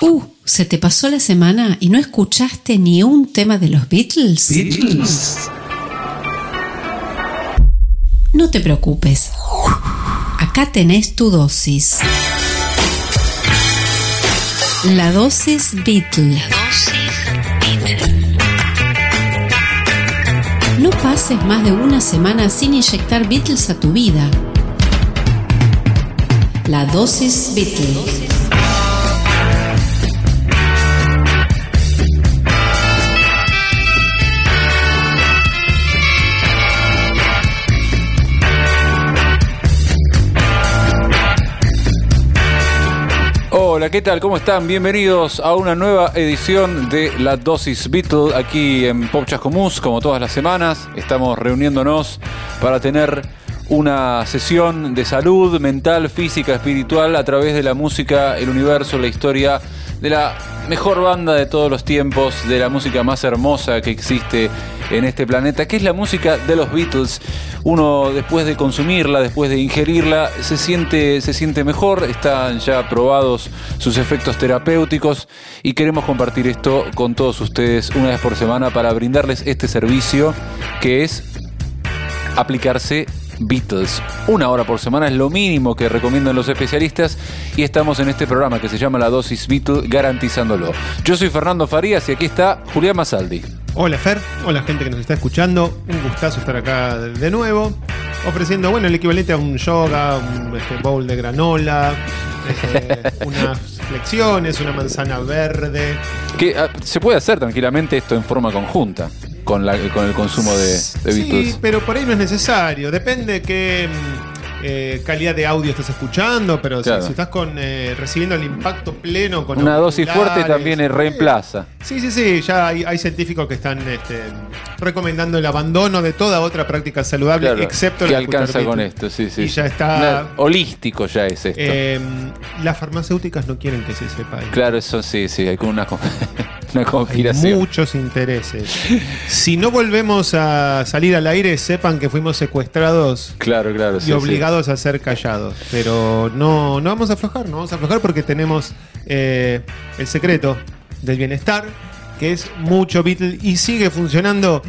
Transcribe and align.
Uh, 0.00 0.22
¿se 0.44 0.64
te 0.64 0.78
pasó 0.78 1.08
la 1.08 1.18
semana 1.18 1.76
y 1.80 1.88
no 1.88 1.98
escuchaste 1.98 2.78
ni 2.78 3.02
un 3.02 3.32
tema 3.32 3.58
de 3.58 3.68
los 3.68 3.88
Beatles? 3.88 4.48
Beatles. 4.48 5.50
No 8.32 8.50
te 8.50 8.60
preocupes. 8.60 9.30
Acá 10.38 10.70
tenés 10.70 11.16
tu 11.16 11.30
dosis. 11.30 11.98
La 14.84 15.10
dosis 15.10 15.72
Beatle. 15.84 16.40
No 20.78 20.90
pases 20.90 21.44
más 21.44 21.64
de 21.64 21.72
una 21.72 22.00
semana 22.00 22.48
sin 22.48 22.74
inyectar 22.74 23.28
Beatles 23.28 23.68
a 23.70 23.80
tu 23.80 23.92
vida. 23.92 24.30
La 26.68 26.84
dosis 26.84 27.52
Beatle. 27.56 28.27
Hola, 43.78 43.90
¿qué 43.90 44.02
tal? 44.02 44.18
¿Cómo 44.18 44.36
están? 44.36 44.66
Bienvenidos 44.66 45.38
a 45.38 45.54
una 45.54 45.76
nueva 45.76 46.10
edición 46.16 46.88
de 46.88 47.16
La 47.20 47.36
Dosis 47.36 47.88
Beatle 47.88 48.34
aquí 48.34 48.84
en 48.84 49.06
Pop 49.06 49.24
Chascomús, 49.24 49.80
como 49.80 50.00
todas 50.00 50.20
las 50.20 50.32
semanas. 50.32 50.88
Estamos 50.96 51.38
reuniéndonos 51.38 52.18
para 52.60 52.80
tener 52.80 53.22
una 53.68 54.24
sesión 54.26 54.94
de 54.94 55.04
salud 55.04 55.60
mental, 55.60 56.08
física, 56.08 56.54
espiritual 56.54 57.16
a 57.16 57.24
través 57.24 57.54
de 57.54 57.62
la 57.62 57.74
música, 57.74 58.38
el 58.38 58.48
universo, 58.48 58.98
la 58.98 59.06
historia 59.06 59.60
de 60.00 60.10
la 60.10 60.36
mejor 60.68 61.00
banda 61.00 61.34
de 61.34 61.46
todos 61.46 61.70
los 61.70 61.84
tiempos, 61.84 62.48
de 62.48 62.58
la 62.58 62.68
música 62.68 63.02
más 63.02 63.24
hermosa 63.24 63.80
que 63.80 63.90
existe 63.90 64.50
en 64.90 65.04
este 65.04 65.26
planeta, 65.26 65.66
que 65.66 65.76
es 65.76 65.82
la 65.82 65.92
música 65.92 66.38
de 66.38 66.56
los 66.56 66.72
Beatles. 66.72 67.20
Uno 67.64 68.10
después 68.10 68.46
de 68.46 68.56
consumirla, 68.56 69.20
después 69.20 69.50
de 69.50 69.58
ingerirla, 69.58 70.30
se 70.40 70.56
siente, 70.56 71.20
se 71.20 71.34
siente 71.34 71.64
mejor, 71.64 72.04
están 72.04 72.60
ya 72.60 72.88
probados 72.88 73.50
sus 73.78 73.98
efectos 73.98 74.38
terapéuticos 74.38 75.28
y 75.62 75.74
queremos 75.74 76.04
compartir 76.04 76.46
esto 76.46 76.86
con 76.94 77.14
todos 77.14 77.40
ustedes 77.40 77.90
una 77.90 78.08
vez 78.08 78.20
por 78.20 78.36
semana 78.36 78.70
para 78.70 78.92
brindarles 78.92 79.42
este 79.46 79.68
servicio 79.68 80.32
que 80.80 81.04
es 81.04 81.24
aplicarse 82.36 83.06
Beatles. 83.40 84.02
Una 84.26 84.48
hora 84.48 84.64
por 84.64 84.78
semana 84.78 85.06
es 85.06 85.14
lo 85.14 85.30
mínimo 85.30 85.74
que 85.74 85.88
recomiendan 85.88 86.36
los 86.36 86.48
especialistas 86.48 87.18
y 87.56 87.62
estamos 87.62 88.00
en 88.00 88.08
este 88.08 88.26
programa 88.26 88.60
que 88.60 88.68
se 88.68 88.78
llama 88.78 88.98
La 88.98 89.10
Dosis 89.10 89.48
Beatle 89.48 89.82
garantizándolo. 89.86 90.72
Yo 91.04 91.16
soy 91.16 91.30
Fernando 91.30 91.66
Farías 91.66 92.08
y 92.08 92.12
aquí 92.12 92.26
está 92.26 92.62
Julián 92.72 92.96
Masaldi. 92.96 93.42
Hola 93.74 93.98
Fer, 93.98 94.18
hola 94.44 94.62
gente 94.62 94.84
que 94.84 94.90
nos 94.90 95.00
está 95.00 95.14
escuchando, 95.14 95.82
un 95.86 96.02
gustazo 96.02 96.40
estar 96.40 96.56
acá 96.56 96.96
de 96.98 97.30
nuevo, 97.30 97.72
ofreciendo, 98.26 98.70
bueno, 98.70 98.88
el 98.88 98.94
equivalente 98.94 99.32
a 99.32 99.36
un 99.36 99.56
yoga, 99.56 100.16
un 100.16 100.56
este, 100.56 100.76
bowl 100.82 101.06
de 101.06 101.14
granola, 101.14 101.94
unas 103.26 103.58
flexiones, 103.88 104.60
una 104.60 104.72
manzana 104.72 105.18
verde. 105.20 105.96
Que 106.36 106.56
ah, 106.56 106.70
se 106.82 107.00
puede 107.00 107.18
hacer 107.18 107.38
tranquilamente 107.38 107.96
esto 107.96 108.14
en 108.14 108.24
forma 108.24 108.52
conjunta 108.52 109.10
con, 109.44 109.64
la, 109.64 109.78
con 109.94 110.06
el 110.06 110.12
consumo 110.12 110.52
de, 110.52 110.72
de. 110.72 111.12
Sí, 111.12 111.56
pero 111.60 111.80
por 111.80 111.96
ahí 111.96 112.04
no 112.04 112.12
es 112.12 112.18
necesario, 112.18 112.90
depende 112.90 113.40
qué 113.40 113.88
mm, 113.88 114.17
eh, 114.62 115.02
calidad 115.04 115.34
de 115.34 115.46
audio 115.46 115.70
estás 115.70 115.88
escuchando, 115.90 116.60
pero 116.60 116.78
si- 116.78 116.84
Claro. 116.90 117.02
si, 117.02 117.10
estás 117.10 117.28
con 117.28 117.52
eh, 117.56 117.94
recibiendo 117.98 118.34
el 118.34 118.44
impacto 118.44 118.92
pleno 118.94 119.46
con 119.46 119.58
Una 119.60 119.76
dosis 119.76 120.08
fuerte 120.10 120.44
también 120.44 120.80
es 120.80 120.90
reemplaza. 120.90 121.66
Sí, 121.82 122.00
sí, 122.00 122.10
sí, 122.10 122.40
ya 122.42 122.66
hay, 122.68 122.84
hay 122.84 122.98
científicos 122.98 123.46
que 123.46 123.54
están 123.54 123.78
este, 123.88 124.20
recomendando 124.78 125.38
el 125.38 125.46
abandono 125.46 126.02
de 126.02 126.12
toda 126.12 126.40
otra 126.40 126.66
práctica 126.66 127.04
saludable, 127.04 127.46
Claro, 127.48 127.62
excepto 127.62 128.06
que 128.06 128.12
la 128.12 128.18
alcanza 128.18 128.64
con 128.64 128.80
esto, 128.80 129.08
sí, 129.10 129.30
sí. 129.30 129.42
Y 129.42 129.48
ya 129.48 129.66
está- 129.66 129.96
Una- 129.96 130.26
holístico 130.36 131.06
ya 131.06 131.26
es 131.26 131.44
esto. 131.46 131.60
Eh, 131.62 132.00
las 132.62 132.76
farmacéuticas 132.78 133.46
no 133.46 133.58
quieren 133.58 133.84
que 133.84 133.92
se 133.94 134.08
sepa. 134.08 134.40
eso. 134.40 134.50
claro, 134.50 134.76
eso 134.78 135.02
sí, 135.02 135.28
sí, 135.28 135.46
hay 135.46 135.56
como 135.56 135.70
una, 135.70 135.86
una 136.74 136.84
Hay 137.42 137.54
muchos 137.54 137.94
intereses. 137.94 138.68
si 139.28 139.56
no 139.56 139.70
volvemos 139.70 140.34
a 140.34 140.84
salir 140.86 141.16
al 141.16 141.26
aire, 141.26 141.56
sepan 141.58 141.98
que 141.98 142.08
fuimos 142.10 142.36
secuestrados 142.36 143.34
Claro, 143.38 143.72
claro. 143.74 143.96
y 143.96 144.00
sí, 144.00 144.06
sí. 144.06 144.12
obligados 144.12 144.68
a 144.68 144.76
ser 144.76 145.00
callados. 145.00 145.54
Pero 145.70 146.30
no, 146.34 146.80
no 146.80 146.90
vamos 146.90 147.10
a 147.10 147.14
aflojar, 147.14 147.48
no 147.48 147.56
vamos 147.56 147.72
a 147.72 147.76
aflojar 147.76 148.00
porque 148.00 148.22
tenemos 148.22 148.72
eh, 149.06 149.62
el 149.98 150.06
secreto 150.06 150.56
del 151.02 151.16
bienestar, 151.16 151.64
que 152.18 152.32
es 152.32 152.50
mucho 152.58 153.02
Beatle 153.02 153.38
y 153.42 153.56
sigue 153.56 153.90
funcionando. 153.90 154.62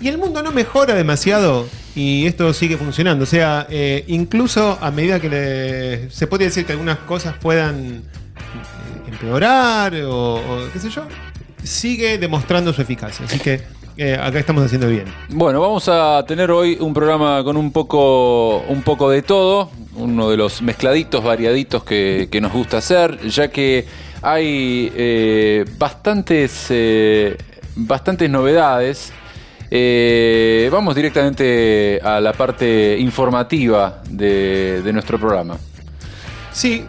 Y 0.00 0.08
el 0.08 0.18
mundo 0.18 0.42
no 0.42 0.52
mejora 0.52 0.94
demasiado 0.94 1.66
y 1.94 2.26
esto 2.26 2.52
sigue 2.52 2.76
funcionando. 2.76 3.24
O 3.24 3.26
sea, 3.26 3.66
eh, 3.70 4.04
incluso 4.08 4.76
a 4.82 4.90
medida 4.90 5.18
que 5.20 5.30
le- 5.30 6.10
se 6.10 6.26
puede 6.26 6.44
decir 6.44 6.66
que 6.66 6.72
algunas 6.72 6.98
cosas 6.98 7.34
puedan 7.40 8.02
eh, 8.02 9.08
empeorar 9.08 9.94
o, 10.02 10.34
o 10.34 10.68
qué 10.72 10.78
sé 10.78 10.90
yo, 10.90 11.06
sigue 11.66 12.18
demostrando 12.18 12.72
su 12.72 12.82
eficacia. 12.82 13.26
Así 13.26 13.38
que 13.38 13.60
eh, 13.96 14.18
acá 14.20 14.38
estamos 14.38 14.64
haciendo 14.64 14.88
bien. 14.88 15.06
Bueno, 15.28 15.60
vamos 15.60 15.88
a 15.88 16.24
tener 16.26 16.50
hoy 16.50 16.76
un 16.80 16.92
programa 16.92 17.42
con 17.42 17.56
un 17.56 17.72
poco, 17.72 18.58
un 18.68 18.82
poco 18.82 19.10
de 19.10 19.22
todo, 19.22 19.70
uno 19.96 20.30
de 20.30 20.36
los 20.36 20.62
mezcladitos, 20.62 21.24
variaditos 21.24 21.82
que, 21.84 22.28
que 22.30 22.40
nos 22.40 22.52
gusta 22.52 22.78
hacer, 22.78 23.18
ya 23.28 23.48
que 23.48 23.86
hay 24.22 24.92
eh, 24.94 25.64
bastantes, 25.78 26.66
eh, 26.70 27.36
bastantes 27.74 28.28
novedades. 28.28 29.12
Eh, 29.70 30.68
vamos 30.70 30.94
directamente 30.94 32.00
a 32.02 32.20
la 32.20 32.32
parte 32.32 32.96
informativa 32.98 34.02
de, 34.08 34.82
de 34.82 34.92
nuestro 34.92 35.18
programa. 35.18 35.56
Sí, 36.52 36.84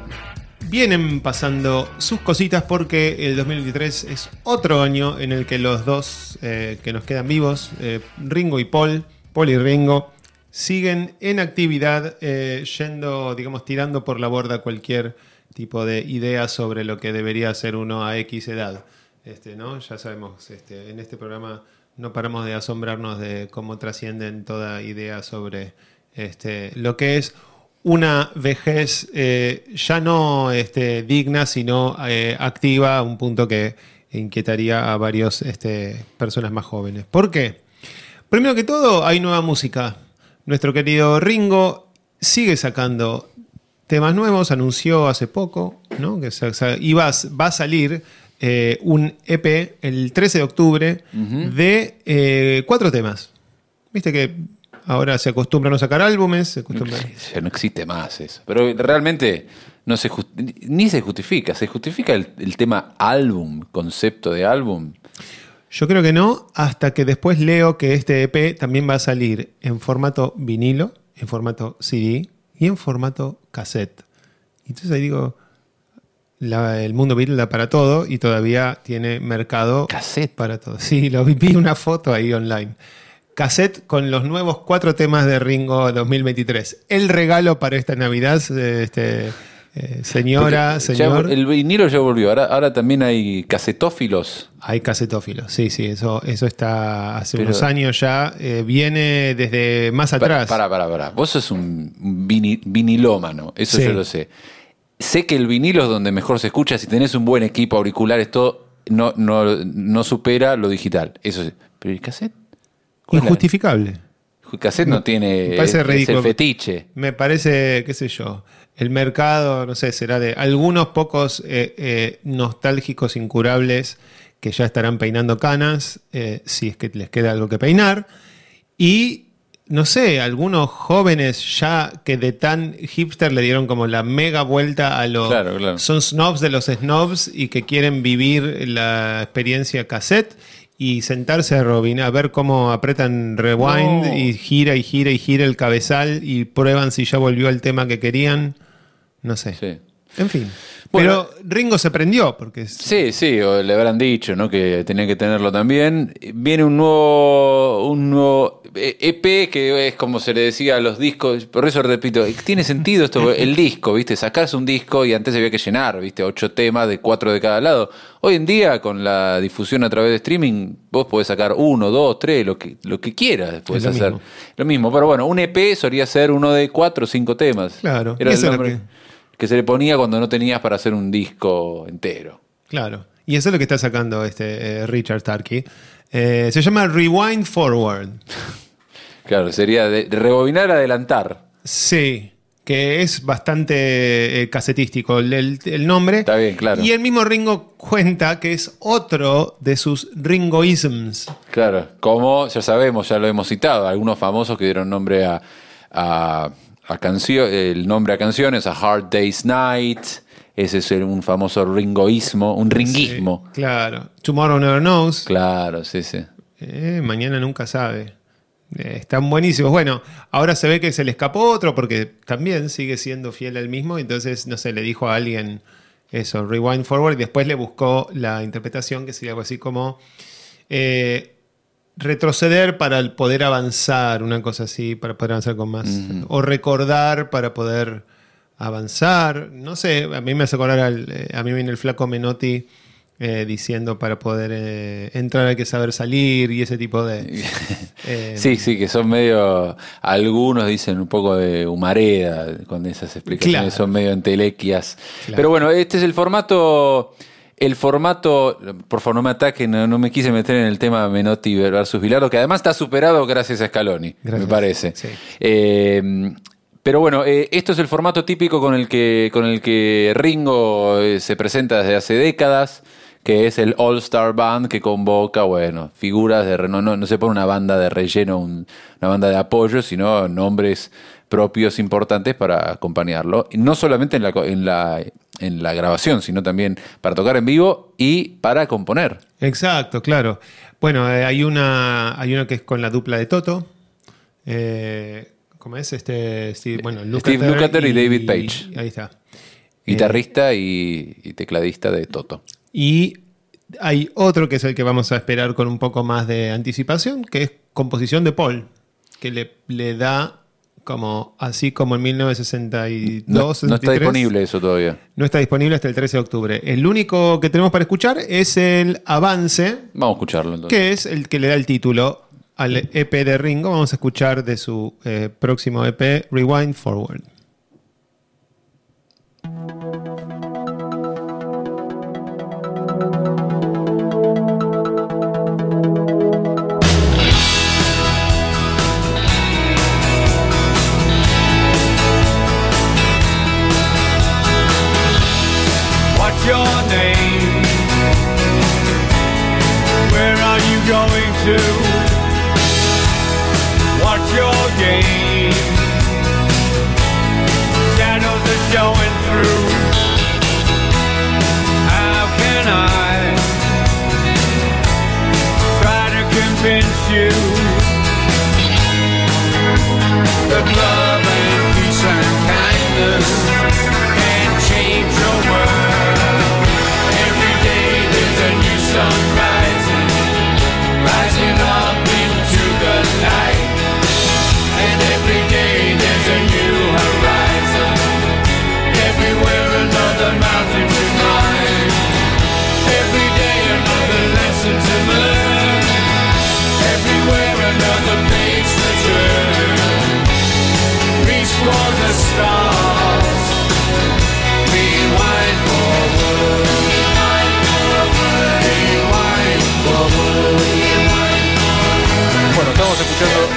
vienen 0.70 1.22
pasando 1.22 1.90
sus 1.98 2.20
cositas 2.22 2.64
porque 2.64 3.28
el 3.28 3.36
2023 3.38 4.04
es 4.06 4.30
otro 4.44 4.82
año 4.82 5.20
en 5.20 5.32
el 5.32 5.46
que 5.46 5.60
los 5.60 5.86
dos 5.86 6.38
eh, 6.42 6.80
que 6.84 6.94
nos 6.94 7.04
quedan 7.04 7.28
vivos, 7.28 7.72
eh, 7.80 8.02
Ringo 8.18 8.60
y 8.60 8.66
Paul, 8.66 9.06
Paul 9.34 9.50
y 9.50 9.58
Ringo, 9.58 10.12
siguen 10.52 11.16
en 11.20 11.40
actividad, 11.40 12.18
eh, 12.22 12.66
yendo, 12.78 13.36
digamos, 13.36 13.66
tirando 13.66 14.04
por 14.04 14.20
la 14.20 14.28
borda 14.28 14.62
cualquier 14.62 15.16
tipo 15.54 15.86
de 15.86 16.02
idea 16.02 16.48
sobre 16.48 16.84
lo 16.84 16.98
que 16.98 17.14
debería 17.14 17.50
hacer 17.50 17.76
uno 17.76 18.06
a 18.06 18.18
X 18.18 18.48
edad. 18.48 18.86
Este, 19.24 19.56
¿no? 19.56 19.80
Ya 19.80 19.98
sabemos, 19.98 20.50
este, 20.52 20.90
en 20.90 21.00
este 21.00 21.18
programa 21.18 21.64
no 21.98 22.14
paramos 22.14 22.46
de 22.46 22.54
asombrarnos 22.54 23.20
de 23.20 23.48
cómo 23.50 23.78
trascienden 23.78 24.46
toda 24.46 24.82
idea 24.82 25.24
sobre 25.24 25.74
este, 26.14 26.72
lo 26.76 26.96
que 26.98 27.18
es 27.18 27.36
una 27.84 28.32
vejez 28.36 29.10
eh, 29.14 29.66
ya 29.76 30.00
no 30.02 30.52
este, 30.52 31.04
digna, 31.04 31.46
sino 31.46 31.96
eh, 32.08 32.36
activa, 32.40 33.02
un 33.02 33.18
punto 33.18 33.48
que 33.48 33.76
inquietaría 34.12 34.92
a 34.94 34.98
varios 34.98 35.42
este, 35.42 36.04
personas 36.18 36.52
más 36.52 36.66
jóvenes. 36.66 37.06
¿Por 37.10 37.32
qué? 37.32 37.62
Primero 38.30 38.56
que 38.56 38.64
todo, 38.64 39.06
hay 39.06 39.20
nueva 39.20 39.42
música. 39.42 39.98
Nuestro 40.46 40.74
querido 40.74 41.20
Ringo 41.20 41.88
sigue 42.20 42.58
sacando 42.58 43.30
temas 43.86 44.14
nuevos, 44.16 44.52
anunció 44.52 45.08
hace 45.08 45.28
poco, 45.28 45.80
¿no? 46.00 46.20
Que 46.20 46.30
iba 46.82 47.08
a- 47.08 47.12
va 47.40 47.46
a 47.48 47.52
salir 47.52 48.04
eh, 48.40 48.78
un 48.82 49.14
EP 49.26 49.78
el 49.82 50.12
13 50.14 50.40
de 50.40 50.44
octubre 50.44 51.04
de 51.56 51.98
eh, 52.06 52.64
cuatro 52.68 52.92
temas. 52.92 53.30
Viste 53.94 54.12
que 54.14 54.36
ahora 54.88 55.18
se 55.18 55.30
acostumbra 55.30 55.70
a 55.70 55.72
no 55.72 55.78
sacar 55.78 56.02
álbumes, 56.02 56.48
se 56.48 56.64
no 57.42 57.48
existe 57.48 57.86
más 57.86 58.20
eso. 58.22 58.42
Pero 58.46 58.74
realmente 58.74 59.48
no 59.86 59.96
se 59.98 60.10
just- 60.10 60.30
ni 60.36 60.90
se 60.90 61.02
justifica. 61.02 61.54
Se 61.54 61.68
justifica 61.68 62.14
el, 62.14 62.30
el 62.40 62.58
tema 62.58 62.96
álbum, 62.98 63.62
concepto 63.72 64.32
de 64.32 64.46
álbum. 64.46 64.94
Yo 65.70 65.88
creo 65.88 66.02
que 66.02 66.14
no, 66.14 66.48
hasta 66.56 66.92
que 66.94 67.04
después 67.06 67.40
leo 67.40 67.78
que 67.78 67.94
este 67.94 68.24
EP 68.24 68.58
también 68.58 68.90
va 68.90 68.96
a 68.96 69.00
salir 69.00 69.54
en 69.62 69.80
formato 69.80 70.34
vinilo, 70.38 70.94
en 71.16 71.28
formato 71.28 71.78
CD 71.80 72.30
y 72.58 72.66
en 72.68 72.78
formato 72.78 73.40
cassette. 73.52 74.04
Entonces 74.66 74.92
ahí 74.92 75.02
digo, 75.02 75.38
la- 76.40 76.84
el 76.84 76.94
mundo 76.94 77.16
Beatle 77.16 77.36
da 77.36 77.50
para 77.50 77.70
todo 77.70 78.06
y 78.08 78.18
todavía 78.20 78.80
tiene 78.84 79.20
mercado 79.20 79.88
Cassette. 79.88 80.34
para 80.36 80.60
todo. 80.60 80.80
Sí, 80.80 81.10
lo 81.10 81.26
vi, 81.26 81.34
vi 81.34 81.56
una 81.56 81.76
foto 81.76 82.14
ahí 82.14 82.32
online. 82.34 82.76
Cassette 83.42 83.86
con 83.86 84.10
los 84.10 84.24
nuevos 84.24 84.58
cuatro 84.66 84.96
temas 84.96 85.28
de 85.28 85.38
Ringo 85.38 85.92
2023. 85.92 86.86
El 86.90 87.08
regalo 87.08 87.60
para 87.60 87.78
esta 87.78 87.96
Navidad, 87.96 88.42
eh, 88.50 88.82
este, 88.82 89.28
eh, 89.76 90.00
señora, 90.02 90.78
Porque 90.80 90.96
señor. 90.98 91.28
ya 91.28 91.34
el 91.36 91.46
vinilo 91.46 91.88
ya 91.88 92.00
volvió. 92.00 92.30
Ahora, 92.30 92.46
ahora 92.46 92.74
también 92.74 93.04
hay 93.04 93.44
casetófilos. 93.44 94.50
Hay 94.60 94.82
casetófilos, 94.82 95.52
sí, 95.54 95.70
sí, 95.70 95.86
eso, 95.86 96.20
eso 96.24 96.48
está 96.48 97.20
hace 97.20 97.38
Pero- 97.38 97.50
unos 97.50 97.62
años 97.62 98.00
ya, 98.00 98.34
eh, 98.40 98.64
viene 98.66 99.36
desde 99.36 99.92
más 99.92 100.14
atrás. 100.14 100.48
para, 100.50 100.68
para, 100.68 100.90
para. 100.90 101.12
Vos 101.12 101.30
sos 101.30 101.52
un 101.52 101.94
vini- 102.28 102.62
vinilómano, 102.66 103.54
eso 103.56 103.78
Sí. 103.78 103.84
yo 103.84 103.94
lo 103.94 104.04
sé. 104.04 104.30
sé 104.98 105.28
que 105.28 105.36
el 105.36 105.46
vinilo 105.46 105.84
es 105.84 105.90
donde 105.90 106.12
mejor 106.12 106.40
se 106.40 106.48
escucha. 106.48 106.80
Si 106.80 106.88
tenés 106.88 107.14
un 107.14 107.24
buen 107.24 107.44
equipo, 107.44 107.78
auriculares, 107.78 108.32
todo, 108.32 108.66
no, 108.90 109.14
no, 109.16 109.64
no 109.64 110.04
supera 110.04 110.56
lo 110.56 110.70
digital. 110.70 111.14
Eso 111.22 111.44
sí. 111.44 111.52
Pero 111.78 111.94
el 111.94 112.02
cassette. 112.02 112.32
¿Cuál 113.08 113.20
es 113.20 113.24
la- 113.24 113.30
Injustificable. 113.30 113.94
Cassette 114.60 114.88
no 114.88 115.04
tiene. 115.04 115.50
me 115.50 115.56
parece 115.58 115.78
es- 115.78 115.82
es 115.82 115.88
ridículo. 115.88 116.18
el 116.20 116.24
fetiche. 116.24 116.86
Me 116.96 117.12
parece, 117.14 117.84
qué 117.86 117.94
sé 117.96 118.08
yo, 118.08 118.46
el 118.78 118.90
mercado, 118.92 119.66
no 119.66 119.74
sé, 119.76 119.92
será 119.92 120.20
de 120.20 120.34
algunos 120.34 120.90
pocos 120.90 121.42
eh, 121.46 121.74
eh, 121.78 122.20
nostálgicos 122.24 123.16
incurables 123.18 123.98
que 124.40 124.52
ya 124.52 124.66
estarán 124.66 125.00
peinando 125.00 125.38
canas, 125.38 126.00
eh, 126.14 126.44
si 126.46 126.68
es 126.70 126.78
que 126.78 126.90
les 126.94 127.10
queda 127.10 127.32
algo 127.32 127.50
que 127.50 127.58
peinar. 127.58 128.08
Y, 128.78 129.27
no 129.70 129.86
sé, 129.86 130.20
algunos 130.22 130.70
jóvenes 130.70 131.60
ya 131.60 131.92
que 132.04 132.18
de 132.18 132.32
tan 132.32 132.74
hipster 132.78 133.32
le 133.32 133.42
dieron 133.42 133.68
como 133.68 133.88
la 133.88 134.04
mega 134.04 134.42
vuelta 134.44 135.00
a 135.00 135.08
lo... 135.08 135.28
Claro, 135.30 135.58
claro. 135.58 135.78
Son 135.80 136.02
snobs 136.02 136.40
de 136.40 136.50
los 136.50 136.66
snobs 136.66 137.30
y 137.34 137.50
que 137.50 137.64
quieren 137.64 138.04
vivir 138.04 138.68
la 138.68 139.22
experiencia 139.24 139.88
cassette 139.88 140.36
y 140.78 141.02
sentarse 141.02 141.56
a 141.56 141.64
Robin 141.64 142.00
a 142.00 142.10
ver 142.12 142.32
cómo 142.32 142.72
apretan 142.72 143.36
rewind 143.38 144.06
No. 144.06 144.16
y 144.18 144.34
gira 144.34 144.76
y 144.76 144.84
gira 144.84 145.12
y 145.12 145.18
gira 145.18 145.44
el 145.44 145.56
cabezal 145.56 146.20
y 146.24 146.46
prueban 146.46 146.92
si 146.92 147.04
ya 147.06 147.18
volvió 147.18 147.48
al 147.48 147.62
tema 147.62 147.88
que 147.88 148.00
querían. 148.00 148.56
No 149.24 149.36
sé. 149.36 149.56
Sí. 149.56 149.78
En 150.18 150.30
fin. 150.30 150.50
Bueno. 150.92 151.28
Pero 151.30 151.44
Ringo 151.48 151.78
se 151.78 151.92
prendió 151.92 152.36
porque 152.38 152.62
es- 152.62 152.74
Sí, 152.76 153.12
sí, 153.12 153.40
o 153.42 153.62
le 153.62 153.74
habrán 153.74 153.98
dicho, 153.98 154.36
¿no? 154.36 154.50
Que 154.50 154.84
tenía 154.86 155.06
que 155.08 155.16
tenerlo 155.16 155.52
también. 155.52 156.14
Viene 156.34 156.64
un 156.64 156.78
nuevo, 156.78 157.90
un 157.90 158.10
nuevo 158.10 158.62
EP 158.76 159.50
que 159.50 159.88
es 159.88 159.96
como 159.96 160.20
se 160.20 160.34
le 160.34 160.42
decía 160.42 160.76
a 160.78 160.80
los 160.80 161.00
discos. 161.00 161.46
Por 161.46 161.68
eso 161.68 161.82
repito, 161.82 162.26
tiene 162.46 162.64
sentido 162.64 163.06
esto, 163.06 163.32
el 163.34 163.56
disco, 163.56 163.94
¿viste? 163.94 164.16
Sacarse 164.16 164.56
un 164.56 164.66
disco 164.66 165.06
y 165.06 165.14
antes 165.14 165.36
había 165.36 165.50
que 165.50 165.58
llenar, 165.58 166.00
¿viste? 166.00 166.24
Ocho 166.24 166.52
temas 166.52 166.88
de 166.88 167.00
cuatro 167.00 167.32
de 167.32 167.42
cada 167.42 167.60
lado. 167.62 167.90
Hoy 168.22 168.36
en 168.36 168.46
día, 168.46 168.82
con 168.82 169.04
la 169.04 169.40
difusión 169.40 169.84
a 169.84 169.90
través 169.90 170.10
de 170.12 170.16
streaming, 170.18 170.74
vos 170.92 171.06
podés 171.08 171.28
sacar 171.28 171.54
uno, 171.56 171.90
dos, 171.92 172.20
tres, 172.20 172.46
lo 172.46 172.58
que, 172.58 172.78
lo 172.84 173.00
que 173.00 173.14
quieras 173.16 173.62
podés 173.66 173.84
lo 173.84 173.90
hacer. 173.92 174.12
mismo. 174.14 174.22
Lo 174.58 174.66
mismo, 174.66 174.92
pero 174.92 175.08
bueno, 175.08 175.26
un 175.26 175.40
EP 175.40 175.76
solía 175.76 176.06
ser 176.06 176.32
uno 176.32 176.52
de 176.52 176.70
cuatro 176.70 177.04
o 177.06 177.08
cinco 177.08 177.36
temas. 177.38 177.78
Claro, 177.82 178.16
Era 178.20 178.32
el 178.32 178.38
eso 178.38 178.50
nombre 178.52 178.80
que 179.38 179.48
se 179.48 179.56
le 179.56 179.64
ponía 179.64 179.98
cuando 179.98 180.20
no 180.20 180.28
tenías 180.28 180.60
para 180.62 180.76
hacer 180.78 180.94
un 180.94 181.12
disco 181.12 181.86
entero. 181.88 182.42
Claro. 182.68 183.06
Y 183.26 183.36
eso 183.36 183.50
es 183.50 183.54
lo 183.54 183.60
que 183.60 183.64
está 183.66 183.78
sacando 183.78 184.24
este 184.26 184.80
eh, 184.80 184.88
Richard 184.88 185.20
Starkey. 185.20 185.64
Eh, 186.12 186.50
se 186.52 186.62
llama 186.62 186.88
Rewind 186.88 187.46
Forward. 187.46 188.10
Claro, 189.26 189.52
sería 189.52 189.90
de, 189.90 190.08
rebobinar, 190.10 190.72
adelantar. 190.72 191.48
Sí, 191.62 192.32
que 192.64 193.02
es 193.02 193.26
bastante 193.26 194.42
eh, 194.42 194.50
casetístico 194.50 195.20
el, 195.20 195.34
el- 195.34 195.60
el 195.66 195.86
nombre. 195.86 196.20
Está 196.20 196.38
bien, 196.38 196.56
claro. 196.56 196.82
Y 196.82 196.92
el 196.94 197.02
mismo 197.02 197.26
Ringo 197.26 197.74
cuenta 197.76 198.40
que 198.40 198.54
es 198.54 198.78
otro 198.80 199.58
de 199.60 199.76
sus 199.76 200.08
Ringoisms. 200.16 201.28
Claro, 201.52 201.90
como 202.00 202.48
ya 202.48 202.62
sabemos, 202.62 203.10
ya 203.10 203.20
lo 203.20 203.28
hemos 203.28 203.50
citado, 203.50 203.86
algunos 203.86 204.18
famosos 204.18 204.58
que 204.58 204.64
dieron 204.64 204.90
nombre 204.90 205.26
a, 205.26 205.42
a, 205.92 206.50
a 206.88 206.98
cancio- 206.98 207.46
el 207.48 207.88
nombre 207.88 208.14
a 208.14 208.18
canciones, 208.18 208.66
a 208.68 208.72
Hard 208.72 209.10
Day's 209.10 209.46
Night, 209.46 210.00
ese 210.56 210.78
es 210.80 210.92
un 210.92 211.22
famoso 211.22 211.66
ringoísmo, 211.66 212.56
un 212.56 212.70
ringuismo. 212.70 213.44
Sí, 213.48 213.62
claro. 213.62 214.10
Tomorrow 214.22 214.60
Never 214.60 214.80
Knows. 214.82 215.24
Claro, 215.26 215.84
sí, 215.84 216.02
sí. 216.04 216.26
Eh, 216.60 217.02
mañana 217.04 217.40
nunca 217.40 217.68
sabe. 217.68 218.16
Eh, 218.76 218.98
están 219.00 219.30
buenísimos. 219.30 219.72
Bueno, 219.72 220.02
ahora 220.32 220.56
se 220.56 220.68
ve 220.68 220.80
que 220.80 220.92
se 220.92 221.04
le 221.04 221.12
escapó 221.12 221.42
otro 221.52 221.76
porque 221.76 222.06
también 222.26 222.70
sigue 222.70 222.98
siendo 222.98 223.32
fiel 223.32 223.56
al 223.58 223.70
mismo. 223.70 224.00
Entonces, 224.00 224.48
no 224.48 224.58
sé, 224.58 224.74
le 224.74 224.82
dijo 224.82 225.08
a 225.08 225.16
alguien 225.16 225.62
eso, 226.12 226.46
rewind 226.46 226.86
forward, 226.86 227.14
y 227.14 227.18
después 227.18 227.46
le 227.48 227.56
buscó 227.56 228.10
la 228.14 228.44
interpretación 228.44 229.06
que 229.06 229.14
sería 229.14 229.32
algo 229.32 229.42
así 229.42 229.58
como 229.58 230.00
eh, 230.70 231.36
retroceder 231.98 232.78
para 232.78 233.16
poder 233.16 233.44
avanzar, 233.44 234.24
una 234.24 234.42
cosa 234.42 234.64
así, 234.66 234.96
para 234.96 235.18
poder 235.18 235.34
avanzar 235.34 235.56
con 235.56 235.70
más. 235.70 235.88
O 236.28 236.42
recordar 236.42 237.30
para 237.30 237.54
poder 237.54 238.04
avanzar. 238.58 239.50
No 239.52 239.76
sé, 239.76 240.08
a 240.14 240.22
mí 240.22 240.34
me 240.36 240.44
hace 240.46 240.56
acordar, 240.56 240.80
al, 240.80 241.06
eh, 241.12 241.28
a 241.34 241.44
mí 241.44 241.54
viene 241.54 241.70
el 241.72 241.78
flaco 241.78 242.08
Menotti. 242.08 242.68
eh, 243.20 243.46
diciendo 243.48 243.98
para 243.98 244.20
poder 244.20 244.52
eh, 244.54 245.10
entrar 245.16 245.48
hay 245.48 245.56
que 245.56 245.66
saber 245.66 245.92
salir 245.92 246.52
y 246.52 246.62
ese 246.62 246.78
tipo 246.78 247.04
de... 247.04 247.44
Sí, 248.38 248.56
sí, 248.58 248.78
que 248.78 248.88
son 248.88 249.10
medio, 249.10 249.76
algunos 250.04 250.68
dicen 250.68 251.00
un 251.00 251.08
poco 251.08 251.36
de 251.36 251.66
humareda 251.66 252.60
con 252.68 252.86
esas 252.86 253.16
explicaciones, 253.16 253.74
Claro. 253.74 253.76
son 253.76 253.90
medio 253.90 254.12
entelequias. 254.12 254.98
Claro. 255.26 255.36
Pero 255.36 255.50
bueno, 255.50 255.72
este 255.72 255.98
es 255.98 256.04
el 256.04 256.14
formato, 256.14 257.16
el 257.58 257.76
formato, 257.76 258.60
por 258.88 259.02
favor 259.02 259.16
no 259.16 259.22
me 259.24 259.32
ataquen, 259.32 259.72
no, 259.72 259.88
no 259.88 259.98
me 260.00 260.12
quise 260.12 260.32
meter 260.32 260.56
en 260.58 260.68
el 260.68 260.78
tema 260.80 261.10
Menotti 261.10 261.56
versus 261.56 262.00
Bilardo, 262.00 262.30
que 262.30 262.38
además 262.38 262.60
está 262.60 262.74
superado 262.74 263.26
gracias 263.26 263.62
a 263.62 263.68
Scaloni, 263.68 264.16
Gracias, 264.24 264.48
me 264.48 264.50
parece. 264.50 264.92
sí. 264.96 265.08
Eh, 265.40 266.32
pero 266.84 267.00
bueno, 267.02 267.26
eh, 267.26 267.50
esto 267.52 267.74
es 267.74 267.80
el 267.80 267.88
formato 267.90 268.24
típico 268.24 268.62
con 268.62 268.74
el 268.74 268.88
que, 268.88 269.30
con 269.34 269.44
el 269.46 269.60
que 269.60 270.14
Ringo 270.16 271.00
eh, 271.00 271.20
se 271.20 271.36
presenta 271.36 271.80
desde 271.80 271.96
hace 271.96 272.14
décadas, 272.14 272.82
que 273.24 273.46
es 273.46 273.60
el 273.60 273.76
All 273.78 273.98
Star 273.98 274.32
Band 274.34 274.70
que 274.70 274.80
convoca, 274.80 275.44
bueno, 275.44 275.92
figuras 275.96 276.46
de 276.46 276.56
reno- 276.56 276.82
no, 276.82 276.96
no 276.96 277.06
se 277.06 277.18
pone 277.18 277.32
una 277.32 277.46
banda 277.46 277.78
de 277.78 277.90
relleno, 277.90 278.38
un- 278.38 278.66
una 279.02 279.10
banda 279.10 279.30
de 279.30 279.36
apoyo, 279.36 279.82
sino 279.82 280.30
nombres 280.30 280.92
propios 281.30 281.80
importantes 281.80 282.36
para 282.36 282.72
acompañarlo. 282.72 283.48
No 283.52 283.76
solamente 283.76 284.18
en 284.18 284.24
la, 284.24 284.30
en 284.30 284.66
la, 284.66 285.04
en 285.40 285.64
la 285.64 285.74
grabación, 285.74 286.22
sino 286.22 286.44
también 286.44 286.78
para 287.02 287.16
tocar 287.16 287.38
en 287.38 287.46
vivo 287.46 287.94
y 287.98 288.30
para 288.42 288.68
componer. 288.68 289.20
Exacto, 289.40 290.02
claro. 290.02 290.40
Bueno, 290.80 291.12
eh, 291.12 291.26
hay 291.26 291.44
una 291.44 292.20
hay 292.20 292.34
una 292.34 292.48
que 292.48 292.56
es 292.56 292.62
con 292.62 292.82
la 292.82 292.90
dupla 292.90 293.18
de 293.18 293.26
Toto. 293.26 293.68
Eh, 294.46 295.34
¿Cómo 295.58 295.78
es? 295.78 295.92
Este, 295.92 296.54
Steve, 296.56 296.80
bueno, 296.82 297.02
Steve 297.20 297.48
Lukather 297.48 297.86
y 297.86 297.94
David 297.94 298.26
Page. 298.26 298.80
Ahí 298.80 298.88
está. 298.88 299.12
Guitarrista 299.86 300.54
y, 300.54 301.18
y 301.24 301.34
tecladista 301.34 301.92
de 301.92 302.06
Toto. 302.06 302.44
Y 302.72 303.18
hay 303.82 304.10
otro 304.14 304.48
que 304.48 304.58
es 304.58 304.64
el 304.64 304.76
que 304.76 304.84
vamos 304.84 305.12
a 305.12 305.18
esperar 305.18 305.56
con 305.56 305.68
un 305.68 305.80
poco 305.80 306.04
más 306.04 306.28
de 306.28 306.52
anticipación, 306.52 307.24
que 307.26 307.44
es 307.44 307.52
composición 307.74 308.24
de 308.24 308.32
Paul, 308.32 308.68
que 309.20 309.32
le, 309.32 309.56
le 309.68 309.98
da 309.98 310.42
como 310.88 311.36
así 311.38 311.74
como 311.74 311.96
en 311.96 312.02
1962. 312.02 313.28
No, 313.28 313.40
no 313.42 313.52
está 313.52 313.66
63. 313.66 314.00
disponible 314.00 314.42
eso 314.42 314.62
todavía. 314.62 314.98
No 315.18 315.26
está 315.26 315.40
disponible 315.40 315.76
hasta 315.76 315.90
el 315.90 315.94
13 315.96 316.16
de 316.16 316.22
octubre. 316.22 316.62
El 316.64 316.88
único 316.88 317.42
que 317.42 317.50
tenemos 317.50 317.74
para 317.74 317.82
escuchar 317.84 318.18
es 318.18 318.56
el 318.56 319.02
avance, 319.06 319.80
Vamos 319.94 320.16
a 320.16 320.18
escucharlo 320.18 320.56
entonces. 320.56 320.80
que 320.80 320.92
es 320.94 321.06
el 321.06 321.28
que 321.28 321.40
le 321.40 321.50
da 321.50 321.56
el 321.56 321.66
título 321.66 322.22
al 322.56 322.78
EP 322.78 323.12
de 323.12 323.38
Ringo. 323.38 323.72
Vamos 323.72 323.92
a 323.92 323.98
escuchar 323.98 324.46
de 324.46 324.56
su 324.56 324.94
eh, 325.04 325.28
próximo 325.38 325.84
EP, 325.86 326.26
Rewind 326.32 326.74
Forward. 326.74 327.22
Convince 366.68 367.10
you 367.10 367.30
that 370.50 370.66
love 370.76 370.87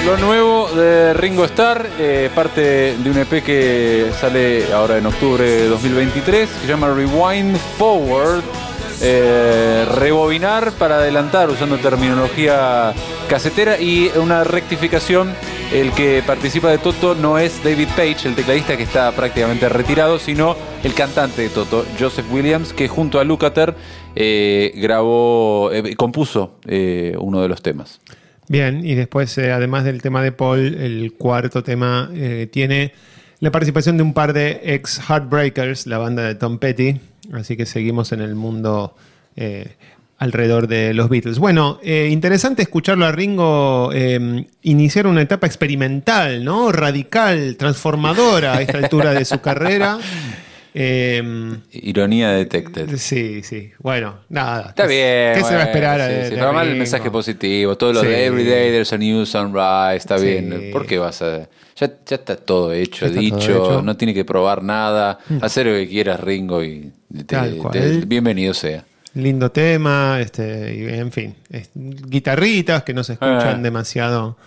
lo 0.05 0.17
nuevo 0.17 0.69
de 0.71 1.13
Ringo 1.13 1.45
Starr, 1.45 1.87
eh, 1.99 2.29
parte 2.33 2.97
de 2.97 3.09
un 3.09 3.17
EP 3.17 3.43
que 3.43 4.11
sale 4.19 4.73
ahora 4.73 4.97
en 4.97 5.05
octubre 5.05 5.43
de 5.43 5.67
2023, 5.67 6.49
que 6.49 6.59
se 6.59 6.67
llama 6.67 6.93
Rewind 6.93 7.55
Forward. 7.77 8.41
Eh, 9.03 9.85
rebobinar 9.95 10.71
para 10.73 10.97
adelantar 10.97 11.49
usando 11.49 11.77
terminología 11.77 12.93
casetera 13.27 13.79
y 13.79 14.11
una 14.15 14.43
rectificación. 14.43 15.33
El 15.71 15.91
que 15.93 16.21
participa 16.25 16.69
de 16.69 16.77
Toto 16.77 17.15
no 17.15 17.37
es 17.37 17.63
David 17.63 17.87
Page, 17.95 18.27
el 18.27 18.35
tecladista 18.35 18.75
que 18.75 18.83
está 18.83 19.11
prácticamente 19.11 19.69
retirado, 19.69 20.19
sino 20.19 20.55
el 20.83 20.93
cantante 20.93 21.43
de 21.43 21.49
Toto, 21.49 21.85
Joseph 21.99 22.25
Williams, 22.31 22.73
que 22.73 22.87
junto 22.87 23.19
a 23.19 23.23
Lukather 23.23 23.75
eh, 24.15 24.73
grabó, 24.75 25.71
compuso 25.95 26.55
uno 27.17 27.41
de 27.41 27.47
los 27.47 27.61
temas. 27.61 28.01
Bien, 28.47 28.85
y 28.85 28.95
después, 28.95 29.37
eh, 29.37 29.51
además 29.51 29.83
del 29.83 30.01
tema 30.01 30.21
de 30.21 30.31
Paul, 30.31 30.59
el 30.59 31.13
cuarto 31.13 31.63
tema 31.63 32.09
eh, 32.13 32.49
tiene 32.51 32.93
la 33.39 33.51
participación 33.51 33.97
de 33.97 34.03
un 34.03 34.13
par 34.13 34.33
de 34.33 34.61
ex 34.63 34.99
Heartbreakers, 34.99 35.87
la 35.87 35.97
banda 35.97 36.23
de 36.23 36.35
Tom 36.35 36.59
Petty. 36.59 36.99
Así 37.33 37.55
que 37.55 37.65
seguimos 37.65 38.11
en 38.11 38.21
el 38.21 38.35
mundo 38.35 38.95
eh, 39.35 39.75
alrededor 40.21 40.67
de 40.67 40.93
los 40.93 41.09
Beatles. 41.09 41.39
Bueno, 41.39 41.79
eh, 41.81 42.09
interesante 42.11 42.61
escucharlo 42.61 43.07
a 43.07 43.11
Ringo 43.11 43.89
eh, 43.91 44.45
iniciar 44.61 45.07
una 45.07 45.23
etapa 45.23 45.47
experimental, 45.47 46.43
¿no? 46.43 46.71
Radical, 46.71 47.55
transformadora 47.57 48.57
a 48.57 48.61
esta 48.61 48.77
altura 48.77 49.13
de 49.13 49.25
su 49.25 49.41
carrera. 49.41 49.97
Eh, 50.73 51.21
Ironía 51.73 52.31
detected. 52.31 52.95
sí, 52.97 53.43
sí. 53.43 53.71
Bueno, 53.79 54.19
nada. 54.29 54.69
Está 54.69 54.85
bien. 54.87 55.33
¿Qué 55.35 55.43
se 55.43 55.55
va 55.55 55.61
a 55.61 55.65
esperar? 55.65 55.99
sí, 56.01 56.07
de- 56.15 56.23
sí, 56.25 56.31
pero 56.33 56.45
además 56.45 56.67
el 56.67 56.75
mensaje 56.77 57.11
positivo, 57.11 57.75
todo 57.77 57.93
lo 57.93 58.01
Sí. 58.01 58.07
de 58.07 58.25
Every 58.25 58.45
day 58.45 58.71
there's 58.71 58.93
a 58.93 58.97
new 58.97 59.25
sunrise, 59.25 59.97
está 59.97 60.17
bien. 60.17 60.69
¿Por 60.71 60.85
qué 60.85 60.97
vas 60.97 61.21
a.? 61.21 61.49
Ya, 61.75 61.91
ya 62.05 62.15
está 62.15 62.35
todo 62.37 62.71
hecho, 62.73 63.07
todo 63.09 63.19
dicho, 63.19 63.37
hecho. 63.37 63.81
Mm. 63.81 63.85
no 63.85 63.97
tiene 63.97 64.13
que 64.13 64.23
probar 64.23 64.63
nada. 64.63 65.19
Hacer 65.41 65.65
lo 65.65 65.73
que 65.73 65.87
quieras, 65.89 66.19
Ringo, 66.19 66.63
y 66.63 66.91
te- 67.27 68.05
bienvenido 68.05 68.53
sea. 68.53 68.85
Lindo 69.13 69.51
tema, 69.51 70.19
este, 70.21 70.73
y 70.73 70.83
en 70.87 71.11
fin, 71.11 71.35
es- 71.49 71.69
guitarritas 71.75 72.83
que 72.83 72.93
no 72.93 73.03
se 73.03 73.13
escuchan 73.13 73.59
Ah. 73.59 73.61
demasiado. 73.61 74.37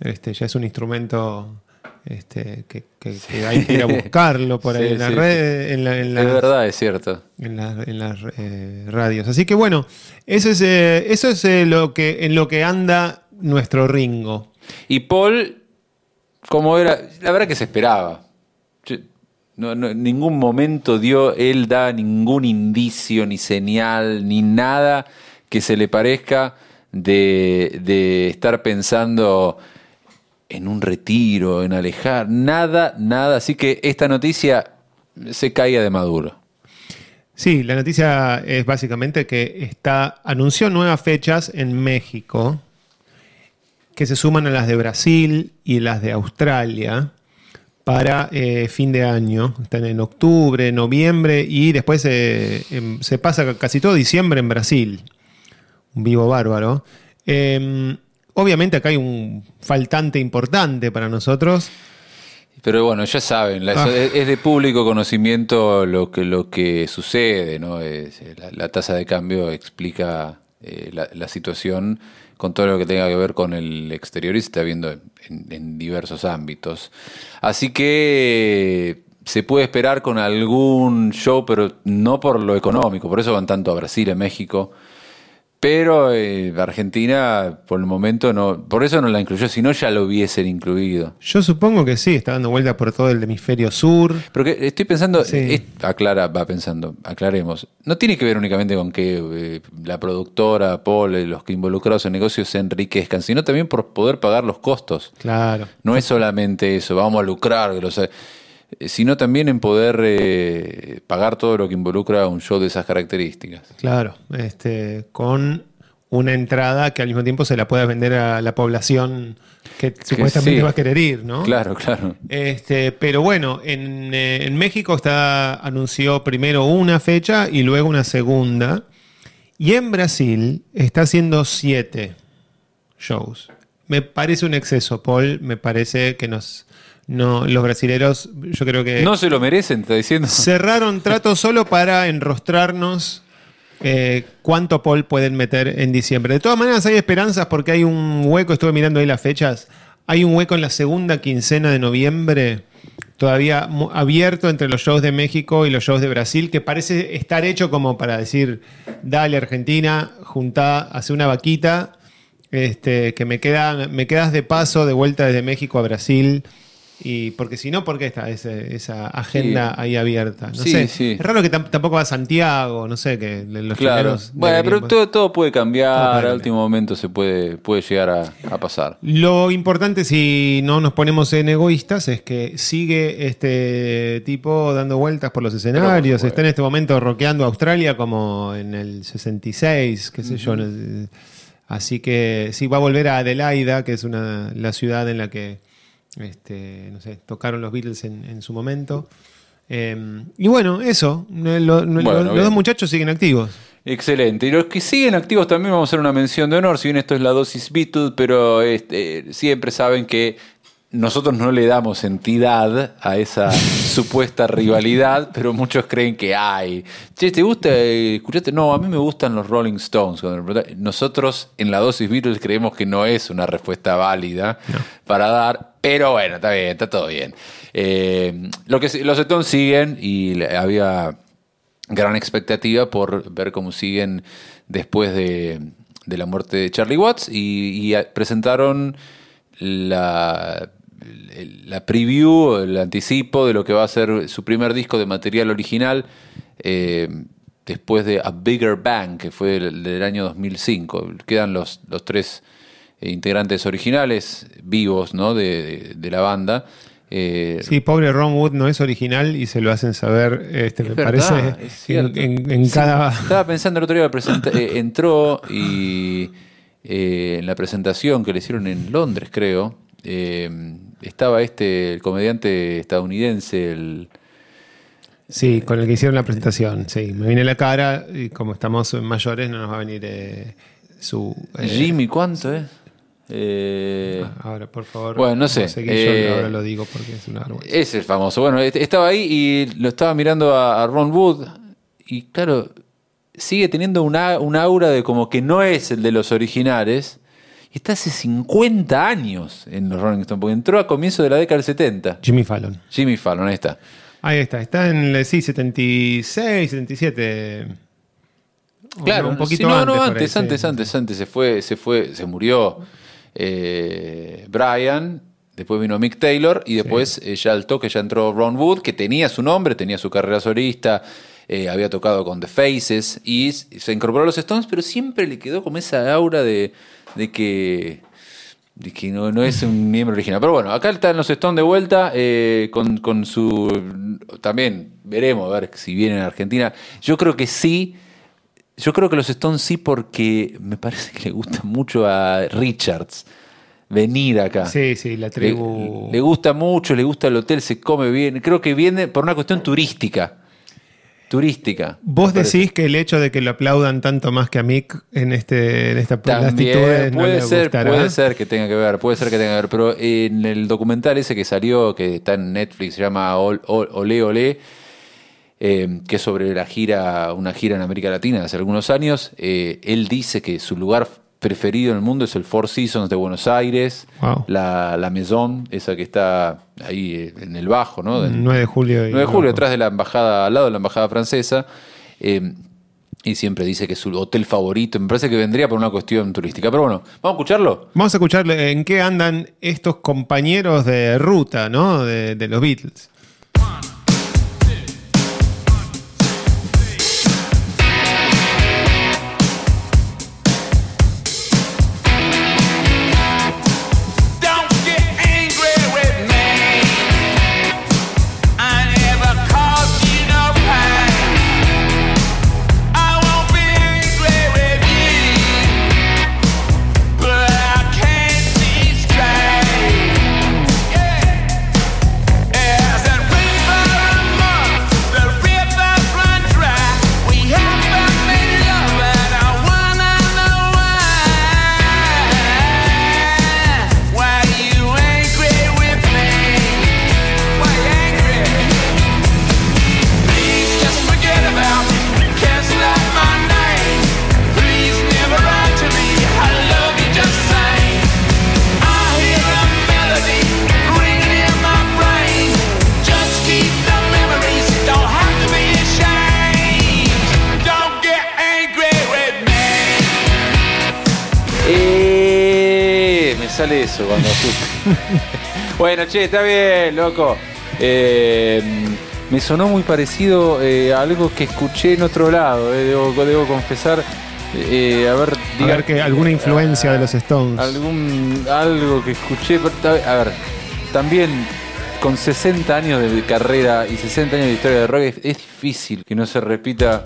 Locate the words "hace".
160.80-161.14, 297.92-298.10, 368.44-368.56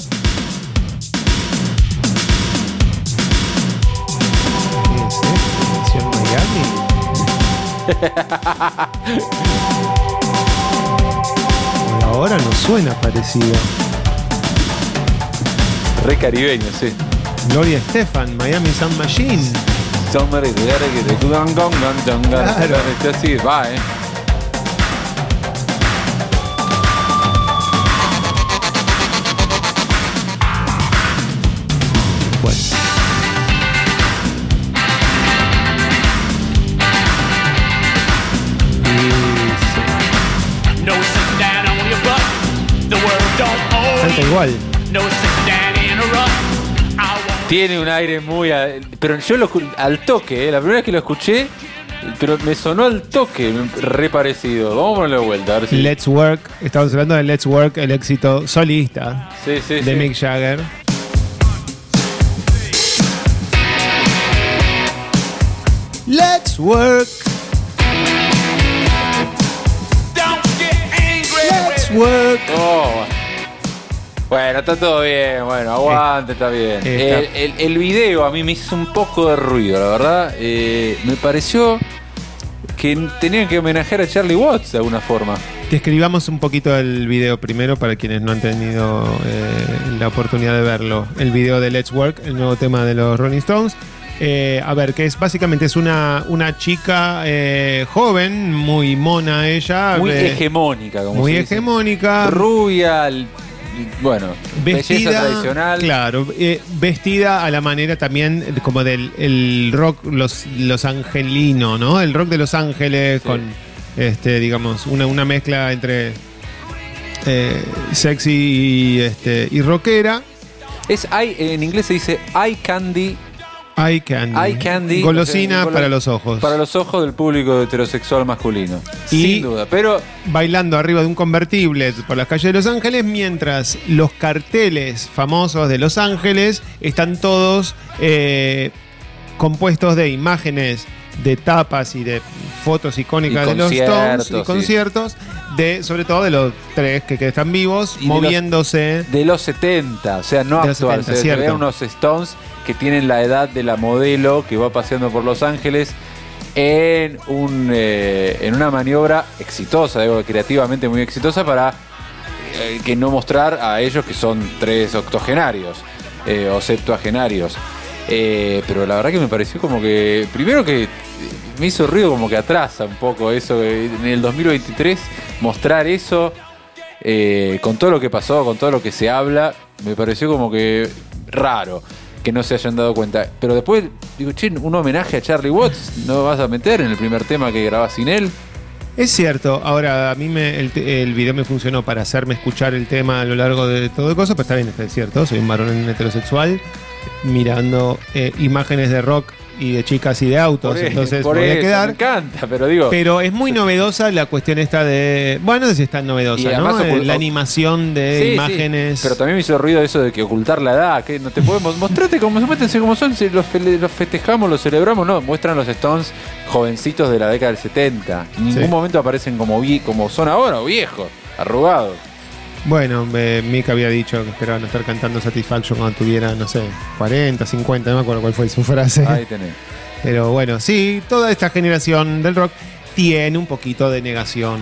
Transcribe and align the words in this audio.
Por 12.00 12.04
ahora 12.04 12.36
no 12.38 12.52
suena 12.66 12.92
parecido. 13.00 13.56
re 16.04 16.16
caribeño 16.16 16.66
sí 16.78 16.92
Gloria 17.48 17.78
Estefan, 17.78 18.36
Miami 18.36 18.70
Sound 18.70 18.96
Machine. 18.98 19.42
Claro. 22.28 22.76
Así 23.10 23.34
va, 23.36 23.68
eh. 23.68 23.76
Bueno. 32.42 32.81
I 44.18 44.24
won't 44.34 44.50
Tiene 47.48 47.78
un 47.80 47.88
aire 47.88 48.20
muy. 48.20 48.50
a- 48.50 48.68
pero 48.98 49.18
yo 49.18 49.36
lo 49.36 49.48
escu- 49.48 49.68
al 49.76 49.98
toque, 50.04 50.48
eh, 50.48 50.52
la 50.52 50.58
primera 50.58 50.76
vez 50.78 50.84
que 50.84 50.92
lo 50.92 50.98
escuché, 50.98 51.46
pero 52.18 52.36
me 52.44 52.54
sonó 52.54 52.84
al 52.84 53.02
toque, 53.02 53.52
re 53.80 54.08
parecido. 54.10 54.70
Vamos 54.76 54.92
a 54.92 54.94
ponerlo 54.96 55.20
de 55.20 55.26
vuelta, 55.26 55.56
a 55.56 55.58
ver 55.60 55.68
si. 55.68 55.76
Let's 55.82 56.06
Work. 56.08 56.40
Estamos 56.62 56.92
hablando 56.92 57.14
de 57.14 57.22
Let's 57.24 57.46
Work, 57.46 57.78
el 57.78 57.90
éxito 57.90 58.46
solista 58.48 59.30
sí, 59.44 59.60
sí, 59.66 59.74
de 59.76 59.82
sí. 59.84 59.94
Mick 59.94 60.14
Jagger. 60.14 60.60
Let's 66.06 66.58
Work. 66.58 67.08
don't 70.14 70.42
get 70.58 70.74
angry 71.00 71.46
Let's 71.50 71.90
Work. 71.90 72.40
Oh, 72.50 73.06
bueno, 74.32 74.58
está 74.60 74.76
todo 74.76 75.02
bien, 75.02 75.44
bueno, 75.44 75.72
aguante, 75.72 76.32
está 76.32 76.48
bien. 76.48 76.78
está- 76.78 77.18
El, 77.18 77.26
el- 77.36 77.54
el 77.58 77.78
video 77.78 78.24
a 78.24 78.30
mí 78.30 78.42
me 78.42 78.52
hizo 78.52 78.74
un 78.74 78.90
poco 78.92 79.28
de 79.28 79.36
ruido, 79.36 79.78
la 79.78 79.88
verdad. 79.90 80.34
Eh, 80.38 80.96
me 81.04 81.16
pareció 81.16 81.78
que 82.78 82.96
tenían 83.20 83.46
que 83.46 83.58
homenajear 83.58 84.00
a 84.00 84.06
Charlie 84.08 84.34
Watts 84.34 84.72
de 84.72 84.78
alguna 84.78 85.00
forma. 85.00 85.34
Describamos 85.70 86.28
un 86.28 86.38
poquito 86.38 86.74
el 86.76 87.06
video 87.08 87.38
primero 87.38 87.76
para 87.76 87.96
quienes 87.96 88.22
no 88.22 88.32
han 88.32 88.40
tenido 88.40 89.04
eh, 89.26 89.96
la 89.98 90.08
oportunidad 90.08 90.54
de 90.54 90.62
verlo. 90.62 91.06
El 91.18 91.30
video 91.30 91.60
de 91.60 91.70
Let's 91.70 91.92
Work, 91.92 92.22
el 92.24 92.34
nuevo 92.34 92.56
tema 92.56 92.84
de 92.86 92.94
los 92.94 93.18
Rolling 93.20 93.38
Stones. 93.38 93.76
Eh, 94.20 94.62
a 94.64 94.72
ver, 94.74 94.94
que 94.94 95.04
es 95.04 95.18
básicamente 95.18 95.66
es 95.66 95.76
una, 95.76 96.24
una 96.28 96.56
chica 96.56 97.22
eh, 97.26 97.84
joven, 97.92 98.54
muy 98.54 98.96
mona 98.96 99.48
ella. 99.48 99.96
Muy 99.98 100.10
eh, 100.10 100.32
hegemónica, 100.32 101.02
como 101.04 101.20
muy 101.20 101.32
se 101.32 101.38
dice. 101.40 101.54
hegemónica. 101.54 102.28
Rubia, 102.30 103.08
bueno, 104.00 104.28
belleza 104.64 105.10
tradicional. 105.10 105.80
Claro, 105.80 106.26
eh, 106.38 106.60
vestida 106.80 107.44
a 107.44 107.50
la 107.50 107.60
manera 107.60 107.96
también 107.96 108.44
como 108.62 108.84
del 108.84 109.12
el 109.18 109.70
rock 109.72 110.04
los, 110.04 110.46
los 110.58 110.84
angelino, 110.84 111.78
¿no? 111.78 112.00
El 112.00 112.14
rock 112.14 112.28
de 112.28 112.38
Los 112.38 112.54
Ángeles 112.54 113.22
Sí. 113.22 113.28
con, 113.28 113.40
este, 113.96 114.40
digamos, 114.40 114.86
una, 114.86 115.06
una 115.06 115.24
mezcla 115.24 115.72
entre 115.72 116.12
eh, 117.26 117.62
sexy 117.92 118.30
y, 118.30 119.00
este, 119.00 119.48
y 119.50 119.60
rockera. 119.62 120.22
Es 120.88 121.06
en 121.12 121.62
inglés 121.62 121.86
se 121.86 121.94
dice 121.94 122.18
eye 122.34 122.56
candy, 122.60 123.16
Eye 123.76 124.00
candy. 124.02 124.38
eye 124.38 124.58
candy. 124.58 125.02
Golosina 125.02 125.54
o 125.54 125.58
sea, 125.58 125.64
golo- 125.64 125.74
para 125.74 125.88
los 125.88 126.08
ojos. 126.08 126.40
Para 126.40 126.56
los 126.56 126.76
ojos 126.76 127.02
del 127.04 127.14
público 127.14 127.62
heterosexual 127.62 128.24
masculino. 128.26 128.80
Y- 129.10 129.22
Sin 129.22 129.42
duda. 129.42 129.66
Pero 129.70 130.00
bailando 130.26 130.76
arriba 130.78 131.00
de 131.00 131.06
un 131.06 131.14
convertible 131.14 131.92
por 132.06 132.16
las 132.16 132.26
calles 132.28 132.44
de 132.44 132.52
Los 132.52 132.66
Ángeles, 132.66 133.04
mientras 133.04 133.78
los 133.88 134.12
carteles 134.12 135.08
famosos 135.12 135.68
de 135.68 135.78
Los 135.78 135.98
Ángeles 135.98 136.62
están 136.80 137.20
todos 137.20 137.74
eh, 138.00 138.70
compuestos 139.38 139.96
de 139.96 140.10
imágenes 140.10 140.86
de 141.24 141.36
tapas 141.36 141.94
y 141.94 142.04
de 142.04 142.22
fotos 142.64 142.96
icónicas 142.98 143.46
Y 143.46 143.50
de 143.50 143.54
los 143.56 143.72
Stones 143.72 144.30
y 144.30 144.42
conciertos, 144.44 145.16
de, 145.56 145.82
sobre 145.82 146.04
todo 146.04 146.22
de 146.24 146.30
los 146.30 146.52
tres 146.74 147.02
que, 147.04 147.18
que 147.18 147.28
están 147.28 147.50
vivos, 147.52 147.96
Y 148.00 148.02
de 148.02 148.08
los- 148.08 148.22
moviéndose. 148.22 149.04
de 149.10 149.24
los 149.24 149.42
70, 149.42 150.18
o 150.18 150.22
sea, 150.22 150.44
no 150.44 150.60
actual. 150.60 151.00
70, 151.04 151.04
se 151.14 151.16
cierto. 151.22 151.40
vean 151.42 151.54
unos 151.56 151.82
Stones 151.82 152.36
que 152.66 152.74
tienen 152.74 153.08
la 153.08 153.22
edad 153.22 153.48
de 153.48 153.62
la 153.62 153.76
modelo 153.76 154.44
que 154.48 154.56
va 154.56 154.70
paseando 154.70 155.10
por 155.10 155.24
Los 155.24 155.42
Ángeles 155.42 155.90
en, 156.54 157.18
un, 157.28 157.70
eh, 157.72 158.38
en 158.42 158.54
una 158.54 158.70
maniobra 158.70 159.24
exitosa, 159.40 160.02
digo, 160.02 160.22
creativamente 160.22 160.88
muy 160.88 161.00
exitosa 161.00 161.44
para 161.44 161.74
eh, 162.60 162.80
que 162.84 162.94
no 162.94 163.10
mostrar 163.10 163.58
a 163.62 163.80
ellos 163.80 164.04
que 164.04 164.14
son 164.14 164.40
tres 164.60 164.94
octogenarios 164.94 165.78
eh, 166.26 166.48
o 166.52 166.60
septuagenarios. 166.60 167.56
Pero 168.06 168.84
la 168.84 168.96
verdad 168.96 169.10
que 169.10 169.18
me 169.20 169.28
pareció 169.28 169.60
como 169.60 169.80
que, 169.80 170.26
primero 170.32 170.64
que 170.64 170.86
me 171.58 171.66
hizo 171.66 171.86
ruido 171.86 172.10
como 172.10 172.28
que 172.28 172.36
atrasa 172.36 172.84
un 172.84 172.96
poco 172.96 173.30
eso, 173.30 173.62
en 173.62 174.04
el 174.04 174.20
2023 174.20 174.98
mostrar 175.42 175.86
eso 175.86 176.32
eh, 177.02 177.58
con 177.60 177.76
todo 177.76 177.90
lo 177.90 178.00
que 178.00 178.08
pasó, 178.08 178.44
con 178.44 178.56
todo 178.56 178.70
lo 178.70 178.80
que 178.80 178.92
se 178.92 179.10
habla, 179.10 179.52
me 179.84 179.96
pareció 179.96 180.28
como 180.28 180.50
que 180.50 180.88
raro 181.26 181.82
que 182.22 182.30
no 182.30 182.44
se 182.44 182.54
hayan 182.54 182.76
dado 182.76 182.94
cuenta. 182.94 183.28
Pero 183.40 183.54
después 183.54 183.84
digo, 184.16 184.32
che, 184.32 184.48
un 184.48 184.74
homenaje 184.74 185.16
a 185.16 185.20
Charlie 185.20 185.50
Watts, 185.50 186.06
¿no 186.06 186.24
vas 186.24 186.38
a 186.38 186.46
meter 186.46 186.80
en 186.80 186.92
el 186.92 186.96
primer 186.96 187.24
tema 187.24 187.50
que 187.50 187.64
grabás 187.64 187.94
sin 187.94 188.08
él? 188.08 188.30
Es 188.96 189.10
cierto, 189.10 189.60
ahora 189.64 190.10
a 190.10 190.14
mí 190.14 190.26
el, 190.36 191.14
video 191.14 191.34
me 191.34 191.44
funcionó 191.44 191.82
para 191.82 192.02
hacerme 192.02 192.34
escuchar 192.34 192.74
el 192.74 192.86
tema 192.86 193.22
a 193.22 193.24
lo 193.24 193.34
largo 193.34 193.66
de 193.66 193.88
todo 193.88 194.10
el 194.10 194.16
coso, 194.16 194.36
pero 194.36 194.42
está 194.42 194.54
bien, 194.54 194.72
es 194.78 194.92
cierto, 194.92 195.24
soy 195.26 195.38
un 195.38 195.48
varón 195.48 195.88
heterosexual 195.88 196.60
mirando 197.24 197.98
eh, 198.14 198.32
imágenes 198.38 198.90
de 198.90 199.00
rock 199.00 199.32
y 199.60 199.72
de 199.72 199.84
chicas 199.84 200.20
y 200.22 200.26
de 200.30 200.38
autos, 200.38 200.74
Por, 200.74 200.82
e- 200.84 200.86
entonces 200.88 201.22
por 201.22 201.38
eso, 201.38 201.54
me 201.54 201.60
quedar. 201.60 201.90
encanta, 201.90 202.46
pero 202.48 202.66
digo, 202.66 202.88
Pero 202.90 203.20
es 203.20 203.32
muy 203.32 203.52
novedosa 203.52 204.10
la 204.10 204.26
cuestión 204.26 204.58
esta 204.58 204.82
de. 204.84 205.38
Bueno, 205.42 205.66
no 205.66 205.70
sé 205.70 205.76
si 205.76 205.82
es 205.84 205.90
tan 205.90 206.06
novedosa, 206.06 206.50
¿no? 206.58 206.78
ocult- 206.78 207.02
la 207.04 207.14
animación 207.14 207.94
de 207.94 208.18
Sí, 208.20 208.28
sí, 208.28 208.34
imágenes. 208.34 209.00
Pero 209.02 209.16
también 209.16 209.36
me 209.36 209.40
hizo 209.40 209.56
ruido 209.58 209.82
eso 209.82 210.00
de 210.02 210.10
que 210.12 210.22
ocultar 210.22 210.60
la 210.60 210.72
edad, 210.72 211.04
que 211.04 211.18
no 211.18 211.30
te 211.30 211.42
podemos. 211.42 211.76
Mostrate 211.78 212.18
como 212.18 212.40
como 212.42 212.96
son, 212.96 213.14
si 213.14 213.28
los, 213.30 213.46
fe- 213.46 213.78
los 213.78 213.90
festejamos, 213.92 214.48
los 214.50 214.60
celebramos, 214.62 215.06
no. 215.06 215.20
Muestran 215.20 215.56
los 215.56 215.68
Stones 215.68 216.12
jovencitos 216.48 217.10
de 217.10 217.18
la 217.18 217.28
década 217.28 217.52
del 217.52 217.60
70. 217.60 218.26
En 218.38 218.46
ningún 218.46 218.62
Sí. 218.64 218.68
momento 218.68 218.98
aparecen 218.98 219.36
como, 219.38 219.60
vi- 219.60 219.80
como 219.80 220.08
son 220.08 220.28
ahora, 220.28 220.60
o 220.60 220.64
viejos, 220.64 221.08
arrugados. 221.38 221.96
Bueno, 222.64 223.08
eh, 223.14 223.42
Mick 223.44 223.68
había 223.70 223.88
dicho 223.88 224.22
que 224.22 224.30
esperaba 224.30 224.58
no 224.60 224.66
estar 224.66 224.84
cantando 224.84 225.20
Satisfaction 225.20 225.78
cuando 225.78 225.98
tuviera, 225.98 226.34
no 226.34 226.46
sé, 226.46 226.62
40, 226.98 227.44
50, 227.44 227.90
no 227.90 227.96
me 227.96 228.02
acuerdo 228.02 228.20
cuál 228.22 228.34
fue 228.34 228.48
su 228.48 228.62
frase. 228.62 229.04
Ahí 229.06 229.26
tenés. 229.26 229.50
Pero 230.02 230.30
bueno, 230.30 230.60
sí, 230.60 231.02
toda 231.08 231.30
esta 231.32 231.50
generación 231.50 232.22
del 232.22 232.34
rock 232.36 232.52
tiene 232.94 233.36
un 233.38 233.46
poquito 233.46 233.90
de 233.90 234.00
negación. 234.02 234.60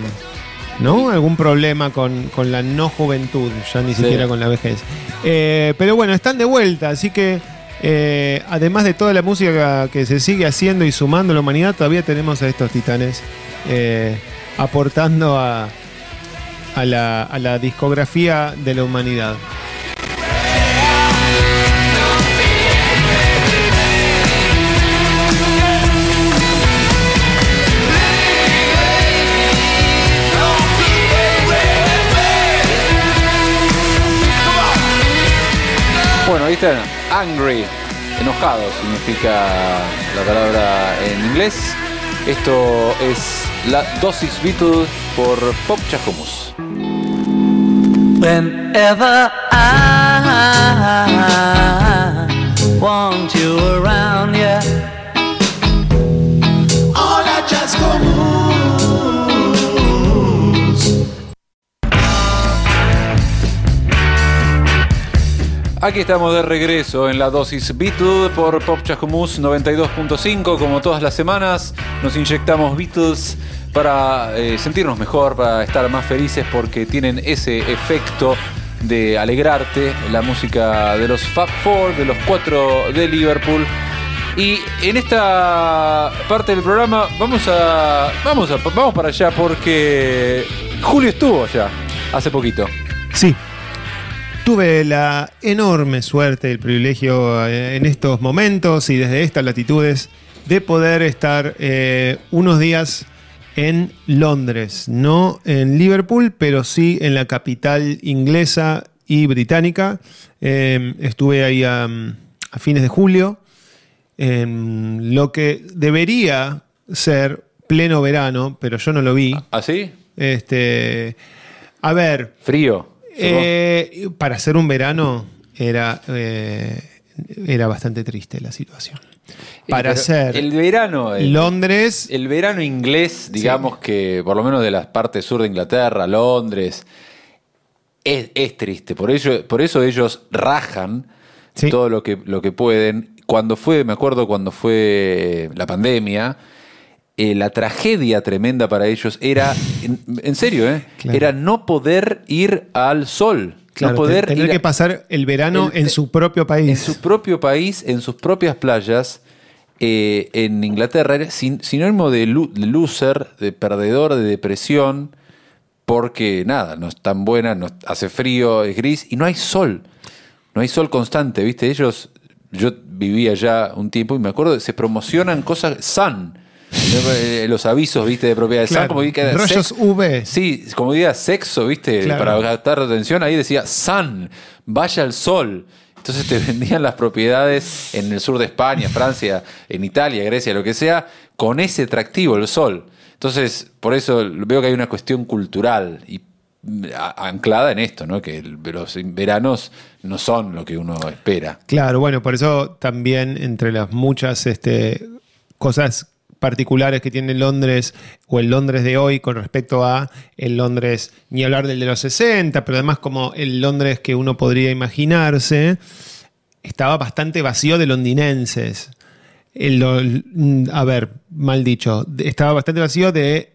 ¿No? 0.79 1.11
Algún 1.11 1.35
problema 1.35 1.91
con, 1.91 2.23
con 2.33 2.51
la 2.51 2.63
no 2.63 2.89
juventud, 2.89 3.51
ya 3.71 3.81
ni 3.81 3.93
Sí. 3.93 4.01
siquiera 4.01 4.27
con 4.27 4.39
la 4.39 4.47
vejez. 4.47 4.79
Eh, 5.23 5.75
pero 5.77 5.95
bueno, 5.95 6.13
están 6.13 6.39
de 6.39 6.45
vuelta, 6.45 6.89
así 6.89 7.11
que 7.11 7.39
eh, 7.83 8.41
además 8.49 8.83
de 8.83 8.95
toda 8.95 9.13
la 9.13 9.21
música 9.21 9.89
que 9.93 10.07
se 10.07 10.19
sigue 10.19 10.47
haciendo 10.47 10.83
y 10.85 10.91
sumando 10.91 11.33
a 11.33 11.35
la 11.35 11.41
humanidad, 11.41 11.75
todavía 11.75 12.01
tenemos 12.01 12.41
a 12.41 12.47
estos 12.47 12.71
titanes 12.71 13.21
eh, 13.69 14.17
aportando 14.57 15.37
a, 15.37 15.67
a 16.75 16.85
la, 16.85 17.23
a 17.23 17.39
la 17.39 17.59
discografía 17.59 18.53
de 18.57 18.75
la 18.75 18.83
humanidad. 18.83 19.35
Bueno, 36.27 36.45
ahí. 36.45 36.57
Angry. 37.11 37.65
Enojado 38.21 38.61
significa 38.79 39.47
la 40.15 40.23
palabra 40.25 40.95
en 41.05 41.25
inglés. 41.25 41.75
Esto 42.27 42.95
es 43.01 43.45
la 43.67 43.83
dosis 43.99 44.39
Beatle 44.43 44.85
por 45.15 45.37
Pop 45.67 45.79
Chacomus. 45.89 46.53
Whenever 48.19 49.31
I 49.51 50.11
want 52.79 53.33
you 53.33 53.57
around, 53.57 54.35
yeah. 54.35 54.80
Aquí 65.83 66.01
estamos 66.01 66.31
de 66.35 66.43
regreso 66.43 67.09
en 67.09 67.17
la 67.17 67.31
dosis 67.31 67.75
Beatle 67.75 68.29
por 68.35 68.63
Pop 68.63 68.83
Chacomus 68.83 69.41
92.5. 69.41 70.59
Como 70.59 70.79
todas 70.79 71.01
las 71.01 71.15
semanas, 71.15 71.73
nos 72.03 72.15
inyectamos 72.15 72.77
Beatles 72.77 73.35
para 73.73 74.37
eh, 74.37 74.59
sentirnos 74.59 74.99
mejor, 74.99 75.35
para 75.35 75.63
estar 75.63 75.89
más 75.89 76.05
felices 76.05 76.45
porque 76.51 76.85
tienen 76.85 77.19
ese 77.25 77.57
efecto 77.71 78.35
de 78.81 79.17
alegrarte. 79.17 79.91
La 80.11 80.21
música 80.21 80.95
de 80.97 81.07
los 81.07 81.23
Fab 81.23 81.49
Four, 81.63 81.95
de 81.95 82.05
los 82.05 82.17
cuatro 82.27 82.91
de 82.93 83.07
Liverpool. 83.07 83.65
Y 84.37 84.59
en 84.83 84.97
esta 84.97 86.11
parte 86.29 86.53
del 86.53 86.63
programa 86.63 87.07
vamos 87.19 87.47
a 87.47 88.11
vamos 88.23 88.51
a 88.51 88.57
vamos 88.57 88.93
para 88.93 89.07
allá 89.07 89.31
porque 89.31 90.45
Julio 90.83 91.09
estuvo 91.09 91.45
allá 91.45 91.69
hace 92.13 92.29
poquito. 92.29 92.67
Sí. 93.13 93.35
Tuve 94.45 94.83
la 94.83 95.31
enorme 95.41 96.01
suerte, 96.01 96.51
el 96.51 96.59
privilegio 96.59 97.45
eh, 97.47 97.75
en 97.75 97.85
estos 97.85 98.21
momentos 98.21 98.89
y 98.89 98.97
desde 98.97 99.21
estas 99.21 99.45
latitudes 99.45 100.09
de 100.47 100.61
poder 100.61 101.03
estar 101.03 101.55
eh, 101.59 102.17
unos 102.31 102.59
días 102.59 103.05
en 103.55 103.93
Londres, 104.07 104.89
no 104.89 105.39
en 105.45 105.77
Liverpool, 105.77 106.33
pero 106.35 106.63
sí 106.63 106.97
en 107.01 107.13
la 107.13 107.25
capital 107.25 107.99
inglesa 108.01 108.83
y 109.05 109.27
británica. 109.27 109.99
Eh, 110.41 110.95
estuve 110.99 111.43
ahí 111.43 111.63
a, 111.63 111.83
a 111.83 112.59
fines 112.59 112.81
de 112.81 112.89
julio, 112.89 113.39
en 114.17 115.13
lo 115.15 115.31
que 115.31 115.63
debería 115.73 116.63
ser 116.91 117.43
pleno 117.67 118.01
verano, 118.01 118.57
pero 118.59 118.77
yo 118.77 118.91
no 118.91 119.01
lo 119.01 119.13
vi. 119.13 119.35
¿Así? 119.51 119.91
Este, 120.17 121.15
a 121.81 121.93
ver, 121.93 122.33
Frío. 122.41 122.91
Eh, 123.17 124.09
para 124.17 124.35
hacer 124.35 124.57
un 124.57 124.67
verano 124.67 125.25
era, 125.55 126.01
eh, 126.07 126.79
era 127.47 127.67
bastante 127.67 128.03
triste 128.03 128.39
la 128.41 128.51
situación. 128.51 128.99
Para 129.67 129.89
Pero 129.89 129.93
hacer 129.93 130.35
el 130.35 130.51
verano 130.51 131.15
el, 131.15 131.31
Londres, 131.31 132.07
el 132.09 132.27
verano 132.27 132.61
inglés, 132.61 133.29
digamos 133.31 133.77
que 133.77 134.21
por 134.25 134.35
lo 134.35 134.43
menos 134.43 134.61
de 134.61 134.71
las 134.71 134.87
partes 134.87 135.23
sur 135.23 135.41
de 135.41 135.47
Inglaterra, 135.47 136.05
Londres, 136.07 136.85
es, 138.03 138.31
es 138.33 138.57
triste. 138.57 138.95
Por 138.95 139.11
ello, 139.11 139.47
por 139.47 139.61
eso 139.61 139.83
ellos 139.83 140.23
rajan 140.31 141.07
Sí. 141.53 141.69
todo 141.69 141.89
lo 141.89 142.01
que, 142.01 142.17
lo 142.25 142.41
que 142.41 142.51
pueden. 142.51 143.15
Cuando 143.25 143.55
fue, 143.55 143.83
me 143.83 143.93
acuerdo 143.93 144.25
cuando 144.27 144.51
fue 144.51 145.49
la 145.55 145.65
pandemia, 145.65 146.37
eh, 147.17 147.35
la 147.35 147.49
tragedia 147.49 148.21
tremenda 148.21 148.67
para 148.67 148.87
ellos 148.87 149.17
era, 149.21 149.53
en, 149.83 149.99
en 150.23 150.35
serio, 150.35 150.69
¿eh? 150.69 150.85
Claro. 150.97 151.15
era 151.17 151.31
no 151.33 151.65
poder 151.65 152.21
ir 152.27 152.69
al 152.73 153.05
sol. 153.07 153.55
claro, 153.73 153.93
no 153.93 153.97
poder 153.97 154.25
te- 154.25 154.33
tener 154.33 154.45
ir 154.45 154.51
que 154.51 154.59
pasar 154.59 155.05
el 155.09 155.25
verano 155.25 155.69
el- 155.73 155.81
en 155.83 155.89
su 155.89 156.09
propio 156.09 156.47
país. 156.47 156.69
en 156.69 156.77
su 156.77 156.99
propio 157.01 157.39
país, 157.39 157.83
en 157.87 158.01
sus 158.01 158.15
propias 158.15 158.55
playas, 158.55 159.21
eh, 159.79 160.29
en 160.33 160.63
Inglaterra, 160.63 161.15
era 161.15 161.31
sin- 161.31 161.61
sinónimo 161.63 162.11
de, 162.11 162.25
loser, 162.27 163.27
de 163.39 163.51
perdedor, 163.51 164.13
de 164.15 164.23
depresión, 164.23 165.15
porque 165.85 166.43
nada, 166.45 166.75
no 166.75 166.87
es 166.87 166.95
tan 166.95 167.25
buena, 167.25 167.55
no, 167.55 167.67
hace 167.85 168.07
frío, 168.09 168.63
es 168.63 168.75
gris 168.77 169.07
y 169.09 169.15
no 169.15 169.25
hay 169.25 169.35
sol. 169.35 169.81
No 170.53 170.61
hay 170.61 170.67
sol 170.67 170.89
constante, 170.89 171.43
¿viste? 171.43 171.69
Ellos, 171.69 172.09
yo 172.51 172.71
vivía 172.85 173.33
ya 173.33 173.71
un 173.75 173.89
tiempo 173.89 174.15
y 174.15 174.19
me 174.19 174.29
acuerdo, 174.29 174.59
se 174.59 174.73
promocionan 174.73 175.41
cosas, 175.41 175.83
sun. 175.83 176.37
Eh, 176.71 177.45
Los 177.49 177.65
avisos, 177.65 178.05
viste, 178.05 178.27
de 178.27 178.35
propiedad 178.35 178.63
de 178.63 178.67
Claro, 178.69 178.87
como 178.87 179.01
vi 179.01 179.11
que 179.11 179.21
era 179.21 179.47
sex- 179.47 179.73
UV. 179.77 180.25
Sí, 180.25 180.65
como 180.75 180.93
diga 180.93 181.13
sexo, 181.13 181.67
¿viste? 181.67 182.01
Claro. 182.01 182.23
Para 182.23 182.41
captar 182.41 182.79
atención, 182.79 183.23
ahí 183.23 183.35
decía 183.35 183.65
sun, 183.65 184.29
vaya 184.65 185.03
al 185.03 185.13
sol. 185.13 185.65
Entonces 185.97 186.27
te 186.27 186.39
vendían 186.51 186.81
las 186.81 186.95
propiedades 186.95 187.93
en 187.93 188.11
el 188.11 188.19
sur 188.19 188.37
de 188.37 188.45
España, 188.45 188.89
Francia, 188.89 189.43
en 189.69 189.83
Italia, 189.83 190.23
Grecia, 190.23 190.53
lo 190.53 190.63
que 190.63 190.73
sea, 190.73 191.07
con 191.35 191.59
ese 191.59 191.83
atractivo, 191.83 192.37
el 192.37 192.47
sol. 192.47 192.85
Entonces, 193.13 193.69
por 193.79 193.93
eso 193.93 194.27
veo 194.33 194.61
que 194.61 194.67
hay 194.67 194.73
una 194.73 194.89
cuestión 194.89 195.25
cultural 195.25 196.03
y 196.07 196.21
mm, 196.63 196.85
anclada 197.17 197.71
en 197.71 197.77
esto, 197.79 198.07
¿no? 198.07 198.19
Que 198.21 198.39
el- 198.39 198.57
los 198.63 198.97
veranos 199.03 199.71
no 200.03 200.17
son 200.17 200.55
lo 200.55 200.65
que 200.65 200.75
uno 200.77 200.97
espera. 201.09 201.59
Claro, 201.67 201.99
bueno, 201.99 202.23
por 202.23 202.33
eso 202.33 202.77
también 202.79 203.37
entre 203.39 203.71
las 203.71 203.91
muchas 203.91 204.47
este, 204.47 205.05
cosas 205.59 206.07
particulares 206.41 207.01
que 207.01 207.11
tiene 207.11 207.35
Londres 207.35 207.93
o 208.25 208.39
el 208.39 208.49
Londres 208.49 208.83
de 208.83 208.97
hoy 208.97 209.19
con 209.19 209.35
respecto 209.35 209.85
a 209.85 210.09
el 210.37 210.57
Londres, 210.57 211.13
ni 211.29 211.43
hablar 211.43 211.67
del 211.67 211.79
de 211.79 211.85
los 211.85 211.99
60, 211.99 212.65
pero 212.65 212.79
además 212.79 212.97
como 212.97 213.31
el 213.35 213.61
Londres 213.61 213.99
que 213.99 214.15
uno 214.15 214.37
podría 214.37 214.71
imaginarse, 214.71 215.77
estaba 216.63 216.97
bastante 216.97 217.43
vacío 217.43 217.77
de 217.77 217.85
londinenses. 217.85 218.89
Mm, 219.53 220.63
a 220.73 220.83
ver, 220.83 221.09
mal 221.29 221.63
dicho, 221.63 222.07
estaba 222.17 222.53
bastante 222.53 222.81
vacío 222.81 223.11
de 223.11 223.53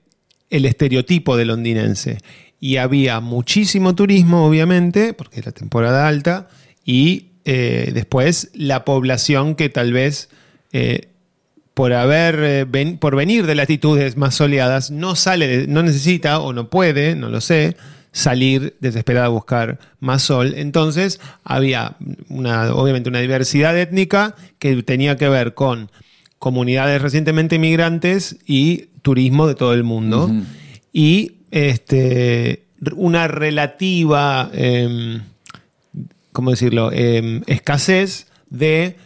el 0.49 0.65
estereotipo 0.65 1.37
de 1.37 1.45
londinense. 1.45 2.19
Y 2.61 2.77
había 2.77 3.19
muchísimo 3.19 3.97
turismo, 3.97 4.47
obviamente, 4.47 5.13
porque 5.13 5.41
es 5.41 5.47
la 5.47 5.53
temporada 5.53 6.07
alta, 6.07 6.49
y 6.85 7.31
eh, 7.45 7.91
después 7.93 8.51
la 8.55 8.85
población 8.85 9.57
que 9.57 9.71
tal 9.71 9.93
vez 9.93 10.29
eh, 10.73 11.09
por 11.77 11.93
haber 11.93 12.35
eh, 12.43 12.65
ven- 12.67 12.97
por 12.97 13.15
venir 13.17 13.45
de 13.45 13.55
latitudes 13.55 14.17
más 14.17 14.35
soleadas 14.35 14.91
no 14.91 15.15
sale, 15.15 15.67
no 15.67 15.83
necesita 15.83 16.41
o 16.41 16.55
no 16.55 16.71
puede, 16.71 17.15
no 17.15 17.29
lo 17.29 17.43
sé, 17.43 17.77
salir 18.13 18.77
desesperada 18.81 19.27
a 19.27 19.29
buscar 19.29 19.79
más 20.01 20.23
sol. 20.23 20.55
Entonces 20.57 21.21
había 21.45 21.97
una, 22.31 22.73
obviamente 22.75 23.11
una 23.11 23.21
diversidad 23.21 23.77
étnica 23.79 24.35
que 24.59 24.83
tenía 24.85 25.19
que 25.19 25.29
ver 25.29 25.53
con 25.53 25.91
comunidades 26.39 27.03
recientemente 27.03 27.59
migrantes 27.59 28.39
y 28.47 28.87
turismo 29.03 29.47
de 29.47 29.55
todo 29.55 29.75
el 29.75 29.85
mundo. 29.85 30.31
Y 30.95 31.33
este, 31.51 32.63
una 32.95 33.29
relativa, 33.29 34.51
em, 34.55 35.21
¿cómo 36.33 36.53
decirlo?, 36.53 36.91
Em, 36.91 37.43
escasez 37.47 38.29
de 38.49 38.97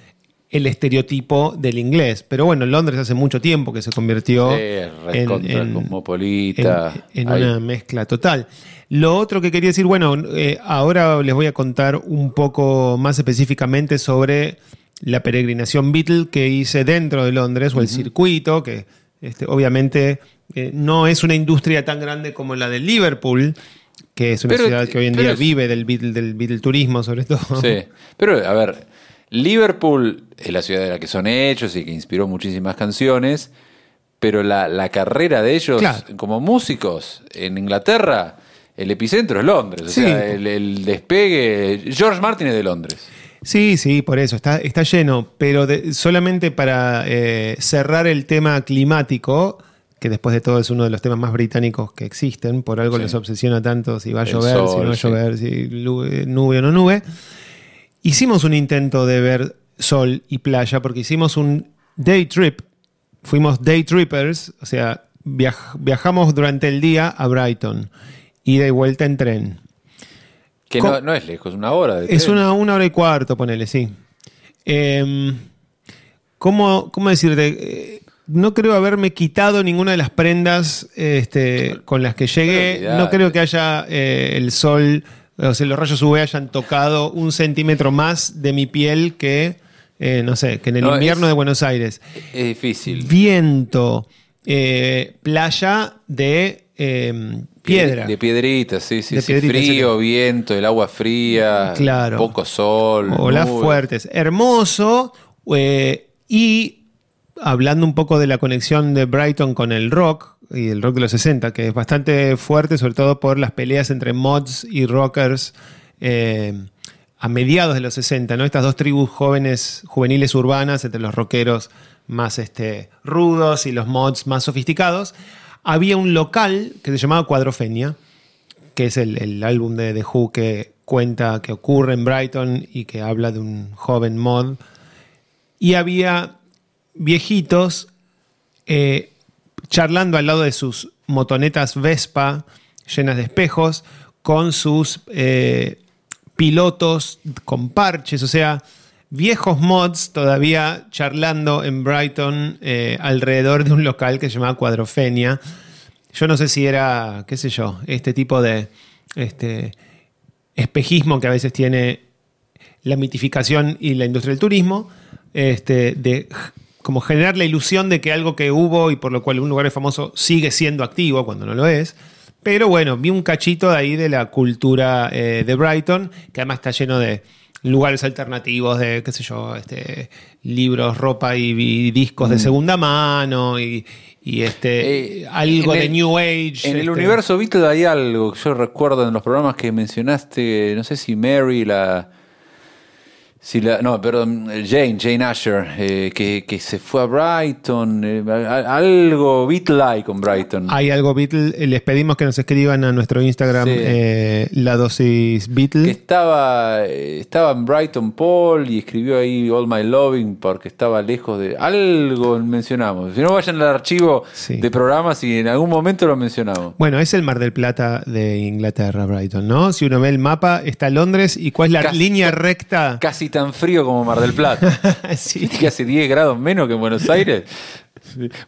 el 0.50 0.66
estereotipo 0.66 1.54
del 1.56 1.78
inglés. 1.78 2.24
Pero 2.26 2.44
bueno, 2.44 2.64
en 2.64 2.72
Londres 2.72 2.98
hace 2.98 3.14
mucho 3.14 3.40
tiempo 3.40 3.72
que 3.72 3.82
se 3.82 3.90
convirtió 3.92 4.50
Sí, 4.56 4.62
recontra 5.06 5.60
cosmopolita. 5.72 6.92
en, 7.14 7.28
en 7.28 7.32
una 7.34 7.60
mezcla 7.60 8.04
total. 8.06 8.46
Lo 8.88 9.16
otro 9.16 9.40
que 9.40 9.52
quería 9.52 9.70
decir, 9.70 9.86
bueno, 9.86 10.14
eh, 10.34 10.58
ahora 10.64 11.22
les 11.22 11.34
voy 11.34 11.46
a 11.46 11.52
contar 11.52 11.96
un 11.96 12.32
poco 12.34 12.96
más 12.98 13.18
específicamente 13.18 13.98
sobre 13.98 14.56
la 15.02 15.22
peregrinación 15.22 15.92
Beatle 15.92 16.26
que 16.30 16.48
hice 16.48 16.84
dentro 16.84 17.24
de 17.24 17.32
Londres, 17.32 17.74
o 17.74 17.80
el 17.80 17.88
circuito, 17.88 18.62
que 18.62 18.86
este, 19.22 19.46
obviamente 19.46 20.18
eh, 20.54 20.72
no 20.74 21.06
es 21.06 21.22
una 21.22 21.34
industria 21.36 21.84
tan 21.84 22.00
grande 22.00 22.34
como 22.34 22.56
la 22.56 22.68
de 22.68 22.80
Liverpool, 22.80 23.54
que 24.14 24.32
es 24.32 24.44
una 24.44 24.54
Pero- 24.56 24.66
ciudad 24.66 24.88
que 24.88 24.98
hoy 24.98 25.06
en 25.06 25.14
día 25.14 25.32
es- 25.32 25.38
vive 25.38 25.68
del 25.68 25.84
Beatle, 25.84 26.12
del 26.12 26.34
Beatle 26.34 26.58
turismo, 26.58 27.02
sobre 27.04 27.24
todo. 27.24 27.38
Sí, 27.62 27.84
pero 28.16 28.44
a 28.46 28.52
ver, 28.52 28.86
Liverpool 29.30 30.24
es 30.36 30.52
la 30.52 30.60
ciudad 30.62 30.80
de 30.82 30.90
la 30.90 30.98
que 30.98 31.06
son 31.06 31.26
hechos 31.26 31.74
y 31.76 31.84
que 31.84 31.92
inspiró 31.92 32.26
muchísimas 32.26 32.76
canciones, 32.76 33.50
pero 34.18 34.42
la, 34.42 34.68
la 34.68 34.88
carrera 34.90 35.40
de 35.42 35.54
ellos 35.54 35.78
Claro. 35.80 36.04
como 36.16 36.40
músicos 36.40 37.22
en 37.32 37.56
Inglaterra, 37.56 38.36
el 38.76 38.90
epicentro 38.90 39.40
es 39.40 39.46
Londres, 39.46 39.82
o 39.86 39.88
Sí. 39.88 40.02
sea, 40.02 40.26
el, 40.32 40.46
el 40.46 40.84
despegue, 40.84 41.92
George 41.92 42.20
Martin 42.20 42.48
es 42.48 42.54
de 42.54 42.62
Londres. 42.62 42.98
Sí, 43.42 43.76
sí, 43.78 44.02
por 44.02 44.18
eso, 44.18 44.36
está, 44.36 44.58
está 44.58 44.82
lleno, 44.82 45.28
pero 45.38 45.66
de- 45.66 45.94
solamente 45.94 46.50
para 46.50 47.04
eh, 47.06 47.56
cerrar 47.58 48.06
el 48.06 48.26
tema 48.26 48.60
climático, 48.62 49.58
que 49.98 50.10
después 50.10 50.34
de 50.34 50.40
todo 50.40 50.58
es 50.58 50.68
uno 50.70 50.84
de 50.84 50.90
los 50.90 51.00
temas 51.00 51.18
más 51.18 51.32
británicos 51.32 51.92
que 51.92 52.04
existen, 52.04 52.62
por 52.62 52.80
algo 52.80 52.96
Sí. 52.96 53.02
les 53.02 53.14
obsesiona 53.14 53.62
tanto 53.62 54.00
si 54.00 54.12
va 54.12 54.22
a 54.22 54.24
llover, 54.24 54.56
si 54.68 54.76
no 54.76 54.84
va 54.86 54.90
a 54.92 54.94
sí. 54.96 55.02
llover, 55.08 55.38
si 55.38 55.46
eh, 55.46 56.24
nube 56.26 56.58
o 56.58 56.62
no 56.62 56.72
nube. 56.72 57.02
Hicimos 58.02 58.44
un 58.44 58.54
intento 58.54 59.06
de 59.06 59.20
ver 59.20 59.56
sol 59.78 60.22
y 60.28 60.38
playa 60.38 60.80
porque 60.80 61.00
hicimos 61.00 61.36
un 61.36 61.68
day 61.96 62.26
trip, 62.26 62.60
fuimos 63.22 63.62
day 63.62 63.84
trippers, 63.84 64.52
o 64.60 64.66
sea, 64.66 65.04
viaj- 65.24 65.74
viajamos 65.78 66.34
durante 66.34 66.68
el 66.68 66.80
día 66.80 67.08
a 67.08 67.26
Brighton, 67.26 67.90
y 68.44 68.68
vuelta 68.70 69.04
en 69.04 69.16
tren. 69.16 69.60
Que 70.68 70.80
no, 70.80 71.00
no 71.00 71.14
es 71.14 71.26
lejos, 71.26 71.54
una 71.54 71.72
hora. 71.72 71.96
De 72.00 72.14
Es 72.14 72.28
una, 72.28 72.52
una 72.52 72.74
hora 72.74 72.84
y 72.84 72.90
cuarto, 72.90 73.36
ponele, 73.36 73.66
sí. 73.66 73.88
Em, 74.64 75.36
¿cómo, 76.38 76.90
cómo 76.92 77.10
decirte? 77.10 77.48
Eh, 77.48 78.02
no 78.26 78.54
creo 78.54 78.74
haberme 78.74 79.12
quitado 79.12 79.64
ninguna 79.64 79.90
de 79.90 79.96
las 79.96 80.10
prendas 80.10 80.88
este, 80.94 81.80
con 81.84 82.02
las 82.02 82.14
que 82.14 82.26
llegué. 82.28 82.88
No 82.96 83.10
creo 83.10 83.32
que 83.32 83.40
haya 83.40 83.84
eh, 83.88 84.34
el 84.36 84.52
sol, 84.52 85.02
o 85.42 85.54
sea, 85.54 85.66
los 85.66 85.78
rayos 85.78 86.02
UV 86.02 86.16
hayan 86.20 86.50
tocado 86.50 87.10
un 87.10 87.32
centímetro 87.32 87.90
más 87.90 88.42
de 88.42 88.52
mi 88.52 88.66
piel 88.66 89.14
que, 89.16 89.56
eh, 89.98 90.22
no 90.24 90.36
sé, 90.36 90.60
que 90.60 90.70
en 90.70 90.76
el 90.76 90.82
No, 90.84 90.94
invierno 90.94 91.26
es- 91.26 91.30
de 91.30 91.32
Buenos 91.34 91.62
Aires. 91.62 92.00
Es 92.32 92.44
difícil. 92.44 93.04
Viento, 93.04 94.06
eh, 94.46 95.16
playa 95.22 95.94
de 96.06 96.66
em, 96.76 97.46
piedra. 97.62 98.06
De 98.06 98.16
piedritas, 98.16 98.82
sí, 98.82 99.02
sí. 99.02 99.16
De 99.16 99.20
sí. 99.22 99.32
piedritas, 99.34 99.66
Frío, 99.66 99.98
viento, 99.98 100.54
el 100.54 100.64
agua 100.64 100.88
fría, 100.88 101.74
Claro. 101.76 102.16
poco 102.16 102.44
sol. 102.46 103.12
Olas 103.18 103.46
nubes. 103.46 103.62
fuertes. 103.62 104.08
Hermoso. 104.12 105.12
eh, 105.54 106.10
y 106.28 106.79
hablando 107.40 107.86
un 107.86 107.94
poco 107.94 108.18
de 108.18 108.26
la 108.26 108.38
conexión 108.38 108.94
de 108.94 109.04
Brighton 109.04 109.54
con 109.54 109.72
el 109.72 109.90
rock 109.90 110.36
y 110.50 110.68
el 110.68 110.82
rock 110.82 110.96
de 110.96 111.00
los 111.02 111.10
60, 111.12 111.52
que 111.52 111.68
es 111.68 111.74
bastante 111.74 112.36
fuerte, 112.36 112.78
sobre 112.78 112.94
todo 112.94 113.20
por 113.20 113.38
las 113.38 113.52
peleas 113.52 113.90
entre 113.90 114.12
mods 114.12 114.66
y 114.68 114.86
rockers 114.86 115.54
eh, 116.00 116.66
a 117.18 117.28
mediados 117.28 117.74
de 117.74 117.80
los 117.80 117.94
60, 117.94 118.36
¿no? 118.36 118.44
Estas 118.44 118.64
dos 118.64 118.76
tribus 118.76 119.10
jóvenes, 119.10 119.82
juveniles 119.86 120.34
urbanas, 120.34 120.84
entre 120.84 121.00
los 121.00 121.14
rockeros 121.14 121.70
más 122.06 122.38
este, 122.38 122.90
rudos 123.04 123.66
y 123.66 123.72
los 123.72 123.86
mods 123.86 124.26
más 124.26 124.44
sofisticados, 124.44 125.14
había 125.62 125.96
un 125.96 126.14
local 126.14 126.74
que 126.82 126.90
se 126.90 126.98
llamaba 126.98 127.26
Cuadrofenia, 127.26 127.94
que 128.74 128.86
es 128.86 128.96
el, 128.96 129.22
el 129.22 129.44
álbum 129.44 129.76
de 129.76 129.92
The 129.92 130.02
Who 130.02 130.32
que 130.32 130.72
cuenta 130.84 131.40
que 131.42 131.52
ocurre 131.52 131.94
en 131.94 132.04
Brighton 132.04 132.66
y 132.72 132.86
que 132.86 133.02
habla 133.02 133.30
de 133.30 133.38
un 133.38 133.70
joven 133.74 134.18
mod. 134.18 134.56
Y 135.58 135.74
había 135.74 136.39
viejitos 137.00 137.88
eh, 138.66 139.10
charlando 139.68 140.18
al 140.18 140.26
lado 140.26 140.42
de 140.42 140.52
sus 140.52 140.90
motonetas 141.06 141.80
Vespa 141.80 142.44
llenas 142.94 143.16
de 143.16 143.22
espejos, 143.22 143.84
con 144.22 144.52
sus 144.52 145.00
eh, 145.08 145.80
pilotos 146.36 147.18
con 147.44 147.70
parches, 147.70 148.22
o 148.22 148.28
sea, 148.28 148.62
viejos 149.08 149.60
mods 149.60 150.12
todavía 150.12 150.88
charlando 150.90 151.64
en 151.64 151.84
Brighton 151.84 152.58
eh, 152.60 152.98
alrededor 153.00 153.64
de 153.64 153.72
un 153.72 153.82
local 153.82 154.18
que 154.18 154.28
se 154.28 154.34
llamaba 154.34 154.58
Cuadrofenia. 154.58 155.40
Yo 156.12 156.28
no 156.28 156.36
sé 156.36 156.48
si 156.48 156.66
era, 156.66 157.24
qué 157.26 157.36
sé 157.36 157.48
yo, 157.48 157.80
este 157.86 158.12
tipo 158.12 158.42
de 158.42 158.68
este, 159.14 159.72
espejismo 160.54 161.18
que 161.18 161.28
a 161.28 161.30
veces 161.30 161.52
tiene 161.52 162.00
la 162.82 162.96
mitificación 162.96 163.78
y 163.80 163.94
la 163.94 164.04
industria 164.04 164.32
del 164.32 164.40
turismo, 164.40 164.90
este, 165.32 165.94
de 165.94 166.28
como 166.82 167.00
generar 167.00 167.36
la 167.36 167.44
ilusión 167.44 167.88
de 167.88 168.00
que 168.00 168.12
algo 168.12 168.36
que 168.36 168.50
hubo 168.52 168.90
y 168.90 168.96
por 168.96 169.12
lo 169.12 169.22
cual 169.22 169.40
un 169.40 169.48
lugar 169.48 169.66
es 169.66 169.72
famoso 169.72 170.12
sigue 170.14 170.50
siendo 170.50 170.82
activo 170.84 171.24
cuando 171.24 171.46
no 171.46 171.54
lo 171.54 171.66
es. 171.66 171.96
Pero 172.42 172.68
bueno, 172.68 172.96
vi 172.96 173.10
un 173.10 173.22
cachito 173.22 173.70
de 173.70 173.76
ahí 173.76 173.96
de 173.96 174.08
la 174.08 174.30
cultura 174.30 175.10
eh, 175.12 175.44
de 175.46 175.54
Brighton, 175.54 176.10
que 176.32 176.40
además 176.40 176.56
está 176.56 176.70
lleno 176.70 176.98
de 176.98 177.22
lugares 177.62 178.02
alternativos, 178.02 178.78
de, 178.78 179.02
qué 179.02 179.12
sé 179.12 179.22
yo, 179.22 179.54
este, 179.56 180.08
libros, 180.42 180.96
ropa 180.96 181.36
y, 181.36 181.50
y 181.50 181.90
discos 181.90 182.30
de 182.30 182.38
segunda 182.38 182.78
mano 182.78 183.60
y, 183.60 183.84
y, 184.22 184.40
este, 184.40 185.20
Eh, 185.24 185.28
algo 185.30 185.74
de 185.74 185.84
el- 185.84 185.92
New 185.92 186.16
Age. 186.16 186.60
En 186.64 186.76
el 186.76 186.88
este. 186.88 186.90
universo 186.90 187.36
Beatle 187.36 187.66
hay 187.66 187.84
algo 187.84 188.32
yo 188.34 188.54
recuerdo 188.54 189.06
en 189.06 189.12
los 189.12 189.22
programas 189.22 189.56
que 189.56 189.70
mencionaste, 189.72 190.72
no 190.76 190.82
sé 190.84 190.96
si 190.96 191.16
Mary, 191.16 191.66
la... 191.66 192.10
Si 193.42 193.62
la 193.62 193.80
no, 193.80 193.98
perdón, 194.02 194.48
Jane, 194.66 194.98
Jane 195.00 195.24
Asher, 195.24 195.64
eh, 195.78 196.12
que, 196.14 196.44
que 196.46 196.58
se 196.58 196.78
fue 196.78 197.00
a 197.00 197.06
Brighton, 197.06 198.02
eh, 198.04 198.22
algo 198.66 199.46
Beatle-like 199.46 200.04
con 200.04 200.20
Brighton. 200.20 200.66
Hay 200.68 200.90
algo 200.90 201.14
Beatle, 201.14 201.66
les 201.66 201.80
pedimos 201.80 202.16
que 202.18 202.26
nos 202.26 202.38
escriban 202.38 202.84
a 202.84 202.92
nuestro 202.92 203.22
Instagram 203.22 203.64
Sí. 203.66 203.74
eh, 203.78 204.48
la 204.52 204.76
dosis 204.76 205.48
Beatle. 205.52 205.84
que 205.84 205.90
estaba, 205.90 206.84
estaba 206.84 207.52
en 207.52 207.64
Brighton 207.64 208.12
Paul 208.12 208.68
y 208.68 208.80
escribió 208.80 209.18
ahí 209.18 209.48
All 209.48 209.66
My 209.66 209.84
Loving 209.84 210.36
porque 210.36 210.68
estaba 210.68 211.00
lejos 211.00 211.40
de... 211.40 211.56
Algo 211.56 212.38
mencionamos. 212.40 213.14
Si 213.14 213.22
no 213.22 213.32
vayan 213.32 213.56
al 213.56 213.68
archivo 213.68 214.24
Sí. 214.34 214.56
de 214.56 214.70
programas 214.70 215.24
y 215.24 215.38
en 215.38 215.48
algún 215.48 215.70
momento 215.70 216.06
lo 216.06 216.14
mencionamos. 216.14 216.74
Bueno, 216.78 216.98
es 217.00 217.14
el 217.14 217.22
Mar 217.22 217.38
del 217.38 217.54
Plata 217.54 218.02
de 218.04 218.36
Inglaterra, 218.38 219.06
Brighton, 219.06 219.48
¿no? 219.48 219.72
Si 219.72 219.86
uno 219.86 219.98
ve 219.98 220.10
el 220.10 220.18
mapa, 220.18 220.60
está 220.62 220.90
Londres 220.90 221.38
y 221.38 221.52
cuál 221.52 221.68
es 221.68 221.72
la 221.72 221.82
Casi- 221.84 221.96
línea 221.98 222.30
recta. 222.30 222.98
Casi 223.00 223.29
tan 223.30 223.52
frío 223.54 223.84
como 223.84 224.04
Mar 224.04 224.20
del 224.20 224.32
Plata. 224.34 224.78
Sí. 225.16 225.40
¿Viste 225.40 225.58
que 225.58 225.66
hace 225.68 225.84
10 225.84 226.08
grados 226.08 226.38
menos 226.38 226.68
que 226.68 226.74
en 226.74 226.80
Buenos 226.80 227.08
Aires? 227.10 227.44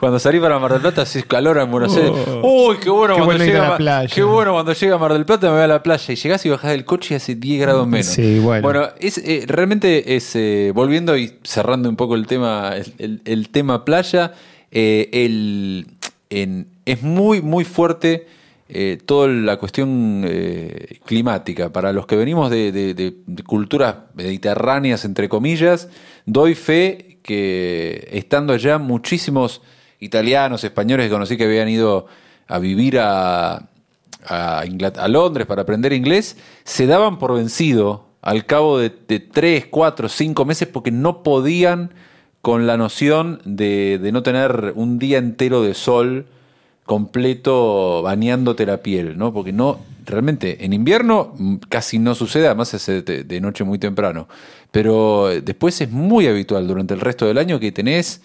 Cuando 0.01 0.18
salí 0.18 0.40
para 0.40 0.59
Mar 0.59 0.73
del 0.73 0.81
Plata 0.81 1.03
hace 1.03 1.23
calor 1.25 1.59
en 1.59 1.71
Buenos 1.71 1.97
Aires. 1.97 2.12
Uy, 2.42 2.77
qué 2.83 2.90
bueno, 2.90 3.14
Oh. 3.14 3.16
Qué 3.18 3.23
cuando 3.23 3.25
bueno 3.25 3.45
ir 3.45 3.51
a 3.51 3.55
llega 3.55 3.68
la 3.71 3.77
playa. 3.77 4.14
Qué 4.14 4.23
bueno 4.23 4.53
cuando 4.53 4.73
llega 4.73 4.95
a 4.95 4.99
Mar 4.99 5.12
del 5.12 5.25
Plata 5.25 5.47
me 5.49 5.53
voy 5.55 5.62
a 5.62 5.66
la 5.66 5.83
playa 5.83 6.12
y 6.12 6.16
llegás 6.16 6.47
y 6.47 6.49
bajás 6.51 6.71
del 6.71 6.85
coche 6.85 7.14
y 7.14 7.16
hace 7.16 7.35
10 7.35 7.61
grados 7.61 7.87
menos. 7.87 8.07
Sí, 8.07 8.38
bueno. 8.40 8.88
es, 9.01 9.18
eh, 9.18 9.45
realmente 9.47 10.16
es 10.16 10.35
eh, 10.35 10.73
volviendo 10.75 11.16
y 11.16 11.35
cerrando 11.45 11.88
un 11.88 11.97
poco 11.97 12.14
el 12.14 12.27
tema, 12.27 12.73
el, 12.77 12.92
el- 12.99 13.21
el 13.25 13.49
tema 13.51 13.85
playa, 13.85 14.33
eh, 14.71 15.09
el, 15.12 15.87
en- 16.31 16.66
es 16.87 17.03
muy, 17.03 17.42
muy 17.42 17.64
fuerte 17.64 18.27
eh, 18.74 18.96
toda 19.04 19.28
la 19.28 19.58
cuestión 19.58 20.24
eh, 20.26 20.98
climática. 21.04 21.70
Para 21.70 21.92
los 21.92 22.06
que 22.06 22.16
venimos 22.16 22.48
de, 22.48 23.14
culturas 23.44 23.96
mediterráneas, 24.14 25.04
entre 25.04 25.28
comillas, 25.28 25.90
doy 26.24 26.54
fe 26.54 27.18
que 27.22 28.08
estando 28.12 28.54
allá 28.54 28.78
muchísimos 28.78 29.61
italianos, 30.00 30.64
españoles 30.64 31.04
que 31.04 31.12
conocí 31.12 31.37
que 31.37 31.44
habían 31.44 31.68
ido 31.68 32.06
a 32.48 32.58
vivir 32.58 32.98
a, 32.98 33.68
a, 34.24 34.61
a 34.61 35.08
Londres 35.08 35.46
para 35.46 35.62
aprender 35.62 35.92
inglés, 35.92 36.38
se 36.64 36.87
daban 36.87 37.18
por 37.18 37.35
vencido 37.35 38.06
al 38.22 38.46
cabo 38.46 38.78
de, 38.78 38.88
tres, 38.88 39.66
cuatro, 39.66 40.08
cinco 40.08 40.46
meses 40.46 40.66
porque 40.66 40.90
no 40.90 41.22
podían 41.22 41.92
con 42.40 42.66
la 42.66 42.78
noción 42.78 43.42
de 43.44 44.08
no 44.14 44.22
tener 44.22 44.72
un 44.76 44.98
día 44.98 45.18
entero 45.18 45.61
de 45.61 45.74
sol 45.74 46.26
completo 46.85 48.03
bañándote 48.03 48.66
la 48.66 48.83
piel, 48.83 49.16
¿no? 49.16 49.33
Porque 49.33 49.53
no, 49.53 49.81
realmente, 50.05 50.64
en 50.64 50.73
invierno 50.73 51.35
mm, 51.37 51.57
casi 51.68 51.99
no 51.99 52.14
sucede, 52.14 52.47
además 52.47 52.68
se 52.68 52.77
hace 52.77 53.03
de, 53.03 53.40
noche 53.40 53.64
muy 53.64 53.79
temprano. 53.79 54.29
Pero 54.71 55.31
eh, 55.31 55.40
después 55.40 55.81
es 55.81 55.90
muy 55.90 56.27
habitual 56.27 56.66
durante 56.66 56.95
el 56.95 57.01
resto 57.01 57.27
del 57.27 57.38
año 57.38 57.61
que 57.61 57.73
tenés 57.73 58.23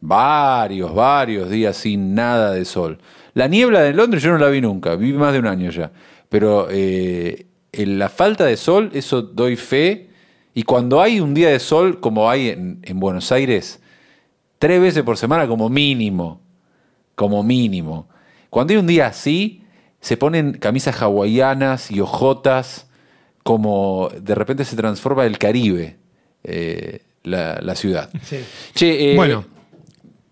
varios, 0.00 0.94
varios 0.94 1.50
días 1.50 1.76
sin 1.76 2.14
nada 2.14 2.52
de 2.52 2.64
sol. 2.64 2.98
La 3.34 3.48
niebla 3.48 3.80
de 3.82 3.92
Londres 3.92 4.22
yo 4.22 4.30
no 4.30 4.38
la 4.38 4.48
vi 4.48 4.60
nunca, 4.60 4.96
vi 4.96 5.12
más 5.12 5.32
de 5.32 5.40
un 5.40 5.46
año 5.46 5.70
ya. 5.70 5.90
Pero 6.28 6.68
eh, 6.70 7.46
en 7.72 7.98
la 7.98 8.08
falta 8.08 8.44
de 8.44 8.56
sol, 8.56 8.90
eso 8.94 9.22
doy 9.22 9.56
fe. 9.56 10.10
Y 10.54 10.62
cuando 10.62 11.02
hay 11.02 11.20
un 11.20 11.34
día 11.34 11.50
de 11.50 11.58
sol, 11.58 12.00
como 12.00 12.30
hay 12.30 12.48
en, 12.48 12.78
en 12.82 12.98
Buenos 12.98 13.30
Aires, 13.30 13.80
tres 14.58 14.80
veces 14.80 15.02
por 15.02 15.18
semana 15.18 15.46
como 15.46 15.68
mínimo, 15.68 16.40
como 17.16 17.42
mínimo. 17.42 18.08
Cuando 18.50 18.72
hay 18.72 18.78
un 18.78 18.86
día 18.86 19.08
así, 19.08 19.62
se 20.00 20.16
ponen 20.16 20.52
camisas 20.52 21.02
hawaianas 21.02 21.90
y 21.90 22.00
ojotas, 22.00 22.86
como 23.42 24.08
de 24.20 24.34
repente 24.36 24.64
se 24.64 24.76
transforma 24.76 25.26
el 25.26 25.38
Caribe, 25.38 25.96
eh, 26.44 27.02
la, 27.24 27.58
la 27.60 27.74
ciudad. 27.74 28.08
Sí. 28.22 28.38
Che, 28.74 29.12
eh, 29.12 29.16
Bueno. 29.16 29.44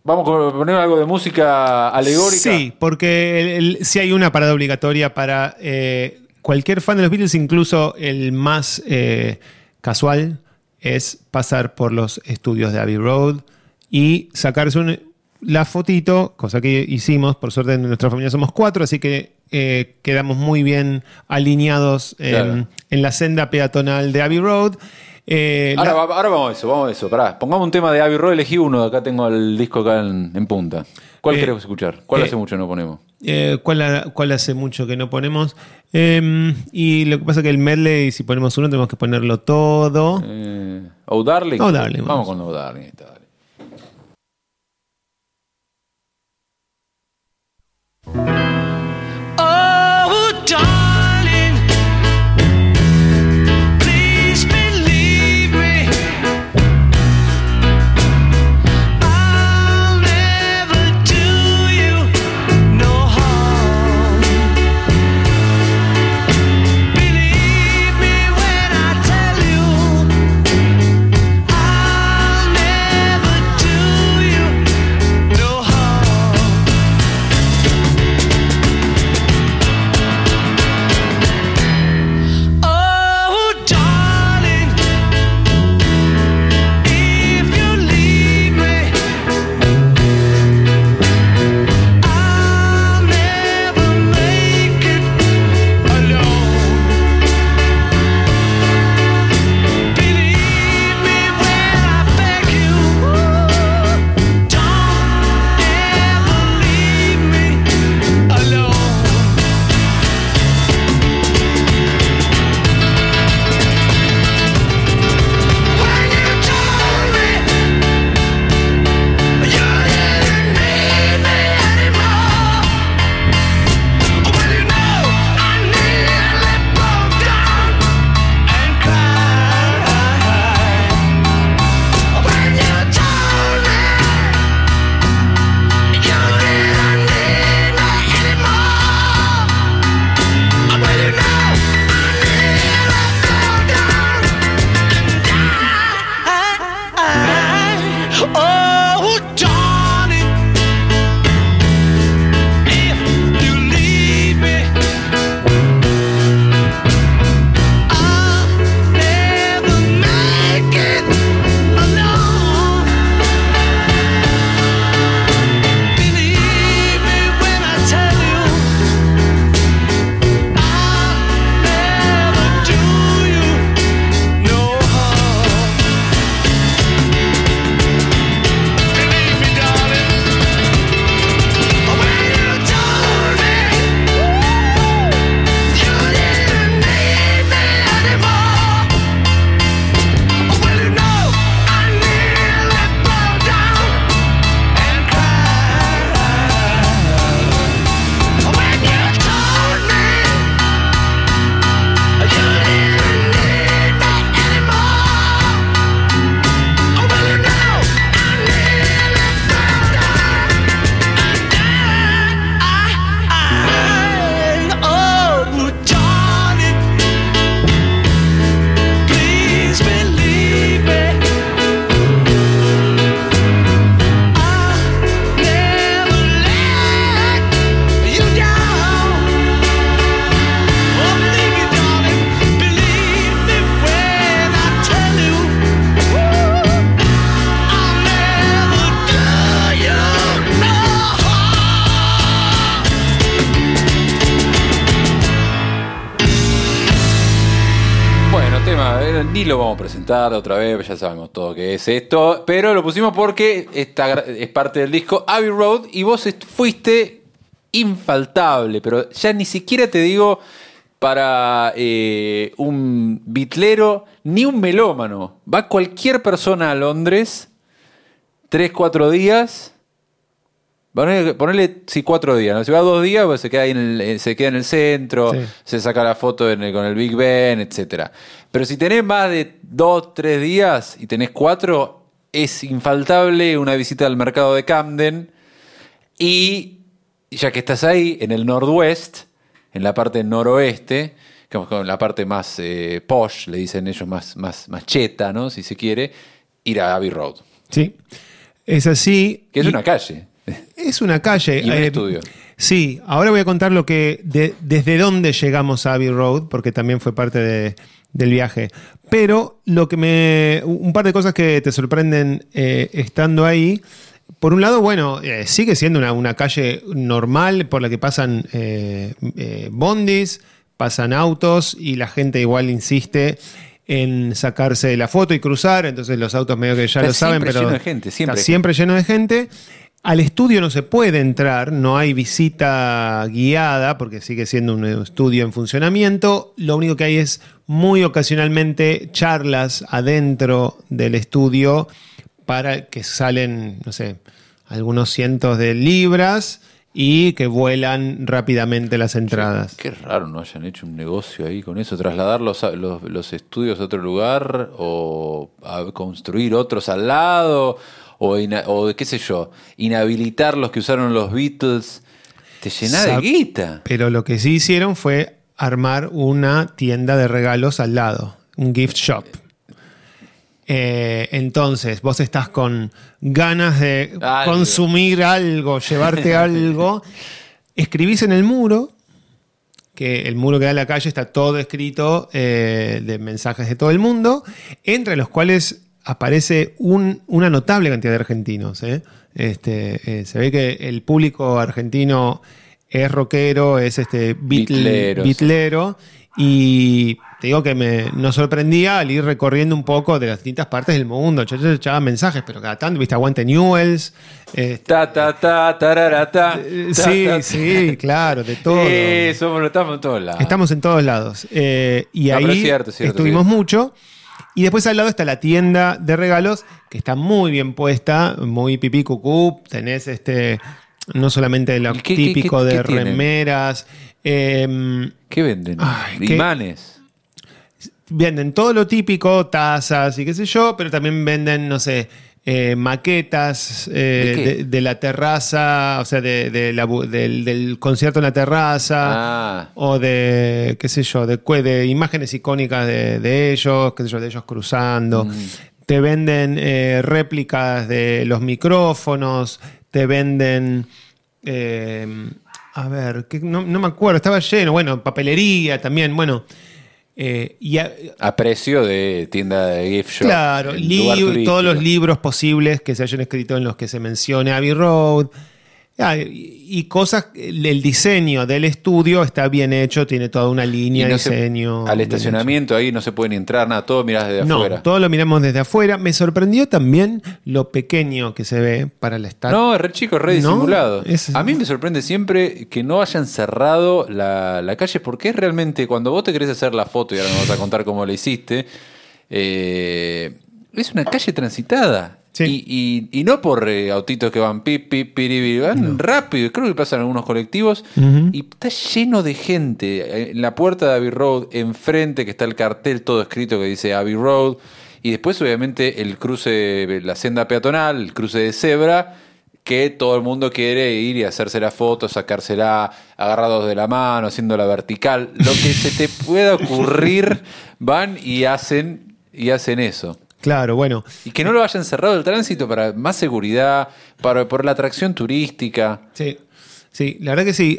Vamos 0.06 0.28
a 0.28 0.54
poner 0.56 0.74
algo 0.76 0.98
de 0.98 1.06
música 1.06 1.88
alegórica. 1.88 2.36
Sí, 2.42 2.74
porque 2.78 3.40
el- 3.40 3.48
el- 3.78 3.84
sí 3.86 4.00
hay 4.00 4.12
una 4.12 4.30
parada 4.32 4.52
obligatoria 4.52 5.14
para 5.14 5.56
eh, 5.60 6.20
cualquier 6.42 6.82
fan 6.82 6.98
de 6.98 7.04
los 7.04 7.10
Beatles, 7.10 7.34
incluso 7.34 7.94
el 7.96 8.30
más 8.32 8.82
eh, 8.86 9.40
casual, 9.80 10.40
es 10.78 11.18
pasar 11.30 11.74
por 11.74 11.90
los 11.90 12.20
estudios 12.26 12.74
de 12.74 12.80
Abbey 12.80 12.98
Road 12.98 13.40
y 13.90 14.28
sacarse 14.34 14.78
un- 14.78 15.00
la 15.46 15.64
fotito, 15.64 16.34
cosa 16.36 16.60
que 16.60 16.84
hicimos, 16.88 17.36
por 17.36 17.52
suerte 17.52 17.74
en 17.74 17.82
nuestra 17.82 18.10
familia 18.10 18.30
somos 18.30 18.52
cuatro, 18.52 18.84
así 18.84 18.98
que 18.98 19.34
eh, 19.50 19.96
quedamos 20.02 20.36
muy 20.36 20.62
bien 20.62 21.04
alineados 21.28 22.16
en, 22.18 22.30
Claro. 22.30 22.66
en 22.90 23.02
la 23.02 23.12
senda 23.12 23.50
peatonal 23.50 24.12
de 24.12 24.22
Abbey 24.22 24.38
Road. 24.40 24.74
Eh, 25.26 25.74
Ahora, 25.78 25.92
la- 25.92 26.04
va- 26.04 26.16
ahora 26.16 26.28
vamos 26.28 26.48
a 26.50 26.52
eso, 26.52 26.68
vamos 26.68 26.88
a 26.88 26.92
eso. 26.92 27.08
Pará, 27.08 27.38
pongamos 27.38 27.64
un 27.64 27.70
tema 27.70 27.92
de 27.92 28.00
Abbey 28.00 28.16
Road, 28.18 28.32
elegí 28.34 28.58
uno, 28.58 28.82
acá 28.84 29.02
tengo 29.02 29.26
el 29.28 29.56
disco 29.56 29.80
acá 29.80 30.00
en, 30.00 30.32
en 30.34 30.46
punta. 30.46 30.84
¿Cuál 31.20 31.36
Eh, 31.36 31.40
queremos 31.40 31.62
escuchar? 31.62 32.02
¿Cuál 32.06 32.22
hace 32.22 32.36
mucho 32.36 32.56
no 32.56 32.66
ponemos? 32.66 32.98
¿cuál, 33.62 34.10
cuál 34.12 34.32
hace 34.32 34.52
mucho 34.52 34.86
que 34.86 34.98
no 34.98 35.08
ponemos? 35.08 35.56
Em, 35.94 36.54
y 36.72 37.06
lo 37.06 37.18
que 37.18 37.24
pasa 37.24 37.40
es 37.40 37.44
que 37.44 37.50
el 37.50 37.56
medley, 37.56 38.10
si 38.12 38.22
ponemos 38.22 38.58
uno, 38.58 38.68
tenemos 38.68 38.88
que 38.88 38.96
ponerlo 38.96 39.40
todo. 39.40 40.22
Eh, 40.26 40.82
oh 41.06 41.22
Darling. 41.24 41.58
Oh, 41.60 41.72
Darling, 41.72 42.02
Vamos 42.04 42.26
vamos. 42.26 42.28
con 42.28 42.40
Oh 42.42 42.52
Darling. 42.52 42.82
está, 42.82 43.14
dale. 48.12 48.34
Oh, 48.36 48.43
Ni 249.34 249.44
lo 249.44 249.58
vamos 249.58 249.74
a 249.74 249.78
presentar 249.78 250.32
otra 250.32 250.58
vez, 250.58 250.86
ya 250.86 250.96
sabemos 250.96 251.32
todo 251.32 251.56
qué 251.56 251.74
es 251.74 251.88
esto. 251.88 252.44
Pero 252.46 252.72
lo 252.72 252.84
pusimos 252.84 253.12
porque 253.12 253.68
esta 253.74 254.20
es 254.20 254.46
parte 254.50 254.78
del 254.78 254.92
disco 254.92 255.24
Abbey 255.26 255.48
Road 255.48 255.86
y 255.90 256.04
vos 256.04 256.24
fuiste 256.46 257.22
infaltable, 257.72 258.80
pero 258.80 259.10
ya 259.10 259.32
ni 259.32 259.44
siquiera 259.44 259.90
te 259.90 259.98
digo 259.98 260.38
para 261.00 261.72
eh, 261.74 262.52
un 262.58 263.22
bitlero 263.26 264.04
ni 264.22 264.44
un 264.44 264.60
melómano. 264.60 265.38
Va 265.52 265.66
cualquier 265.66 266.22
persona 266.22 266.70
a 266.70 266.76
Londres, 266.76 267.48
tres, 268.48 268.70
cuatro 268.70 269.10
días. 269.10 269.73
Ponele, 270.94 271.34
ponele, 271.34 271.82
sí, 271.88 272.02
cuatro 272.04 272.36
días. 272.36 272.56
¿no? 272.56 272.62
Si 272.64 272.70
va 272.70 272.78
dos 272.78 273.02
días, 273.02 273.24
pues 273.26 273.40
se 273.40 273.50
queda, 273.50 273.62
ahí 273.62 273.72
en 273.72 273.76
el, 273.78 274.00
eh, 274.00 274.18
se 274.20 274.36
queda 274.36 274.48
en 274.48 274.54
el 274.56 274.64
centro, 274.64 275.32
Sí. 275.32 275.40
se 275.64 275.80
saca 275.80 276.04
la 276.04 276.14
foto 276.14 276.48
en 276.50 276.62
el- 276.62 276.72
con 276.72 276.84
el 276.84 276.94
Big 276.94 277.16
Ben, 277.16 277.60
etcétera. 277.60 278.12
Pero 278.52 278.64
si 278.64 278.76
tenés 278.76 279.02
más 279.02 279.28
de 279.28 279.56
dos, 279.62 280.14
tres 280.14 280.40
días 280.40 280.96
y 281.00 281.08
tenés 281.08 281.30
cuatro, 281.30 282.06
es 282.32 282.62
infaltable 282.62 283.58
una 283.58 283.74
visita 283.74 284.06
al 284.06 284.16
mercado 284.16 284.54
de 284.54 284.64
Camden. 284.64 285.30
Y 286.18 286.78
ya 287.30 287.50
que 287.50 287.58
estás 287.58 287.82
ahí, 287.84 288.18
en 288.20 288.30
el 288.30 288.46
Northwest, 288.46 289.24
en 289.72 289.82
la 289.82 289.94
parte 289.94 290.22
noroeste, 290.22 291.14
con 291.50 291.86
la 291.86 291.98
parte 291.98 292.24
más 292.24 292.56
eh, 292.58 293.00
posh, 293.04 293.48
le 293.48 293.58
dicen 293.58 293.86
ellos, 293.88 294.06
más, 294.08 294.36
más, 294.36 294.68
más 294.68 294.86
cheta, 294.86 295.32
¿no? 295.32 295.50
Si 295.50 295.62
se 295.62 295.74
quiere, 295.76 296.12
ir 296.64 296.80
a 296.80 296.94
Abbey 296.94 297.10
Road, 297.10 297.36
Sí. 297.70 297.96
Es 298.66 298.86
así. 298.86 299.48
que 299.52 299.60
es 299.60 299.66
Y- 299.66 299.68
una 299.68 299.82
calle. 299.82 300.26
Es 300.76 301.00
una 301.02 301.20
calle. 301.20 301.60
Y 301.64 301.70
un 301.70 301.72
eh, 301.76 301.86
estudio. 301.86 302.20
Sí, 302.56 303.00
ahora 303.06 303.30
voy 303.30 303.40
a 303.40 303.44
contar 303.44 303.72
lo 303.72 303.84
que 303.86 304.20
de- 304.24 304.54
desde 304.60 304.96
dónde 304.98 305.32
llegamos 305.32 305.86
a 305.86 305.94
Abbey 305.94 306.10
Road, 306.10 306.44
porque 306.48 306.70
también 306.72 307.00
fue 307.00 307.14
parte 307.14 307.38
de- 307.38 307.76
del 308.12 308.30
viaje. 308.30 308.68
Pero 309.10 309.60
lo 309.64 309.88
que 309.88 309.96
me. 309.96 310.62
un 310.64 310.92
par 310.92 311.04
de 311.04 311.12
cosas 311.12 311.34
que 311.34 311.60
te 311.60 311.72
sorprenden 311.72 312.46
eh, 312.54 312.90
estando 312.92 313.44
ahí. 313.44 313.80
Por 314.40 314.52
un 314.54 314.60
lado, 314.60 314.80
bueno, 314.80 315.20
eh, 315.22 315.46
sigue 315.46 315.74
siendo 315.76 315.98
una, 315.98 316.12
una 316.12 316.34
calle 316.34 316.82
normal 316.94 317.66
por 317.68 317.82
la 317.82 317.88
que 317.88 317.98
pasan 317.98 318.44
bondis, 319.70 320.40
pasan 320.76 321.12
autos 321.12 321.76
y 321.78 321.96
la 321.96 322.06
gente 322.08 322.40
igual 322.40 322.70
insiste 322.70 323.38
en 323.86 324.34
sacarse 324.34 324.96
la 324.96 325.08
foto 325.08 325.34
y 325.34 325.40
cruzar, 325.40 325.84
entonces 325.84 326.18
los 326.18 326.34
autos 326.34 326.56
medio 326.56 326.74
que 326.74 326.86
ya 326.86 327.00
Está 327.00 327.06
lo 327.06 327.12
saben, 327.12 327.34
siempre 327.42 327.52
pero 327.52 327.60
lleno 327.60 327.72
de 327.72 327.80
gente, 327.80 328.10
siempre. 328.10 328.34
está 328.34 328.44
siempre 328.44 328.72
lleno 328.72 328.94
de 328.94 329.04
gente. 329.04 329.48
Al 330.04 330.20
estudio 330.20 330.60
no 330.60 330.68
se 330.68 330.82
puede 330.82 331.20
entrar, 331.20 331.72
no 331.72 331.96
hay 331.96 332.12
visita 332.12 333.26
guiada 333.26 333.96
porque 333.96 334.20
sigue 334.20 334.44
siendo 334.44 334.74
un 334.74 334.84
estudio 334.84 335.46
en 335.46 335.52
funcionamiento. 335.54 336.52
Lo 336.58 336.76
único 336.76 336.94
que 336.94 337.04
hay 337.04 337.16
es 337.16 337.40
muy 337.66 338.04
ocasionalmente 338.04 339.08
charlas 339.12 339.82
adentro 339.88 340.76
del 340.90 341.14
estudio 341.14 341.88
para 342.44 342.84
que 342.84 343.02
salen, 343.02 343.78
no 343.86 343.92
sé, 343.92 344.16
algunos 344.66 345.08
cientos 345.08 345.56
de 345.56 345.72
libras 345.72 346.60
y 346.92 347.32
que 347.32 347.46
vuelan 347.46 348.26
rápidamente 348.26 348.98
las 348.98 349.16
entradas. 349.16 349.74
Qué 349.74 349.90
raro 349.90 350.28
no 350.28 350.38
hayan 350.38 350.66
hecho 350.66 350.84
un 350.84 350.96
negocio 350.96 351.46
ahí 351.46 351.62
con 351.62 351.78
eso, 351.78 351.96
trasladar 351.96 352.42
los, 352.42 352.62
los, 352.74 353.32
estudios 353.32 353.80
a 353.80 353.84
otro 353.84 354.02
lugar 354.02 354.68
o 354.76 355.48
a 355.62 355.86
construir 355.92 356.54
otros 356.54 356.90
al 356.90 357.08
lado 357.08 357.78
o, 358.18 358.94
qué 358.96 359.04
sé 359.04 359.18
yo, 359.18 359.50
inhabilitar 359.76 360.56
los 360.56 360.70
que 360.70 360.80
usaron 360.80 361.14
los 361.14 361.32
Beatles. 361.32 362.02
Te 362.60 362.70
llena 362.70 363.04
de 363.04 363.20
guita. 363.20 363.82
Pero 363.84 364.10
lo 364.10 364.24
que 364.24 364.38
sí 364.38 364.52
hicieron 364.52 364.96
fue 364.96 365.38
armar 365.56 366.08
una 366.12 366.74
tienda 366.76 367.16
de 367.16 367.28
regalos 367.28 367.80
al 367.80 367.94
lado, 367.94 368.36
un 368.56 368.74
gift 368.74 368.96
shop. 368.96 369.24
Eh, 370.66 371.28
entonces, 371.32 372.00
vos 372.00 372.20
estás 372.20 372.48
con 372.48 372.90
ganas 373.20 373.80
de 373.80 374.16
Algo. 374.20 374.52
consumir 374.52 375.22
algo, 375.22 375.78
llevarte 375.78 376.34
algo, 376.36 377.02
escribís 377.76 378.22
en 378.22 378.32
el 378.32 378.44
muro, 378.44 378.92
que 379.94 380.22
el 380.22 380.36
muro 380.36 380.58
que 380.58 380.64
da 380.64 380.70
a 380.70 380.74
la 380.74 380.86
calle 380.86 381.08
está 381.08 381.26
todo 381.26 381.58
escrito 381.58 382.28
eh, 382.32 383.00
de 383.04 383.18
mensajes 383.18 383.68
de 383.68 383.76
todo 383.76 383.90
el 383.90 383.98
mundo, 383.98 384.42
entre 384.82 385.16
los 385.16 385.28
cuales 385.28 385.83
aparece 386.04 386.74
un- 386.78 387.22
una 387.26 387.50
notable 387.50 387.90
cantidad 387.90 388.12
de 388.12 388.18
argentinos. 388.20 388.82
¿eh? 388.82 389.02
Este, 389.34 390.20
eh, 390.20 390.24
se 390.24 390.38
ve 390.38 390.50
que 390.52 390.72
el 390.80 391.02
público 391.02 391.58
argentino 391.58 392.42
es 392.88 393.10
rockero, 393.10 393.78
es 393.78 393.98
este 393.98 394.36
beatle- 394.36 394.42
Bitlero, 395.18 395.22
sí. 395.22 395.28
bitlero, 395.28 395.98
y 396.36 397.14
te 397.40 397.48
digo 397.48 397.62
que 397.62 397.74
me, 397.74 398.10
nos 398.14 398.34
sorprendía 398.36 398.98
al 398.98 399.10
ir 399.10 399.24
recorriendo 399.24 399.74
un 399.74 399.84
poco 399.84 400.18
de 400.18 400.26
las 400.28 400.38
distintas 400.38 400.66
partes 400.66 400.94
del 400.94 401.04
mundo. 401.06 401.42
Yo, 401.44 401.56
yo 401.56 401.72
echaba 401.72 402.00
mensajes, 402.00 402.42
pero 402.46 402.60
cada 402.60 402.76
tanto, 402.78 402.98
viste, 403.00 403.14
aguante 403.14 403.44
Newells. 403.44 404.14
eh, 404.54 404.78
Ta, 404.84 405.12
ta, 405.12 405.32
ta, 405.34 405.76
tarara, 405.78 406.30
ta, 406.30 406.58
eh, 406.64 406.88
ta, 406.94 407.02
sí, 407.10 407.24
ta. 407.26 407.42
sí, 407.42 407.96
claro, 407.98 408.42
de 408.44 408.56
todo. 408.56 408.76
Bueno, 408.84 409.66
estamos 409.66 409.94
en 409.94 410.00
todos 410.00 410.22
lados. 410.22 410.40
Estamos 410.40 410.70
en 410.70 410.80
todos 410.80 411.02
lados. 411.04 411.46
Eh, 411.50 412.06
y 412.12 412.28
No, 412.28 412.36
ahí 412.36 412.44
pero 412.44 412.52
es 412.54 412.60
cierto, 412.62 412.90
es 412.90 412.96
cierto, 412.96 413.12
estuvimos 413.18 413.44
sí. 413.46 413.50
mucho. 413.54 413.94
Y 414.54 414.62
después 414.62 414.86
al 414.86 414.96
lado 414.96 415.08
está 415.08 415.24
la 415.24 415.40
tienda 415.40 415.96
de 415.96 416.16
regalos, 416.16 416.64
que 416.90 416.98
está 416.98 417.14
muy 417.16 417.50
bien 417.50 417.74
puesta, 417.74 418.36
muy 418.38 418.78
pipí 418.78 419.02
cucú. 419.02 419.60
Tenés 419.68 420.06
este, 420.08 420.60
no 421.12 421.28
solamente 421.30 421.78
lo 421.80 421.90
¿Y 421.90 421.98
qué- 421.98 422.02
qué- 422.02 422.16
típico 422.16 422.58
qué- 422.60 422.64
de 422.66 422.70
qué 422.70 422.82
remeras. 422.82 423.86
em, 424.22 425.10
¿Qué 425.28 425.42
venden? 425.42 425.78
Ay, 425.80 426.18
venden 428.08 428.52
todo 428.52 428.72
lo 428.72 428.86
típico, 428.86 429.46
tazas 429.46 430.18
y 430.18 430.24
qué 430.24 430.34
sé 430.34 430.44
yo, 430.46 430.76
pero 430.76 430.90
también 430.90 431.24
venden, 431.24 431.68
no 431.68 431.78
sé, 431.80 432.08
eh, 432.46 432.76
maquetas 432.76 433.88
eh, 433.92 433.92
¿De 433.92 434.34
qué? 434.34 434.54
de, 434.56 434.64
de 434.64 434.80
la 434.80 435.00
terraza, 435.00 435.98
o 436.00 436.04
sea, 436.04 436.20
de, 436.20 436.50
de 436.50 436.72
la 436.72 436.86
del, 436.86 437.44
del 437.44 437.78
concierto 437.78 438.18
en 438.18 438.24
la 438.24 438.32
terraza. 438.32 438.96
Ah. 438.98 439.70
O 439.74 439.98
de, 439.98 440.76
qué 440.78 440.88
sé 440.88 441.02
yo, 441.02 441.26
de, 441.26 441.86
imágenes 441.86 442.34
icónicas 442.34 442.86
de, 442.86 443.18
de 443.20 443.52
ellos, 443.52 443.94
qué 443.94 444.02
sé 444.02 444.08
yo, 444.10 444.20
de 444.20 444.26
ellos 444.26 444.44
cruzando. 444.44 445.24
Mm. 445.24 445.32
Te 445.86 446.00
venden 446.00 446.56
eh, 446.58 447.00
réplicas 447.02 447.88
de 447.88 448.24
los 448.26 448.40
micrófonos, 448.40 449.60
te 449.90 450.06
venden... 450.06 450.86
a 452.74 452.88
ver, 452.88 453.26
que 453.28 453.40
no, 453.40 453.62
no 453.62 453.78
me 453.80 453.86
acuerdo, 453.86 454.16
estaba 454.16 454.38
lleno, 454.38 454.72
bueno, 454.72 455.02
papelería 455.02 455.80
también, 455.80 456.14
bueno. 456.16 456.44
Eh, 457.16 457.56
y 457.60 457.78
a- 457.78 457.92
A 458.18 458.34
precio 458.36 458.84
de 458.84 459.28
tienda 459.30 459.66
de 459.66 459.88
gift 459.90 460.10
shop. 460.10 460.26
Claro, 460.26 460.72
todos 461.44 461.62
los 461.64 461.82
libros 461.82 462.18
posibles 462.18 462.80
que 462.80 462.94
se 462.94 463.02
hayan 463.04 463.20
escrito 463.20 463.56
en 463.56 463.64
los 463.64 463.76
que 463.76 463.86
se 463.88 464.00
mencione 464.00 464.52
Abbey 464.52 464.72
Road. 464.72 465.26
Ah, 465.96 466.16
y, 466.16 466.82
cosas, 466.88 467.28
el 467.36 467.80
diseño 467.80 468.46
del 468.46 468.64
estudio 468.64 469.22
está 469.22 469.46
bien 469.48 469.72
hecho, 469.72 470.08
tiene 470.08 470.28
toda 470.28 470.48
una 470.48 470.66
línea 470.66 471.06
de 471.06 471.12
no 471.12 471.18
se- 471.18 471.30
diseño. 471.30 471.86
al 471.86 472.00
estacionamiento 472.00 472.74
ahí 472.74 472.90
no 472.90 473.00
se 473.00 473.12
puede 473.12 473.28
ni 473.28 473.36
entrar, 473.36 473.68
nada, 473.68 473.86
todo 473.86 474.02
mirás 474.02 474.26
desde. 474.26 474.44
No, 474.44 474.56
afuera. 474.56 474.82
todo 474.82 474.98
lo 474.98 475.08
miramos 475.08 475.40
desde 475.40 475.60
afuera. 475.60 475.96
Me 475.96 476.12
sorprendió 476.12 476.68
también 476.68 477.22
lo 477.44 477.70
pequeño 477.70 478.34
que 478.34 478.44
se 478.44 478.58
ve 478.58 478.88
para 478.98 479.14
el 479.16 479.24
estadio. 479.24 479.56
No, 479.56 479.72
es 479.76 479.80
re 479.80 479.92
chico, 479.92 480.18
re 480.18 480.40
No, 480.40 480.48
disimulado. 480.48 481.04
es- 481.04 481.32
A 481.32 481.44
mí 481.44 481.54
me 481.54 481.64
sorprende 481.64 482.02
siempre 482.02 482.66
que 482.66 482.82
no 482.82 483.00
hayan 483.00 483.28
cerrado 483.28 484.08
la, 484.08 484.62
la 484.62 484.74
calle, 484.74 484.98
porque 484.98 485.28
es 485.28 485.36
realmente, 485.36 485.86
cuando 485.86 486.10
vos 486.10 486.24
te 486.24 486.32
querés 486.32 486.48
hacer 486.50 486.74
la 486.74 486.86
foto, 486.86 487.14
y 487.14 487.18
ahora 487.18 487.30
nos 487.30 487.46
vas 487.46 487.56
a 487.56 487.60
contar 487.60 487.84
cómo 487.84 488.04
la 488.04 488.12
hiciste, 488.12 488.66
eh, 489.30 490.32
es 490.72 490.90
una 490.92 491.04
calle 491.04 491.32
transitada. 491.32 492.18
Sí. 492.34 492.64
Y, 492.66 493.08
y- 493.12 493.20
y 493.20 493.24
no 493.24 493.40
por 493.40 493.66
eh, 493.68 493.90
autitos 493.90 494.30
que 494.30 494.40
van 494.40 494.62
pip, 494.62 494.90
pip, 494.90 495.14
piribi, 495.14 495.60
van 495.60 495.98
rápido. 495.98 496.50
Creo 496.52 496.66
que 496.66 496.74
pasan 496.74 497.00
algunos 497.00 497.24
colectivos 497.24 497.84
y 498.32 498.40
está 498.40 498.68
lleno 498.68 499.22
de 499.22 499.34
gente. 499.34 500.30
En 500.32 500.42
la 500.42 500.54
puerta 500.54 500.88
de 500.90 500.96
Abbey 500.96 501.10
Road, 501.10 501.46
enfrente 501.52 502.24
que 502.24 502.32
está 502.32 502.44
el 502.44 502.54
cartel 502.56 503.02
todo 503.02 503.22
escrito 503.22 503.58
que 503.58 503.66
dice 503.66 503.94
Abbey 503.94 504.14
Road. 504.16 504.56
Y 505.02 505.10
después, 505.12 505.40
obviamente, 505.42 506.02
el 506.02 506.18
cruce, 506.18 507.00
la 507.04 507.14
senda 507.14 507.46
peatonal, 507.46 508.00
el 508.02 508.12
cruce 508.14 508.38
de 508.40 508.52
cebra, 508.52 509.16
que 509.62 509.90
todo 509.90 510.16
el 510.16 510.22
mundo 510.22 510.50
quiere 510.50 510.92
ir 510.94 511.16
y 511.16 511.24
hacerse 511.24 511.60
la 511.60 511.70
foto, 511.70 512.08
sacársela 512.08 512.90
agarrados 513.16 513.66
de 513.68 513.74
la 513.74 513.86
mano, 513.86 514.26
haciendo 514.26 514.56
la 514.56 514.66
vertical. 514.66 515.30
Lo 515.36 515.52
que 515.52 515.72
se 515.72 515.90
te 515.90 516.08
pueda 516.24 516.54
ocurrir, 516.56 517.42
van 517.78 518.18
y 518.22 518.44
hacen, 518.44 519.14
y 519.32 519.50
hacen 519.50 519.78
eso. 519.78 520.18
Claro, 520.44 520.76
bueno. 520.76 521.04
Y 521.24 521.30
que 521.30 521.42
no 521.42 521.52
lo 521.54 521.64
hayan 521.64 521.86
cerrado 521.86 522.18
el 522.18 522.22
tránsito 522.22 522.68
para 522.68 522.92
más 522.92 523.16
seguridad, 523.16 523.88
para, 524.20 524.46
por 524.46 524.62
la 524.62 524.72
atracción 524.72 525.14
turística. 525.14 526.02
Sí, 526.12 526.36
sí, 526.92 527.16
la 527.20 527.30
verdad 527.32 527.46
que 527.46 527.54
sí. 527.54 527.78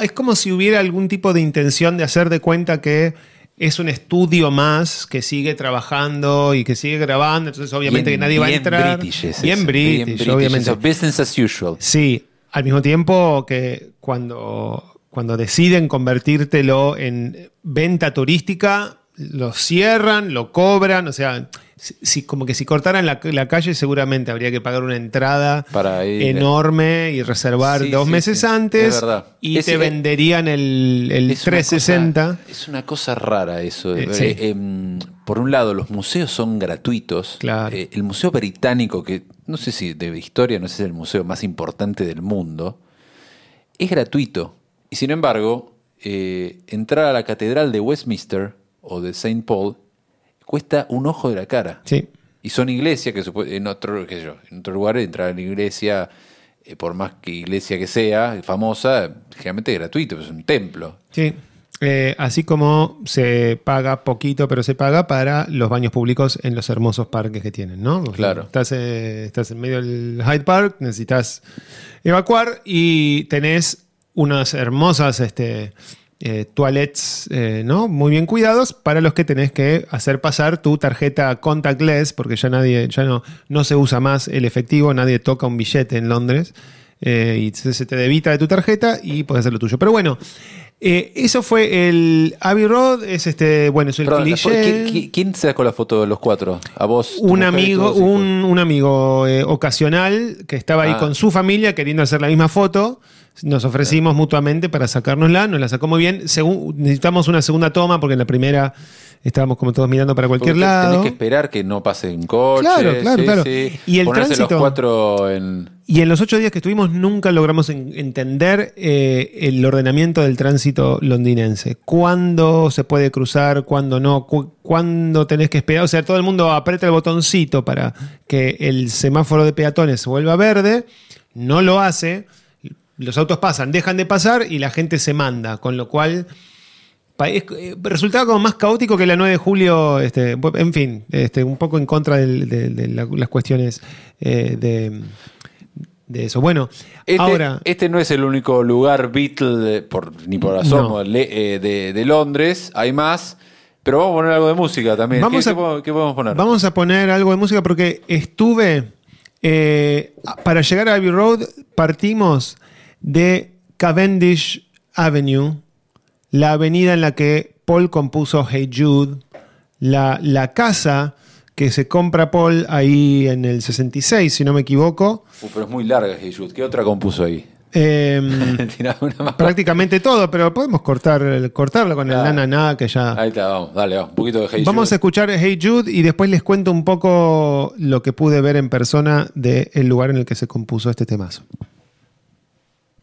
Es 0.00 0.12
como 0.12 0.36
si 0.36 0.52
hubiera 0.52 0.78
algún 0.78 1.08
tipo 1.08 1.32
de 1.32 1.40
intención 1.40 1.96
de 1.96 2.04
hacer 2.04 2.30
de 2.30 2.38
cuenta 2.38 2.80
que 2.80 3.14
es 3.56 3.80
un 3.80 3.88
estudio 3.88 4.52
más 4.52 5.06
que 5.06 5.22
sigue 5.22 5.56
trabajando 5.56 6.54
y 6.54 6.62
que 6.62 6.76
sigue 6.76 6.98
grabando, 6.98 7.50
entonces 7.50 7.72
obviamente 7.72 8.12
que 8.12 8.18
nadie 8.18 8.38
va 8.38 8.46
a 8.46 8.50
entrar. 8.50 8.98
British 8.98 9.24
es 9.24 9.42
bien 9.42 9.66
British, 9.66 9.96
bien 9.96 10.16
British, 10.16 10.28
obviamente. 10.28 10.70
eso, 10.70 10.76
business 10.76 11.18
as 11.18 11.36
usual. 11.36 11.74
Sí, 11.80 12.26
al 12.52 12.62
mismo 12.62 12.80
tiempo 12.80 13.44
que 13.44 13.90
cuando, 13.98 15.00
cuando 15.10 15.36
deciden 15.36 15.88
convertírtelo 15.88 16.96
en 16.96 17.50
venta 17.64 18.14
turística, 18.14 18.98
lo 19.16 19.52
cierran, 19.52 20.32
lo 20.32 20.52
cobran, 20.52 21.08
o 21.08 21.12
sea, 21.12 21.48
si, 21.84 21.96
si- 22.00 22.22
como 22.22 22.46
que 22.46 22.54
si 22.54 22.64
cortaran 22.64 23.04
la, 23.04 23.20
la 23.22 23.46
calle 23.48 23.74
seguramente 23.74 24.30
habría 24.30 24.50
que 24.50 24.60
pagar 24.62 24.82
una 24.82 24.96
entrada 24.96 25.66
Para 25.70 26.06
ir. 26.06 26.22
enorme 26.22 27.12
y 27.12 27.22
reservar 27.22 27.82
Sí, 27.82 27.90
dos 27.90 28.06
sí, 28.06 28.10
meses 28.12 28.40
sí, 28.40 28.46
antes 28.46 29.04
y 29.42 29.58
Es- 29.58 29.66
te 29.66 29.72
eh, 29.74 29.76
venderían 29.76 30.48
el, 30.48 31.10
el 31.12 31.30
Es 31.30 31.46
una 31.46 31.56
360. 31.58 32.26
cosa- 32.26 32.38
es 32.50 32.68
una 32.68 32.86
cosa 32.86 33.14
rara 33.14 33.60
eso. 33.62 33.94
Eh, 33.96 34.08
Eh, 34.10 34.48
em, 34.48 34.98
por 35.26 35.38
un 35.38 35.50
lado, 35.50 35.74
los 35.74 35.90
museos 35.90 36.30
son 36.30 36.58
gratuitos. 36.58 37.36
Claro. 37.40 37.76
Eh, 37.76 37.90
el 37.92 38.02
Museo 38.02 38.30
Británico, 38.30 39.02
que 39.04 39.24
no 39.46 39.56
sé 39.58 39.70
si 39.70 39.92
de 39.92 40.16
historia, 40.16 40.58
no 40.58 40.68
sé 40.68 40.76
si 40.76 40.82
es 40.84 40.86
el 40.86 40.94
museo 40.94 41.22
más 41.22 41.44
importante 41.44 42.06
del 42.06 42.22
mundo, 42.22 42.80
es 43.78 43.90
gratuito. 43.90 44.56
Y 44.88 44.96
sin 44.96 45.10
embargo, 45.10 45.76
eh, 46.02 46.60
entrar 46.68 47.04
a 47.06 47.12
la 47.12 47.24
Catedral 47.24 47.72
de 47.72 47.80
Westminster 47.80 48.54
o 48.80 49.00
de 49.02 49.10
St. 49.10 49.42
Paul 49.46 49.76
cuesta 50.44 50.86
un 50.90 51.06
ojo 51.06 51.30
de 51.30 51.36
la 51.36 51.46
cara. 51.46 51.80
Sí. 51.84 52.08
Y 52.42 52.50
son 52.50 52.68
iglesias 52.68 53.14
que 53.14 53.56
en 53.56 53.66
otro, 53.66 54.06
qué 54.06 54.16
sé 54.16 54.24
yo, 54.24 54.36
en 54.50 54.58
otro 54.58 54.74
lugar 54.74 54.98
entrar 54.98 55.30
a 55.30 55.32
la 55.32 55.40
iglesia, 55.40 56.10
eh, 56.64 56.76
por 56.76 56.94
más 56.94 57.14
que 57.22 57.30
iglesia 57.30 57.78
que 57.78 57.86
sea, 57.86 58.40
famosa, 58.42 59.14
generalmente 59.34 59.72
es 59.72 59.78
gratuito, 59.78 60.20
es 60.20 60.28
un 60.28 60.44
templo. 60.44 60.98
Sí. 61.10 61.34
Eh, 61.80 62.14
así 62.18 62.44
como 62.44 63.00
se 63.04 63.60
paga 63.62 64.04
poquito, 64.04 64.46
pero 64.46 64.62
se 64.62 64.74
paga 64.74 65.06
para 65.06 65.46
los 65.48 65.68
baños 65.68 65.90
públicos 65.92 66.38
en 66.42 66.54
los 66.54 66.70
hermosos 66.70 67.08
parques 67.08 67.42
que 67.42 67.50
tienen, 67.50 67.82
¿no? 67.82 68.00
O 68.00 68.04
sea, 68.06 68.14
Claro. 68.14 68.42
Estás, 68.42 68.72
eh, 68.72 69.24
estás 69.24 69.50
en 69.50 69.60
medio 69.60 69.82
del 69.82 70.22
Hyde 70.24 70.44
Park, 70.44 70.76
necesitas 70.78 71.42
evacuar 72.04 72.62
y 72.64 73.24
tenés 73.24 73.86
unas 74.14 74.54
hermosas 74.54 75.18
este, 75.20 75.72
eh, 76.20 76.46
toilets, 76.54 77.28
eh, 77.30 77.62
¿no? 77.64 77.88
Muy 77.88 78.10
bien 78.10 78.24
cuidados 78.26 78.72
para 78.72 79.00
los 79.00 79.12
que 79.14 79.24
tenés 79.24 79.52
que 79.52 79.86
hacer 79.90 80.20
pasar 80.20 80.62
tu 80.62 80.78
tarjeta 80.78 81.36
contactless, 81.40 82.12
porque 82.12 82.36
ya 82.36 82.48
nadie, 82.48 82.88
ya 82.88 83.04
no, 83.04 83.22
no 83.48 83.64
se 83.64 83.76
usa 83.76 84.00
más 84.00 84.28
el 84.28 84.44
efectivo, 84.44 84.94
nadie 84.94 85.18
toca 85.18 85.46
un 85.46 85.56
billete 85.56 85.96
en 85.98 86.08
Londres. 86.08 86.54
eh, 87.00 87.38
y 87.42 87.54
se, 87.54 87.74
se 87.74 87.84
te 87.84 87.96
debita 87.96 88.30
de 88.30 88.38
tu 88.38 88.46
tarjeta 88.48 88.98
y 89.02 89.24
puedes 89.24 89.40
hacer 89.42 89.52
lo 89.52 89.58
tuyo. 89.58 89.78
Pero 89.78 89.90
bueno, 89.92 90.16
eso 90.80 91.42
fue 91.42 91.88
el 91.88 92.36
Abbey 92.40 92.66
Road, 92.66 93.04
es 93.04 93.26
este, 93.26 93.68
bueno, 93.70 93.90
es 93.90 93.98
el 93.98 94.06
Perdón, 94.06 94.24
cliché. 94.24 95.10
¿quién, 95.10 95.34
sacó 95.34 95.64
la 95.64 95.72
foto 95.72 96.00
de 96.02 96.06
los 96.06 96.18
cuatro? 96.18 96.60
¿A 96.76 96.84
vos? 96.86 97.16
un 97.20 97.42
amigo, 97.42 97.92
un, 97.94 98.44
un 98.44 98.58
amigo 98.58 99.22
ocasional 99.46 100.44
que 100.46 100.56
estaba 100.56 100.82
ahí 100.84 100.92
Ah. 100.94 100.98
con 100.98 101.14
su 101.14 101.30
familia 101.30 101.74
queriendo 101.74 102.02
hacer 102.02 102.20
la 102.20 102.28
misma 102.28 102.48
foto. 102.48 103.00
Nos 103.42 103.64
ofrecimos 103.64 104.14
mutuamente 104.14 104.68
para 104.68 104.86
sacárnosla, 104.86 105.48
nos 105.48 105.58
la 105.60 105.68
sacó 105.68 105.88
muy 105.88 105.98
bien. 105.98 106.28
Según, 106.28 106.74
necesitamos 106.78 107.26
una 107.28 107.42
segunda 107.42 107.72
toma 107.72 107.98
porque 108.00 108.12
en 108.12 108.20
la 108.20 108.26
primera 108.26 108.74
estábamos 109.24 109.56
como 109.56 109.72
todos 109.72 109.88
mirando 109.88 110.14
para 110.14 110.28
cualquier 110.28 110.56
lado. 110.56 110.90
Tenés 110.90 111.02
que 111.02 111.08
esperar 111.08 111.50
que 111.50 111.64
no 111.64 111.82
pasen 111.82 112.26
coches. 112.26 112.68
Claro, 112.70 112.98
claro, 113.00 113.18
sí, 113.18 113.24
claro. 113.24 113.42
sí. 113.42 113.80
Y 113.86 113.98
el 113.98 114.04
Ponerse 114.06 114.34
tránsito- 114.36 114.50
los 114.54 114.60
cuatro 114.60 115.30
en... 115.30 115.70
Y 115.86 116.00
en 116.00 116.08
los 116.08 116.20
ocho 116.22 116.38
días 116.38 116.50
que 116.50 116.58
estuvimos 116.58 116.90
nunca 116.92 117.30
logramos 117.32 117.68
en- 117.70 117.92
entender 117.98 118.72
eh, 118.76 119.32
el 119.42 119.64
ordenamiento 119.66 120.22
del 120.22 120.36
tránsito 120.36 120.98
londinense. 121.02 121.76
¿Cuándo 121.84 122.70
se 122.70 122.84
puede 122.84 123.10
cruzar? 123.10 123.64
¿Cuándo 123.64 123.98
no? 124.00 124.26
Cu- 124.26 124.54
¿Cuándo 124.62 125.26
tenés 125.26 125.50
que 125.50 125.58
esperar? 125.58 125.84
O 125.84 125.88
sea, 125.88 126.02
todo 126.04 126.16
el 126.16 126.22
mundo 126.22 126.52
aprieta 126.52 126.86
el 126.86 126.92
botoncito 126.92 127.64
para 127.64 127.92
que 128.28 128.56
el 128.60 128.90
semáforo 128.90 129.44
de 129.44 129.52
peatones 129.52 130.00
se 130.02 130.08
vuelva 130.08 130.36
verde. 130.36 130.86
No 131.34 131.60
lo 131.62 131.80
hace. 131.80 132.26
Los 132.96 133.18
autos 133.18 133.38
pasan, 133.38 133.72
dejan 133.72 133.96
de 133.96 134.06
pasar 134.06 134.46
y 134.50 134.58
la 134.58 134.70
gente 134.70 134.98
se 134.98 135.14
manda. 135.14 135.56
Con 135.58 135.76
lo 135.76 135.88
cual 135.88 136.26
eh, 137.24 137.76
resultaba 137.82 138.26
como 138.26 138.38
más 138.40 138.54
caótico 138.54 138.96
que 138.96 139.06
la 139.06 139.16
9 139.16 139.32
de 139.32 139.36
julio, 139.36 140.00
este, 140.00 140.32
en 140.32 140.72
fin, 140.72 141.04
este, 141.10 141.44
un 141.44 141.56
poco 141.56 141.78
en 141.78 141.86
contra 141.86 142.16
del- 142.16 142.48
de, 142.48 142.68
de 142.70 142.88
la- 142.88 143.08
las 143.10 143.28
cuestiones 143.28 143.80
eh, 144.20 144.56
de, 144.58 145.00
de 146.06 146.24
eso. 146.24 146.40
Bueno, 146.40 146.68
Este, 147.06 147.22
ahora, 147.22 147.60
este 147.64 147.88
no 147.88 147.98
es 147.98 148.10
el 148.10 148.24
único 148.24 148.62
lugar 148.62 149.10
Beatle, 149.12 149.82
por, 149.82 150.12
ni 150.28 150.38
por 150.38 150.56
asomo, 150.56 150.98
No. 150.98 151.04
le- 151.04 151.54
eh, 151.54 151.92
de, 151.92 152.04
Londres. 152.04 152.70
Hay 152.74 152.92
más. 152.92 153.38
Pero 153.82 153.98
vamos 153.98 154.12
a 154.12 154.16
poner 154.16 154.32
algo 154.32 154.48
de 154.48 154.54
música 154.54 154.96
también. 154.96 155.20
Vamos 155.22 155.44
¿Qué, 155.44 155.50
a- 155.50 155.52
qué 155.52 155.56
podemos- 155.56 155.82
qué 155.82 155.92
podemos 155.92 156.14
poner? 156.14 156.34
vamos 156.34 156.64
a 156.64 156.72
poner 156.74 157.10
algo 157.10 157.30
de 157.32 157.36
música 157.36 157.62
porque 157.62 158.02
estuve, 158.08 158.92
eh, 159.42 160.14
para 160.42 160.62
llegar 160.62 160.88
a 160.88 160.94
Abbey 160.94 161.10
Road, 161.10 161.42
partimos 161.74 162.56
de 163.04 163.52
Cavendish 163.76 164.66
Avenue, 164.94 165.56
la 166.30 166.52
avenida 166.52 166.94
en 166.94 167.02
la 167.02 167.14
que 167.14 167.54
Paul 167.66 167.90
compuso 167.90 168.46
Hey 168.50 168.70
Jude, 168.74 169.18
la, 169.78 170.18
la 170.22 170.54
casa 170.54 171.14
que 171.54 171.70
se 171.70 171.86
compra 171.86 172.30
Paul 172.30 172.66
ahí 172.68 173.28
en 173.28 173.44
el 173.44 173.60
66, 173.62 174.32
si 174.32 174.42
no 174.42 174.54
me 174.54 174.62
equivoco. 174.62 175.24
Uh, 175.42 175.46
pero 175.52 175.66
es 175.66 175.70
muy 175.70 175.84
larga, 175.84 176.16
Hey 176.18 176.32
Jude. 176.36 176.54
¿Qué 176.54 176.64
otra 176.64 176.82
compuso 176.82 177.24
ahí? 177.24 177.46
Em, 177.72 178.56
prácticamente 179.36 180.00
todo, 180.00 180.30
pero 180.30 180.54
podemos 180.54 180.80
cortar, 180.80 181.50
cortarlo 181.52 181.94
con 181.96 182.10
el 182.10 182.16
na, 182.16 182.32
na, 182.32 182.46
na, 182.46 182.76
que 182.76 182.88
ya... 182.88 183.20
Ahí 183.20 183.28
está, 183.28 183.48
vamos, 183.48 183.74
dale, 183.74 183.96
vamos. 183.96 184.10
Un 184.10 184.16
poquito 184.16 184.40
de 184.40 184.48
Hey 184.50 184.62
Vamos 184.64 184.84
a 184.84 184.86
Jude. 184.86 184.94
escuchar 184.96 185.30
Hey 185.30 185.58
Jude 185.60 185.92
y 185.92 186.02
después 186.02 186.30
les 186.30 186.42
cuento 186.42 186.70
un 186.72 186.84
poco 186.84 187.74
lo 187.76 188.02
que 188.02 188.12
pude 188.14 188.40
ver 188.40 188.56
en 188.56 188.70
persona 188.70 189.28
del 189.34 189.86
lugar 189.88 190.08
en 190.10 190.16
el 190.16 190.24
que 190.24 190.36
se 190.36 190.46
compuso 190.46 190.88
este 190.88 191.04
temazo. 191.04 191.42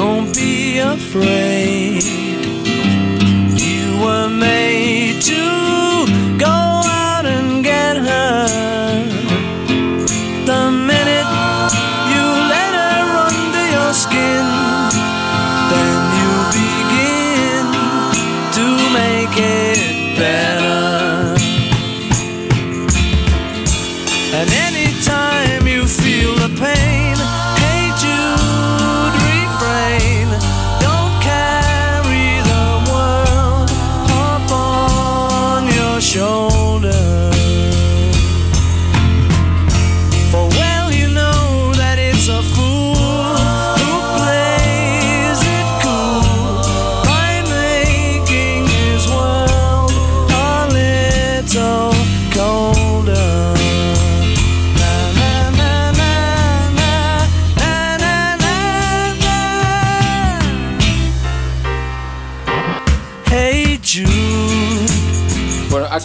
Don't 0.00 0.32
be 0.32 0.78
afraid. 0.78 2.04
You 3.64 3.84
were 4.00 4.28
made 4.28 5.20
to 5.22 5.42
go 6.38 6.46
out 6.46 7.26
and 7.26 7.64
get 7.64 7.96
her. 7.96 8.46
The 10.46 10.77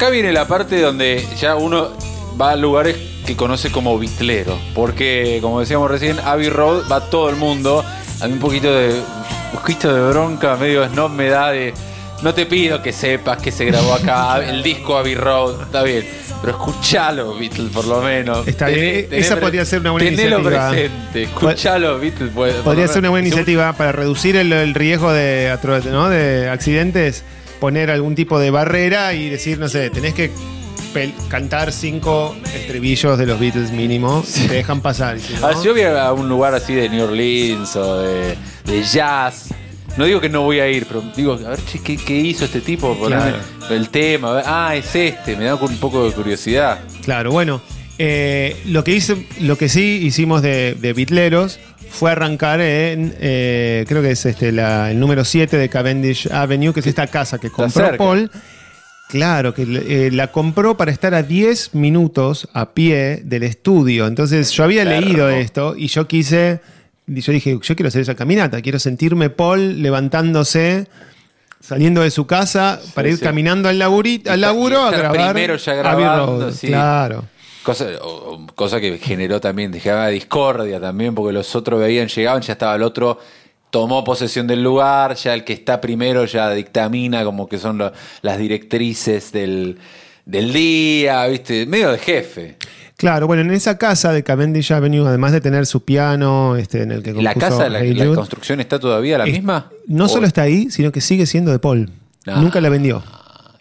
acá 0.04 0.12
viene 0.12 0.34
la 0.34 0.45
parte 0.47 0.82
donde 0.82 1.26
ya 1.39 1.56
uno 1.56 1.91
va 2.39 2.51
a 2.51 2.56
lugares 2.58 2.95
que 3.26 3.36
conoce 3.38 3.72
como 3.72 3.97
bitlero. 3.97 4.58
Porque, 4.76 5.39
como 5.41 5.62
decíamos 5.62 5.89
recién, 5.89 6.20
Abbey 6.26 6.49
Road 6.49 6.84
va 6.91 7.10
todo 7.10 7.30
el 7.30 7.38
mundo. 7.38 7.86
A 8.20 8.28
mí 8.28 8.34
un 8.34 8.39
poquito 8.39 8.74
de. 8.74 8.89
Un 9.54 9.60
poquito 9.60 9.93
de 9.93 10.10
bronca, 10.10 10.56
medio 10.58 10.86
snob 10.89 11.12
me 11.12 11.30
da 11.30 11.51
de. 11.51 11.74
No 12.22 12.34
te 12.34 12.45
pido 12.45 12.82
que 12.82 12.91
sepas 12.91 13.41
que 13.41 13.51
se 13.51 13.64
grabó 13.66 13.93
acá 13.93 14.43
el 14.49 14.62
disco 14.64 14.97
Abbey 14.97 15.16
Road, 15.16 15.62
está 15.64 15.84
bien. 15.84 16.06
Pero 16.41 16.58
escuchalo, 16.58 17.36
Beatles, 17.38 17.72
por 17.72 17.86
lo 17.86 18.01
menos. 18.01 18.45
Está 18.45 18.68
bien, 18.68 19.08
esa 19.12 19.39
podría 19.39 19.64
ser 19.64 19.80
una 19.80 19.91
buena 19.91 20.10
iniciativa. 20.10 20.70
presente, 20.70 21.24
escuchalo, 21.24 21.99
Beatles. 21.99 22.32
pues, 22.36 22.54
Podría 22.56 22.88
ser 22.89 22.99
una 22.99 23.10
buena 23.12 23.26
iniciativa 23.28 23.72
para 23.74 23.93
reducir 23.93 24.36
el, 24.36 24.51
el 24.51 24.74
riesgo 24.74 25.14
de, 25.14 25.49
atro- 25.58 25.82
¿no? 25.86 26.10
de 26.10 26.49
accidentes, 26.49 27.24
poner 27.64 27.89
algún 27.91 28.14
tipo 28.14 28.39
de 28.39 28.51
barrera 28.51 29.14
y 29.14 29.30
decir, 29.30 29.57
no 29.57 29.70
sé, 29.70 29.89
tenés 29.89 30.14
que 30.14 30.30
cantar 31.30 31.72
cinco 31.72 32.36
estribillos 32.53 33.18
de 33.18 33.26
los 33.26 33.39
Beatles 33.39 33.72
mínimo, 33.72 34.22
te 34.49 34.55
dejan 34.55 34.82
pasar. 34.82 35.18
si 35.18 35.32
no- 35.36 35.45
A 35.45 35.47
ver, 35.47 35.57
si 35.57 35.64
yo 35.68 35.72
voy 35.72 35.84
a 35.84 36.11
un 36.11 36.28
lugar 36.28 36.53
así 36.53 36.74
de 36.76 36.89
New 36.89 37.05
Orleans 37.05 37.74
o 37.78 38.01
de, 38.01 38.36
de 38.66 38.84
jazz, 38.84 39.47
no 39.95 40.03
digo 40.03 40.20
que 40.20 40.28
no 40.28 40.41
voy 40.41 40.59
a 40.59 40.68
ir, 40.68 40.86
pero 40.86 41.01
digo, 41.16 41.36
a 41.45 41.51
ver, 41.51 41.59
che, 41.64 41.80
¿qué, 41.82 41.95
qué 41.95 42.14
hizo 42.20 42.43
este 42.43 42.59
tipo? 42.59 42.97
Ponerme 42.97 43.36
el 43.70 43.88
tema, 43.88 44.41
ah, 44.45 44.76
es 44.76 44.93
este, 44.93 45.38
me 45.38 45.45
da 45.45 45.55
un 45.55 45.78
poco 45.78 46.03
de 46.05 46.11
curiosidad. 46.11 46.82
Claro, 47.05 47.32
bueno, 47.32 47.61
eh, 47.98 48.56
lo, 48.66 48.84
que 48.84 48.91
hice, 48.96 49.26
lo 49.41 49.58
que 49.58 49.70
sí 49.70 50.00
hicimos 50.04 50.41
de, 50.41 50.76
de 50.80 50.94
Bitleros 50.94 51.60
fue 51.89 52.12
arrancar 52.12 52.60
en, 52.62 53.14
eh, 53.20 53.86
creo 53.88 54.02
que 54.02 54.12
es 54.12 54.26
este, 54.26 54.52
la- 54.52 54.89
el 54.91 55.00
número 55.00 55.24
7 55.24 55.58
de 55.58 55.70
Cavendish 55.70 56.28
Avenue, 56.32 56.74
que 56.74 56.80
es 56.80 56.88
esta 56.88 57.08
casa 57.08 57.38
que 57.38 57.50
compró. 57.50 57.96
Paul. 57.98 58.32
Claro, 59.10 59.54
que 59.54 59.62
eh, 59.62 60.10
la 60.12 60.32
compró 60.32 60.76
para 60.76 60.89
estar 60.91 61.14
a 61.14 61.22
10 61.22 61.76
minutos 61.76 62.48
a 62.54 62.72
pie 62.74 63.22
del 63.24 63.44
estudio. 63.44 64.08
Entonces 64.08 64.50
yo 64.52 64.64
había 64.64 64.84
Cerro. 64.86 65.02
leído 65.02 65.30
esto 65.30 65.76
y 65.78 65.88
yo 65.88 66.08
quise, 66.08 66.62
yo 67.06 67.32
dije, 67.32 67.60
yo 67.62 67.76
quiero 67.76 67.89
hacer 67.89 68.02
esa 68.02 68.16
caminata, 68.16 68.60
quiero 68.64 68.80
sentirme 68.80 69.30
Paul 69.30 69.84
levantándose, 69.84 70.88
saliendo 71.60 72.02
de 72.02 72.10
su 72.10 72.26
casa 72.26 72.82
para 72.96 73.08
Sí, 73.08 73.12
ir 73.14 73.18
sí. 73.20 73.24
caminando 73.24 73.70
al, 73.70 73.78
laburi- 73.80 74.22
Y 74.26 74.30
al 74.30 74.41
laburo 74.41 74.82
a 74.82 74.89
grabar. 74.91 75.32
primero 75.34 75.58
ya 75.58 75.74
grabando, 75.76 76.52
sí. 76.52 76.68
Claro. 76.68 77.26
Cosa, 77.64 77.86
o- 78.01 78.45
cosa 78.55 78.80
que 78.82 78.97
generó 78.97 79.39
también, 79.39 79.72
dejaba 79.72 80.07
discordia 80.09 80.80
también, 80.82 81.16
porque 81.16 81.32
los 81.34 81.55
otros 81.55 81.80
veían, 81.80 82.07
llegaban, 82.09 82.41
ya 82.41 82.53
estaba 82.53 82.76
el 82.76 82.84
otro, 82.84 83.20
tomó 83.70 84.03
posesión 84.03 84.47
del 84.47 84.61
lugar, 84.61 85.16
ya 85.16 85.34
el 85.34 85.43
que 85.45 85.53
está 85.53 85.80
primero 85.80 86.26
ya 86.26 86.49
dictamina 86.51 87.24
como 87.24 87.47
que 87.47 87.57
son 87.57 87.78
lo- 87.78 87.91
las 88.22 88.38
directrices 88.38 89.32
del, 89.32 89.78
del 90.26 90.51
día, 90.53 91.26
¿viste? 91.28 91.66
Medio 91.66 91.91
de 91.91 91.97
jefe. 91.99 92.57
Claro, 92.97 93.28
bueno, 93.28 93.41
en 93.41 93.51
esa 93.51 93.78
casa 93.78 94.11
de 94.14 94.24
Cavendish 94.24 94.72
Avenue, 94.72 95.05
además 95.07 95.32
de 95.32 95.41
tener 95.41 95.66
su 95.66 95.84
piano, 95.84 96.55
este, 96.55 96.84
en 96.84 96.91
el 96.91 97.01
que 97.01 97.11
¿La 97.14 97.34
casa, 97.34 97.68
la, 97.70 97.82
la 97.84 98.05
construcción 98.16 98.59
está 98.59 98.80
todavía 98.80 99.18
la 99.18 99.26
es- 99.26 99.34
misma? 99.34 99.72
No 99.88 100.05
¿O- 100.05 100.09
solo 100.09 100.28
está 100.28 100.43
ahí, 100.43 100.70
sino 100.70 100.91
que 100.91 101.01
sigue 101.01 101.26
siendo 101.26 101.51
de 101.51 101.59
Paul. 101.59 101.89
Ah. 102.28 102.39
Nunca 102.41 102.61
la 102.61 102.70
vendió. 102.70 103.03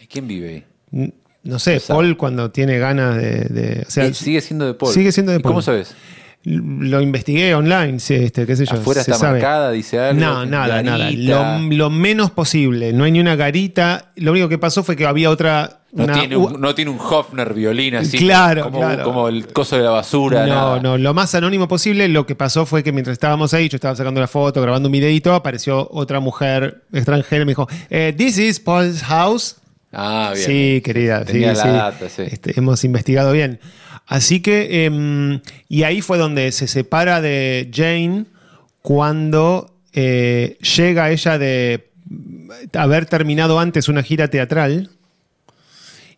¿Quién 0.09 0.27
vive 0.27 0.65
ahí? 0.91 1.13
No 1.43 1.59
sé. 1.59 1.81
Paul 1.85 2.15
cuando 2.17 2.51
tiene 2.51 2.77
ganas 2.79 3.17
de... 3.17 3.41
de- 3.49 3.85
o 3.87 3.91
sea, 3.91 4.13
sigue 4.13 4.39
siendo 4.41 4.65
de 4.65 4.73
Paul. 4.73 4.93
sigue 4.93 5.11
siendo 5.11 5.31
de 5.33 5.39
¿Y 5.39 5.41
¿Cómo 5.41 5.55
Paul. 5.55 5.63
sabes? 5.63 5.95
Lo 6.45 6.99
investigué 6.99 7.55
online, 7.55 7.99
sí, 8.01 8.15
este, 8.15 8.45
qué 8.45 8.57
sé 8.57 8.65
yo. 8.65 8.73
¿Afuera 8.75 9.01
se 9.01 9.11
está 9.11 9.19
sabe. 9.27 9.39
marcada, 9.39 9.71
dice 9.71 9.97
algo? 9.97 10.19
No, 10.19 10.45
nada, 10.45 10.83
nada. 10.83 11.09
Lo, 11.11 11.59
lo 11.73 11.89
menos 11.89 12.31
posible. 12.31 12.91
No 12.91 13.05
hay 13.05 13.13
ni 13.13 13.21
una 13.21 13.37
garita. 13.37 14.11
Lo 14.17 14.31
único 14.31 14.49
que 14.49 14.57
pasó 14.57 14.83
fue 14.83 14.97
que 14.97 15.05
había 15.05 15.29
otra. 15.29 15.79
No, 15.93 16.03
una- 16.03 16.13
tiene 16.13 16.35
un, 16.35 16.59
no 16.59 16.75
tiene 16.75 16.91
un 16.91 16.99
Hofner 16.99 17.53
violín 17.53 17.95
así. 17.95 18.17
Claro, 18.17 18.63
como, 18.63 18.79
claro. 18.79 19.03
como 19.05 19.29
el 19.29 19.47
coso 19.47 19.77
de 19.77 19.83
la 19.83 19.91
basura. 19.91 20.45
No, 20.45 20.53
nada. 20.53 20.79
no, 20.81 20.97
lo 20.97 21.13
más 21.13 21.33
anónimo 21.33 21.69
posible. 21.69 22.09
Lo 22.09 22.25
que 22.25 22.35
pasó 22.35 22.65
fue 22.65 22.83
que 22.83 22.91
mientras 22.91 23.13
estábamos 23.13 23.53
ahí, 23.53 23.69
yo 23.69 23.77
estaba 23.77 23.95
sacando 23.95 24.19
una 24.19 24.27
foto, 24.27 24.61
grabando 24.61 24.89
un 24.89 24.93
videito, 24.93 25.33
apareció 25.33 25.87
otra 25.91 26.19
mujer 26.19 26.81
extranjera 26.91 27.43
y 27.43 27.45
me 27.45 27.51
dijo, 27.51 27.69
eh, 27.89 28.13
This 28.17 28.37
is 28.37 28.59
Paul's 28.59 29.01
house. 29.03 29.55
Ah, 29.93 30.31
bien. 30.33 30.45
Sí, 30.45 30.81
querida. 30.83 31.23
Tenía 31.23 31.55
sí, 31.55 31.67
la 31.67 31.71
sí. 31.71 31.77
data, 31.77 32.09
sí. 32.09 32.23
Este, 32.23 32.57
hemos 32.57 32.83
investigado 32.83 33.31
bien. 33.31 33.59
Así 34.07 34.41
que, 34.41 34.85
em, 34.85 35.41
y 35.69 35.83
ahí 35.83 36.01
fue 36.01 36.17
donde 36.17 36.51
se 36.51 36.67
separa 36.67 37.21
de 37.21 37.69
Jane 37.73 38.25
cuando 38.81 39.77
eh, 39.93 40.57
llega 40.75 41.11
ella 41.11 41.37
de 41.37 41.89
haber 42.73 43.05
terminado 43.05 43.59
antes 43.59 43.87
una 43.87 44.03
gira 44.03 44.27
teatral 44.27 44.89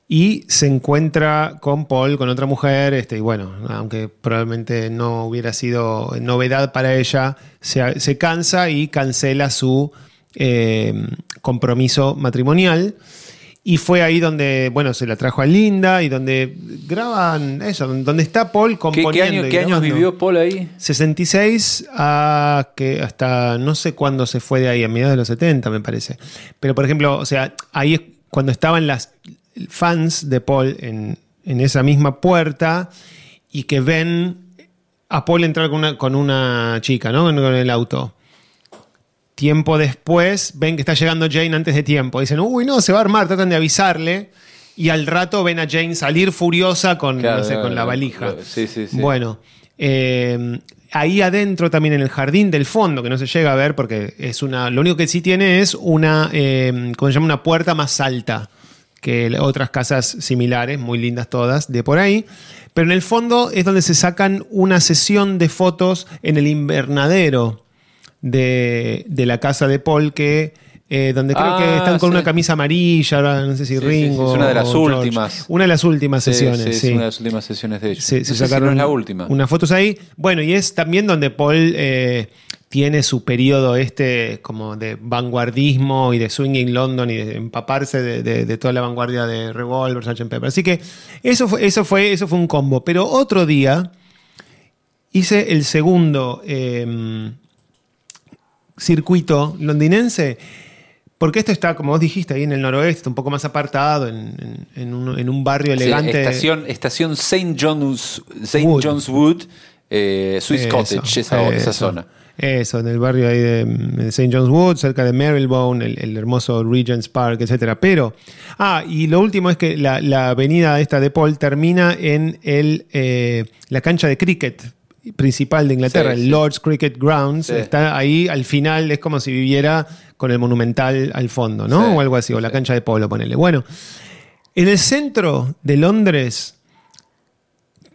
y 0.07 0.45
se 0.47 0.67
encuentra 0.67 1.57
con 1.61 1.85
Paul, 1.87 2.17
con 2.17 2.29
otra 2.29 2.45
mujer, 2.45 2.93
este, 2.93 3.17
y 3.17 3.21
bueno, 3.21 3.53
aunque 3.69 4.07
probablemente 4.07 4.89
no 4.89 5.25
hubiera 5.25 5.51
sido 5.51 6.15
novedad 6.21 6.71
para 6.71 6.95
ella, 6.95 7.37
se, 7.59 7.99
se 7.99 8.17
cansa 8.17 8.69
y 8.69 8.87
cancela 8.87 9.49
su 9.49 9.91
eh, 10.35 10.93
compromiso 11.41 12.15
matrimonial. 12.15 12.95
Y 13.67 13.77
fue 13.77 14.03
ahí 14.03 14.19
donde, 14.19 14.69
bueno, 14.71 14.93
se 14.93 15.07
la 15.07 15.15
trajo 15.15 15.41
a 15.41 15.47
Linda 15.47 16.03
y 16.03 16.07
donde 16.07 16.55
graban 16.87 17.63
eso, 17.63 17.87
donde 17.87 18.21
está 18.21 18.51
Paul 18.51 18.73
¿Qué, 18.73 18.77
componiendo. 18.77 19.11
qué 19.11 19.23
año- 19.23 19.47
y 19.47 19.49
qué 19.49 19.59
años 19.59 19.81
vivió 19.81 20.17
Paul 20.19 20.37
ahí? 20.37 20.69
66 20.77 21.87
a 21.91 22.69
que 22.75 23.01
hasta 23.01 23.57
no 23.57 23.73
sé 23.73 23.95
cuándo 23.95 24.27
se 24.27 24.39
fue 24.39 24.59
de 24.61 24.69
ahí, 24.69 24.83
a 24.83 24.87
mediados 24.87 25.13
de 25.13 25.17
los 25.17 25.27
70 25.27 25.71
me 25.71 25.79
parece. 25.79 26.17
Pero 26.59 26.75
por 26.75 26.85
ejemplo, 26.85 27.17
o 27.17 27.25
sea, 27.25 27.55
ahí 27.73 27.95
es 27.95 28.01
cuando 28.29 28.51
estaban 28.51 28.85
las 28.85 29.13
fans 29.69 30.29
de 30.29 30.41
Paul 30.41 30.77
en, 30.79 31.17
en 31.43 31.59
esa 31.61 31.81
misma 31.81 32.21
puerta 32.21 32.91
y 33.51 33.63
que 33.63 33.79
ven 33.79 34.37
a 35.09 35.25
Paul 35.25 35.43
entrar 35.43 35.69
con 35.69 35.79
una, 35.79 35.97
con 35.97 36.13
una 36.13 36.77
chica, 36.81 37.11
¿no? 37.11 37.23
Con 37.23 37.55
el 37.55 37.69
auto. 37.71 38.13
Tiempo 39.35 39.77
después 39.77 40.53
ven 40.55 40.75
que 40.75 40.81
está 40.81 40.93
llegando 40.93 41.27
Jane 41.29 41.55
antes 41.55 41.75
de 41.75 41.83
tiempo. 41.83 42.21
Dicen, 42.21 42.39
uy, 42.39 42.65
no, 42.65 42.81
se 42.81 42.93
va 42.93 42.99
a 42.99 43.01
armar, 43.01 43.27
tratan 43.27 43.49
de 43.49 43.55
avisarle. 43.55 44.31
Y 44.77 44.89
al 44.89 45.05
rato 45.05 45.43
ven 45.43 45.59
a 45.59 45.67
Jane 45.69 45.95
salir 45.95 46.31
furiosa 46.31 46.97
con, 46.97 47.19
Claro, 47.19 47.39
no 47.39 47.43
sé, 47.43 47.55
con 47.55 47.75
la 47.75 47.85
valija. 47.85 48.35
Sí, 48.43 48.67
sí, 48.67 48.87
sí. 48.87 48.97
Bueno, 48.97 49.39
eh, 49.77 50.59
ahí 50.91 51.21
adentro 51.21 51.69
también 51.69 51.95
en 51.95 52.01
el 52.01 52.09
jardín 52.09 52.51
del 52.51 52.65
fondo, 52.65 53.03
que 53.03 53.09
no 53.09 53.17
se 53.17 53.25
llega 53.25 53.51
a 53.51 53.55
ver 53.55 53.75
porque 53.75 54.15
es 54.17 54.41
una. 54.41 54.69
Lo 54.69 54.81
único 54.81 54.97
que 54.97 55.07
sí 55.07 55.21
tiene 55.21 55.61
es 55.61 55.75
una. 55.75 56.29
Eh, 56.33 56.93
¿Cómo 56.97 57.09
se 57.09 57.13
llama? 57.13 57.25
Una 57.25 57.43
puerta 57.43 57.75
más 57.75 57.99
alta 57.99 58.49
que 59.01 59.37
otras 59.39 59.69
casas 59.69 60.05
similares, 60.19 60.79
muy 60.79 60.97
lindas 60.97 61.29
todas, 61.29 61.71
de 61.71 61.83
por 61.83 61.99
ahí. 61.99 62.25
Pero 62.73 62.87
en 62.87 62.91
el 62.91 63.01
fondo 63.01 63.51
es 63.53 63.63
donde 63.63 63.81
se 63.81 63.93
sacan 63.93 64.45
una 64.49 64.79
sesión 64.79 65.37
de 65.37 65.47
fotos 65.47 66.07
en 66.23 66.37
el 66.37 66.47
invernadero 66.47 67.64
de, 68.29 69.05
de 69.07 69.25
la 69.27 69.39
casa 69.39 69.67
de 69.67 69.77
Paul, 69.79 70.13
que. 70.13 70.53
eh, 70.89 71.13
donde 71.15 71.33
creo 71.33 71.45
Ah, 71.47 71.57
que 71.57 71.77
están 71.77 71.97
con 71.99 72.09
sí. 72.09 72.15
una 72.15 72.23
camisa 72.23 72.53
amarilla, 72.53 73.19
no 73.21 73.55
sé 73.55 73.65
si 73.65 73.73
Sí, 73.77 73.79
Ringo. 73.79 74.25
sí, 74.27 74.31
es 74.33 74.37
una 74.37 74.47
de 74.49 74.53
las 74.53 74.73
últimas. 74.73 75.45
Una 75.47 75.63
de 75.63 75.67
las 75.67 75.83
últimas 75.83 76.23
sesiones, 76.23 76.61
sí, 76.79 76.87
es 76.87 76.93
una 76.93 77.01
de 77.01 77.05
las 77.07 77.19
últimas 77.19 77.45
sesiones 77.45 77.81
de 77.81 77.91
ellos. 77.91 78.03
se, 78.03 78.19
No 78.19 78.25
si 78.25 78.35
sacaron 78.35 78.65
no 78.67 78.71
es 78.71 78.77
la 78.77 78.87
última. 78.87 79.25
unas 79.27 79.49
fotos 79.49 79.71
ahí. 79.71 79.97
Bueno, 80.15 80.41
y 80.43 80.53
es 80.53 80.75
también 80.75 81.07
donde 81.07 81.29
Paul 81.31 81.73
eh, 81.75 82.29
tiene 82.69 83.01
su 83.03 83.23
periodo 83.23 83.75
este 83.75 84.39
como 84.43 84.75
de 84.75 84.95
vanguardismo 85.01 86.13
y 86.13 86.19
de 86.19 86.29
swinging 86.29 86.71
London 86.73 87.09
y 87.09 87.15
de 87.15 87.35
empaparse 87.37 88.01
de, 88.03 88.21
de- 88.21 88.45
de 88.45 88.57
toda 88.57 88.71
la 88.73 88.81
vanguardia 88.81 89.25
de 89.25 89.53
Revolver, 89.53 90.03
Sgt. 90.03 90.29
Pepper. 90.29 90.45
Así 90.49 90.61
que 90.61 90.79
eso 91.23 91.47
fue, 91.47 91.65
eso 91.65 91.83
fue, 91.83 92.11
eso 92.11 92.27
fue 92.27 92.37
un 92.37 92.47
combo. 92.47 92.83
Pero 92.85 93.07
otro 93.07 93.45
día 93.47 93.91
hice 95.11 95.51
el 95.53 95.63
segundo 95.63 96.41
eh, 96.45 97.31
circuito 98.77 99.55
londinense. 99.59 100.37
Porque 101.17 101.39
esto 101.39 101.53
está, 101.53 101.75
como 101.75 101.91
vos 101.93 101.99
dijiste, 102.01 102.33
ahí 102.33 102.43
en 102.43 102.51
el 102.51 102.61
noroeste, 102.61 103.07
un 103.07 103.15
poco 103.15 103.29
más 103.29 103.45
apartado, 103.45 104.07
en, 104.09 104.35
en- 104.37 104.67
en 104.75 104.93
un, 104.93 105.17
en 105.17 105.29
un 105.29 105.43
barrio 105.45 105.75
Sí, 105.77 105.83
elegante. 105.83 106.19
estación 106.21 106.65
estación 106.67 107.13
St. 107.13 107.55
John's, 107.59 108.21
Saint 108.43 108.67
Wood. 108.67 108.83
John's 108.83 109.07
Wood, 109.07 109.43
eh, 109.89 110.39
Swiss 110.41 110.61
Eso, 110.61 110.69
Cottage, 110.69 111.19
esa, 111.21 111.71
zona. 111.71 112.05
Eso, 112.37 112.79
en 112.79 112.87
el 112.89 112.99
barrio 112.99 113.29
ahí 113.29 113.37
de, 113.39 113.63
de 113.63 114.07
St. 114.09 114.29
John's 114.29 114.49
Wood, 114.49 114.75
cerca 114.75 115.05
de 115.05 115.13
Marylebone, 115.13 115.85
el, 115.85 115.97
el 115.99 116.17
hermoso 116.17 116.61
Regent's 116.65 117.07
Park, 117.07 117.39
etc. 117.39 117.77
Pero, 117.79 118.13
ah, 118.59 118.83
y 118.85 119.07
lo 119.07 119.21
último 119.21 119.49
es 119.49 119.55
que 119.55 119.77
la, 119.77 120.01
la 120.01 120.31
avenida 120.31 120.81
esta 120.81 120.99
de 120.99 121.11
Paul 121.11 121.37
termina 121.37 121.95
en 121.97 122.39
el, 122.43 122.87
eh, 122.91 123.45
la 123.69 123.79
cancha 123.79 124.09
de 124.09 124.17
cricket 124.17 124.63
principal 125.13 125.67
de 125.67 125.73
Inglaterra, 125.75 126.13
Sí, 126.13 126.19
el 126.21 126.25
sí. 126.25 126.29
Lord's 126.29 126.59
Cricket 126.59 126.97
Grounds. 126.97 127.47
Sí. 127.47 127.53
Está 127.53 127.97
ahí 127.97 128.27
al 128.27 128.45
final, 128.45 128.91
es 128.91 128.99
como 128.99 129.19
si 129.19 129.31
viviera 129.31 129.87
con 130.17 130.31
el 130.31 130.39
monumental 130.39 131.11
al 131.13 131.29
fondo, 131.29 131.67
¿no? 131.67 131.95
O 131.95 132.01
algo 132.01 132.15
así, 132.15 132.33
o 132.33 132.39
la 132.39 132.51
cancha 132.51 132.73
de 132.73 132.81
polo, 132.81 133.09
ponele. 133.09 133.35
Bueno, 133.35 133.63
en 134.55 134.67
el 134.67 134.77
centro 134.77 135.55
de 135.63 135.77
Londres 135.77 136.55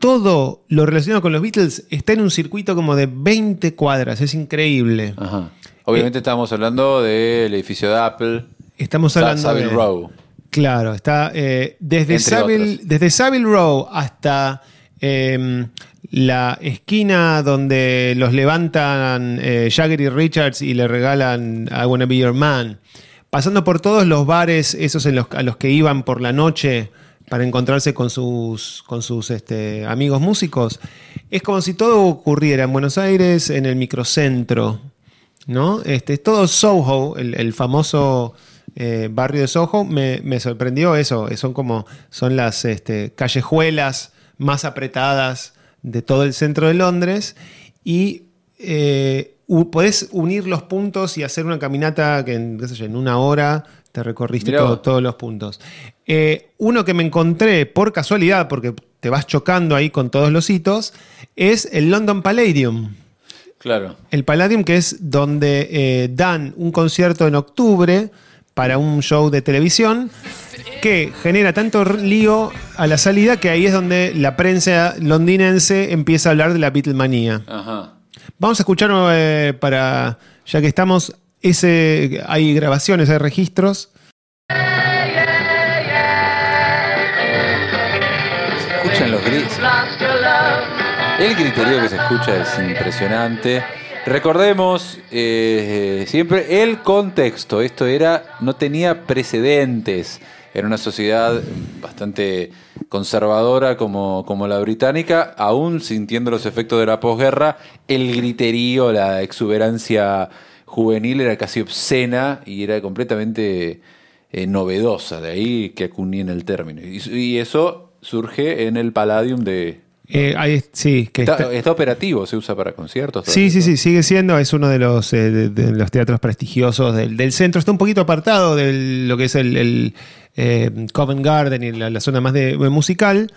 todo 0.01 0.65
lo 0.69 0.87
relacionado 0.87 1.21
con 1.21 1.31
los 1.33 1.43
Beatles 1.43 1.85
está 1.91 2.15
en 2.15 2.23
un 2.23 2.31
circuito 2.31 2.75
como 2.75 2.97
de 2.97 3.07
20 3.07 3.75
cuadras, 3.75 4.21
es 4.23 4.33
increíble. 4.35 5.15
Ajá. 5.17 5.51
Obviamente 5.85 6.19
Eh, 6.19 6.21
estábamos 6.21 6.53
hablando 6.53 7.03
del 7.03 7.53
edificio 7.53 7.91
de 7.91 7.99
Apple. 7.99 8.45
Estamos 8.79 9.15
hablando 9.19 9.43
Savile 9.43 9.67
de... 9.67 9.73
Row. 9.73 10.11
Claro, 10.49 10.95
está 10.95 11.31
eh, 11.35 11.77
desde, 11.81 12.19
Savile, 12.19 12.81
desde 12.83 13.11
Savile 13.11 13.45
Row 13.45 13.89
hasta 13.93 14.63
eh, 15.01 15.67
la 16.11 16.59
esquina 16.61 17.43
donde 17.43 18.15
los 18.17 18.33
levantan 18.33 19.39
eh, 19.41 19.69
Jagger 19.71 20.01
y 20.01 20.09
Richards 20.09 20.63
y 20.63 20.75
le 20.75 20.89
regalan 20.89 21.69
I 21.71 21.85
Wanna 21.85 22.07
Be 22.07 22.19
Your 22.19 22.33
Man, 22.33 22.81
pasando 23.29 23.65
por 23.65 23.81
todos 23.81 24.07
los 24.07 24.27
bares 24.27 24.75
esos 24.75 25.07
a 25.07 25.43
los 25.43 25.57
que 25.57 25.71
iban 25.71 26.03
por 26.03 26.21
la 26.21 26.33
noche 26.33 26.91
para 27.29 27.45
encontrarse 27.45 27.95
con 27.95 28.11
sus, 28.11 28.83
con 28.87 29.03
sus 29.03 29.31
este, 29.31 29.87
amigos 29.87 30.21
músicos, 30.21 30.81
es 31.31 31.43
como 31.43 31.61
si 31.63 31.75
todo 31.75 32.05
ocurriera 32.07 32.65
en 32.65 32.73
Buenos 32.73 32.99
Aires, 32.99 33.51
en 33.51 33.67
el 33.67 33.77
microcentro, 33.77 34.81
¿no? 35.47 35.81
Este, 35.83 36.15
es 36.15 36.23
todo 36.25 36.49
Soho, 36.49 37.17
el, 37.17 37.53
famoso 37.53 38.35
eh, 38.75 39.09
barrio 39.13 39.43
de 39.43 39.49
Soho, 39.49 39.85
me, 39.85 40.41
sorprendió 40.41 40.97
eso. 40.97 41.29
Son 41.37 41.53
como, 41.53 41.87
son 42.11 42.35
las 42.35 42.65
este, 42.65 43.13
callejuelas 43.15 44.13
más 44.37 44.65
apretadas 44.65 45.55
de 45.83 46.03
todo 46.03 46.25
el 46.25 46.35
centro 46.35 46.69
de 46.69 46.75
Londres 46.75 47.37
y 47.85 48.23
eh, 48.59 49.37
podés 49.73 50.09
unir 50.13 50.47
los 50.47 50.63
puntos 50.63 51.17
y 51.19 51.23
hacer 51.23 51.47
una 51.47 51.59
caminata 51.59 52.25
que 52.25 52.35
en, 52.35 52.59
qué 52.59 52.69
sé 52.69 52.75
yo, 52.75 52.85
en 52.85 52.97
una 52.97 53.19
hora 53.19 53.65
te 53.93 54.03
recorriste 54.03 54.53
todo- 54.53 54.79
todos 54.81 55.03
los 55.03 55.15
puntos. 55.17 55.61
Eh, 56.07 56.51
uno 56.59 56.85
que 56.85 56.95
me 56.95 57.03
encontré 57.05 57.67
por 57.67 57.93
casualidad, 57.93 58.47
porque 58.49 58.75
te 59.01 59.11
vas 59.11 59.27
chocando 59.27 59.75
ahí 59.75 59.91
con 59.91 60.11
todos 60.11 60.31
los 60.31 60.51
hitos, 60.51 60.93
es 61.37 61.69
el 61.73 61.91
London 61.91 62.23
Palladium. 62.23 62.95
Claro. 63.59 63.97
El 64.11 64.25
Palladium, 64.25 64.65
que 64.65 64.77
es 64.77 65.11
donde 65.11 65.69
eh, 65.71 66.11
dan 66.13 66.55
un 66.57 66.71
concierto 66.73 67.27
en 67.27 67.35
octubre 67.35 68.11
para 68.61 68.77
un 68.77 69.01
show 69.01 69.31
de 69.31 69.41
televisión 69.41 70.11
que 70.83 71.15
genera 71.23 71.55
tanto 71.55 71.83
lío 71.83 72.53
a 72.77 72.87
la 72.87 72.99
salida 72.99 73.39
que 73.39 73.49
ahí 73.49 73.65
es 73.65 73.73
donde 73.73 74.13
la 74.15 74.37
prensa 74.37 74.97
londinense 75.01 75.95
empieza 75.95 76.29
a 76.29 76.33
hablar 76.33 76.53
de 76.53 76.59
la 76.59 76.69
Beatlemanía. 76.69 77.41
Ajá. 77.47 77.95
Vamos 78.39 78.61
a 78.61 78.63
escuchar 78.63 78.91
eh, 79.15 79.55
para, 79.59 80.19
ya 80.45 80.61
que 80.61 80.67
estamos, 80.67 81.17
ese, 81.41 82.23
hay 82.29 82.53
grabaciones, 82.53 83.09
hay 83.09 83.17
registros. 83.17 83.93
Se 88.59 88.77
escuchan 88.77 89.11
los 89.11 89.25
gritos. 89.25 89.59
El 91.19 91.35
griterío 91.35 91.81
que 91.81 91.89
se 91.89 91.97
escucha 91.97 92.43
es 92.43 92.59
impresionante. 92.59 93.65
Recordemos 94.07 94.99
eh, 95.11 96.05
siempre 96.09 96.63
el 96.63 96.81
contexto. 96.81 97.61
Esto 97.61 97.87
era, 97.87 98.37
no 98.41 98.57
tenía 98.57 99.05
precedentes. 99.05 100.21
Era 100.55 100.67
una 100.67 100.79
sociedad 100.79 101.41
bastante 101.83 102.51
conservadora 102.89 103.77
como, 103.77 104.25
como 104.27 104.49
la 104.49 104.59
británica, 104.59 105.35
aún 105.37 105.81
sintiendo 105.81 106.31
los 106.31 106.47
efectos 106.47 106.81
de 106.81 106.87
la 106.87 106.99
posguerra, 106.99 107.59
el 107.87 108.17
griterío, 108.17 108.91
la 108.91 109.23
exuberancia 109.23 110.29
juvenil 110.65 111.21
era 111.21 111.37
casi 111.37 111.61
obscena 111.61 112.41
y 112.47 112.65
era 112.65 112.81
completamente 112.81 113.83
eh, 114.33 114.47
novedosa. 114.47 115.21
De 115.21 115.31
ahí 115.31 115.71
que 115.71 115.85
acuñen 115.85 116.31
el 116.31 116.45
término. 116.45 116.81
Y, 116.81 117.01
y 117.11 117.39
eso 117.39 117.93
surge 118.01 118.67
en 118.67 118.79
el 118.79 118.93
Palladium 118.93 119.45
de, 119.45 119.83
Eh, 120.13 120.35
ahí- 120.37 120.61
sí, 120.73 121.09
que 121.13 121.23
Está, 121.23 121.35
está- 121.37 121.53
está 121.53 121.71
operativo, 121.71 122.27
se 122.27 122.37
usa 122.37 122.57
para 122.57 122.73
conciertos. 122.73 123.27
Sí, 123.27 123.49
sí, 123.51 123.63
sí, 123.63 123.77
sigue 123.77 124.03
siendo, 124.03 124.39
es 124.39 124.53
uno 124.53 124.69
de 124.69 124.79
los, 124.81 125.13
eh, 125.13 125.31
de, 125.31 125.49
de 125.51 125.73
los 125.73 125.91
teatros 125.91 126.19
prestigiosos 126.19 126.97
del, 126.97 127.17
del 127.17 127.33
centro. 127.33 127.59
Está 127.61 127.71
un 127.71 127.79
poquito 127.79 128.01
apartado 128.01 128.57
de 128.57 129.05
lo 129.07 129.17
que 129.17 129.25
es 129.27 129.35
el, 129.37 129.57
el, 129.57 129.95
eh, 130.37 130.71
Covent 130.93 131.25
Garden 131.25 131.63
y 131.63 131.73
la, 131.73 131.91
la 131.91 132.01
zona 132.01 132.21
más 132.21 132.33
de, 132.33 132.57
de 132.57 132.69
musical. 132.71 133.31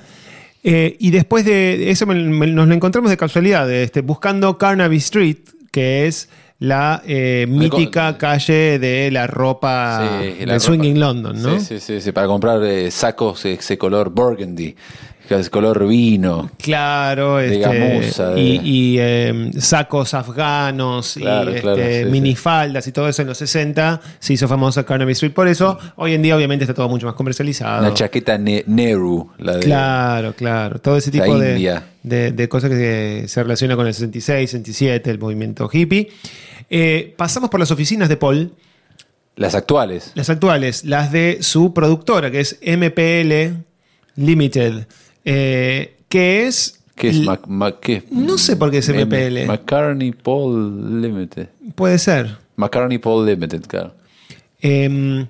Eh, 0.63 0.95
y 0.99 1.11
después 1.11 1.45
de 1.45 1.91
eso 1.91 2.05
me- 2.05 2.15
me- 2.15 2.47
nos 2.47 2.67
lo 2.67 2.73
encontramos 2.73 3.11
de 3.11 3.17
casualidad, 3.17 3.67
de, 3.67 3.83
este, 3.83 4.01
buscando 4.01 4.57
Carnaby 4.57 4.97
Street, 4.97 5.37
que 5.71 6.07
es 6.07 6.29
la 6.59 7.01
eh, 7.05 7.45
mítica 7.49 8.17
calle 8.17 8.79
de 8.79 9.11
la 9.11 9.27
ropa 9.27 10.21
Sí, 10.21 10.27
y 10.27 10.39
del 10.39 10.47
la 10.49 10.59
Swinging 10.61 10.95
ropa- 10.95 10.99
London, 11.07 11.41
¿no? 11.41 11.59
Sí, 11.59 11.65
sí, 11.65 11.79
sí, 11.81 11.99
sí, 12.01 12.11
para 12.13 12.27
comprar 12.27 12.63
eh, 12.63 12.89
sacos 12.89 13.43
de 13.43 13.53
ese 13.53 13.77
color 13.77 14.09
burgundy, 14.11 14.73
es 15.39 15.49
color 15.49 15.87
vino. 15.87 16.49
Claro, 16.57 17.37
De 17.37 17.47
este, 17.47 17.59
gamuza, 17.59 18.29
de- 18.31 18.41
y, 18.41 18.61
y, 18.63 18.97
eh, 18.99 19.51
sacos 19.59 20.13
afganos 20.13 21.15
Claro, 21.17 21.55
y 21.55 21.59
claro, 21.61 21.81
este, 21.81 22.03
sí, 22.05 22.09
minifaldas 22.09 22.87
y 22.87 22.91
todo 22.91 23.07
eso 23.09 23.21
en 23.21 23.27
los 23.29 23.37
60 23.37 24.01
se 24.19 24.33
hizo 24.33 24.47
famosa 24.47 24.83
Carnaby 24.85 25.11
Street. 25.13 25.33
Por 25.33 25.47
eso, 25.47 25.77
hoy 25.95 26.13
en 26.13 26.21
día 26.21 26.35
obviamente 26.35 26.63
está 26.63 26.73
todo 26.73 26.89
mucho 26.89 27.05
más 27.05 27.15
comercializado. 27.15 27.79
Una 27.85 27.93
chaqueta 27.93 28.37
ne- 28.37 28.63
Nehru, 28.67 29.31
la 29.39 29.53
de... 29.57 29.59
Claro, 29.61 30.33
claro. 30.33 30.79
Todo 30.79 30.97
ese 30.97 31.11
La 31.17 31.23
tipo 31.25 31.37
de, 31.37 31.51
India. 31.53 31.83
de- 32.03 32.31
de 32.31 32.49
cosas 32.49 32.69
que 32.69 32.75
se, 32.75 33.27
se 33.27 33.43
relaciona 33.43 33.75
con 33.75 33.87
el 33.87 33.93
66, 33.93 34.49
67, 34.51 35.09
el 35.11 35.19
movimiento 35.19 35.69
hippie. 35.71 36.09
Eh, 36.69 37.13
pasamos 37.17 37.49
por 37.49 37.59
las 37.59 37.71
oficinas 37.71 38.09
de 38.09 38.17
Paul, 38.17 38.53
Las 39.35 39.53
actuales. 39.55 40.11
las 40.15 40.29
actuales, 40.29 40.85
las 40.85 41.11
de 41.11 41.39
su 41.41 41.73
productora, 41.73 42.31
que 42.31 42.39
es 42.39 42.57
MPL 42.65 43.63
Limited, 44.15 44.85
eh, 45.25 45.95
que 46.09 46.47
es... 46.47 46.79
¿Qué 46.95 47.09
es? 47.09 47.15
l- 47.17 47.25
Mac- 47.25 47.47
Mac- 47.47 47.79
qué 47.81 47.93
es? 47.97 48.11
No 48.11 48.37
sé 48.37 48.55
por 48.55 48.69
qué 48.69 48.77
es 48.77 48.89
MPL. 48.89 49.45
McCartney 49.47 50.11
Paul 50.11 51.01
Limited. 51.01 51.47
Puede 51.75 51.97
ser. 51.97 52.37
McCartney 52.55 52.99
Paul 52.99 53.25
Limited, 53.25 53.61
claro. 53.67 53.95
Em, 54.61 55.27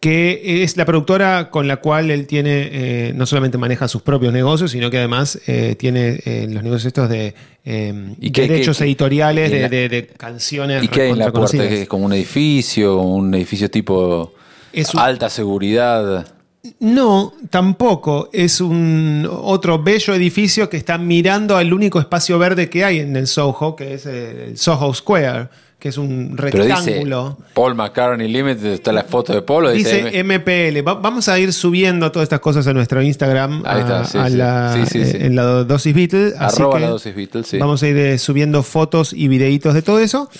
que 0.00 0.62
es 0.62 0.76
la 0.76 0.84
productora 0.84 1.50
con 1.50 1.66
la 1.68 1.76
cual 1.76 2.10
él 2.10 2.26
tiene, 2.26 2.68
eh, 2.72 3.12
no 3.14 3.24
solamente 3.26 3.56
maneja 3.58 3.86
sus 3.88 4.02
propios 4.02 4.32
negocios, 4.32 4.70
sino 4.70 4.90
que 4.90 4.98
además 4.98 5.38
eh, 5.46 5.76
tiene 5.78 6.20
eh, 6.24 6.46
los 6.50 6.62
negocios 6.62 6.86
estos 6.86 7.08
de 7.08 7.34
em, 7.64 8.14
¿Y 8.20 8.30
qué- 8.30 8.42
derechos 8.48 8.78
qué- 8.78 8.84
editoriales 8.84 9.50
y 9.50 9.54
de, 9.54 9.60
la- 9.62 9.68
de- 9.68 9.88
de 9.88 10.06
canciones. 10.08 10.82
¿Y 10.84 10.88
qué 10.88 11.02
hay 11.02 11.10
en 11.10 11.18
la 11.18 11.30
puerta? 11.32 11.40
recontraconocidas. 11.52 11.68
¿Que 11.68 11.82
¿Es 11.82 11.88
como 11.88 12.04
un 12.06 12.12
edificio? 12.14 12.96
¿Un 13.00 13.34
edificio 13.34 13.70
tipo 13.70 14.34
Es 14.72 14.92
un- 14.94 15.00
alta 15.00 15.30
seguridad? 15.30 16.33
No, 16.80 17.32
tampoco. 17.50 18.30
Es 18.32 18.60
un 18.60 19.28
otro 19.30 19.82
bello 19.82 20.14
edificio 20.14 20.68
que 20.70 20.76
está 20.76 20.96
mirando 20.98 21.56
al 21.56 21.72
único 21.72 22.00
espacio 22.00 22.38
verde 22.38 22.70
que 22.70 22.84
hay 22.84 23.00
en 23.00 23.16
el 23.16 23.26
Soho, 23.26 23.76
que 23.76 23.94
es 23.94 24.06
el 24.06 24.56
Soho 24.56 24.94
Square, 24.94 25.48
que 25.78 25.90
es 25.90 25.98
un 25.98 26.34
Pero 26.36 26.64
dice 26.64 26.76
rectángulo. 26.76 27.36
Paul 27.52 27.74
McCartney 27.74 28.28
Limited, 28.28 28.64
está 28.72 28.92
la 28.92 29.04
foto 29.04 29.34
de 29.34 29.42
Paul. 29.42 29.72
Dice 29.74 30.08
M- 30.18 30.38
MPL. 30.38 30.86
Va- 30.88 30.94
vamos 30.94 31.28
a 31.28 31.38
ir 31.38 31.52
subiendo 31.52 32.10
todas 32.10 32.24
estas 32.24 32.40
cosas 32.40 32.66
a 32.66 32.72
nuestro 32.72 33.02
Instagram. 33.02 33.62
Ahí 33.66 33.80
está, 33.80 34.00
a- 34.00 34.04
sí, 34.06 34.16
a 34.18 34.28
sí. 34.30 34.36
la- 34.36 34.72
Sí, 34.74 34.86
sí, 34.86 35.04
sí. 35.04 35.16
eh, 35.18 35.26
En 35.26 35.36
la 35.36 35.42
dosis 35.64 35.94
Beatle. 35.94 36.32
así 36.38 36.62
Arroba 36.62 36.80
la 36.80 36.88
dosis 36.88 37.14
Beatles, 37.14 37.46
sí. 37.46 37.58
Vamos 37.58 37.82
a 37.82 37.88
ir 37.88 37.96
eh, 37.98 38.16
subiendo 38.18 38.62
fotos 38.62 39.12
y 39.12 39.28
videitos 39.28 39.74
de 39.74 39.82
todo 39.82 40.00
eso. 40.00 40.30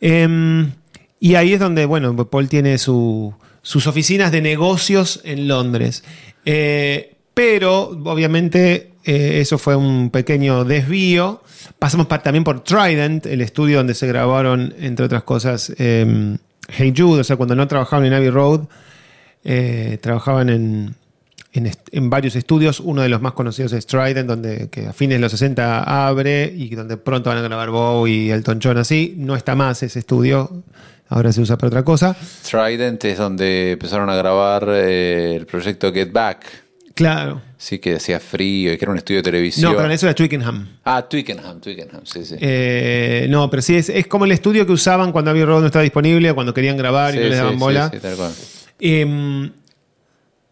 Em, 0.00 0.70
y 1.18 1.34
ahí 1.34 1.52
es 1.54 1.58
donde, 1.60 1.86
bueno, 1.86 2.14
Paul 2.28 2.48
tiene 2.48 2.78
su- 2.78 3.34
sus 3.62 3.86
oficinas 3.86 4.32
de 4.32 4.42
negocios 4.42 5.20
en 5.24 5.48
Londres. 5.48 6.04
Eh, 6.44 7.14
pero, 7.34 7.84
obviamente, 8.04 8.90
eh, 9.04 9.38
eso 9.40 9.56
fue 9.58 9.76
un 9.76 10.10
pequeño 10.10 10.64
desvío. 10.64 11.42
Pasamos 11.78 12.06
pa- 12.06 12.22
también 12.22 12.44
por 12.44 12.62
Trident, 12.64 13.26
el 13.26 13.40
estudio 13.40 13.78
donde 13.78 13.94
se 13.94 14.06
grabaron, 14.06 14.74
entre 14.78 15.06
otras 15.06 15.22
cosas, 15.22 15.72
em, 15.78 16.38
Hey 16.68 16.92
Jude, 16.96 17.20
o 17.20 17.24
sea, 17.24 17.36
cuando 17.36 17.54
no 17.56 17.66
trabajaban 17.66 18.06
en 18.06 18.12
Abbey 18.12 18.30
Road, 18.30 18.62
eh, 19.44 19.98
trabajaban 20.00 20.48
en, 20.50 20.94
en, 21.52 22.10
varios 22.10 22.36
estudios. 22.36 22.80
Uno 22.80 23.02
de 23.02 23.08
los 23.08 23.20
más 23.20 23.32
conocidos 23.32 23.72
es 23.72 23.86
Trident, 23.86 24.28
donde 24.28 24.68
a 24.88 24.92
fines 24.92 25.16
de 25.16 25.20
los 25.20 25.32
60 25.32 26.06
abre 26.06 26.52
y 26.56 26.74
donde 26.74 26.96
pronto 26.96 27.30
van 27.30 27.38
a 27.38 27.42
grabar 27.42 27.70
Bowie 27.70 28.14
y 28.26 28.30
Elton 28.30 28.60
John 28.62 28.78
así. 28.78 29.14
No 29.18 29.34
está 29.36 29.54
más 29.54 29.82
ese 29.82 29.98
estudio, 29.98 30.62
ahora 31.12 31.32
se 31.32 31.40
usa 31.40 31.56
para 31.56 31.68
otra 31.68 31.84
cosa. 31.84 32.16
Trident 32.48 33.04
es 33.04 33.18
donde 33.18 33.72
empezaron 33.72 34.08
a 34.10 34.16
grabar 34.16 34.66
eh, 34.68 35.36
el 35.36 35.46
proyecto 35.46 35.92
Get 35.92 36.12
Back. 36.12 36.44
Claro. 36.94 37.40
Sí, 37.56 37.78
que 37.78 37.94
hacía 37.94 38.20
frío 38.20 38.72
y 38.72 38.76
que 38.76 38.84
era 38.84 38.92
un 38.92 38.98
estudio 38.98 39.20
de 39.20 39.22
televisión. 39.22 39.70
No, 39.72 39.78
pero 39.78 39.90
eso 39.90 40.06
era 40.06 40.14
Twickenham. 40.14 40.68
Ah, 40.84 41.06
Twickenham, 41.08 41.60
Twickenham, 41.60 42.02
sí, 42.04 42.24
sí. 42.24 42.36
Eh, 42.38 43.26
no, 43.30 43.48
pero 43.48 43.62
sí, 43.62 43.76
es, 43.76 43.88
es 43.88 44.06
como 44.08 44.24
el 44.26 44.32
estudio 44.32 44.66
que 44.66 44.72
usaban 44.72 45.10
cuando 45.12 45.30
Abbey 45.30 45.44
Road 45.44 45.60
no 45.60 45.66
estaba 45.66 45.82
disponible, 45.84 46.34
cuando 46.34 46.52
querían 46.52 46.76
grabar 46.76 47.12
Sí, 47.12 47.18
y 47.18 47.22
no 47.22 47.28
les 47.28 47.38
daban 47.38 47.52
sí, 47.54 47.58
bola. 47.58 47.90
sí, 47.90 47.98
tal 48.00 48.16
cual. 48.16 48.32
Eh, 48.80 49.50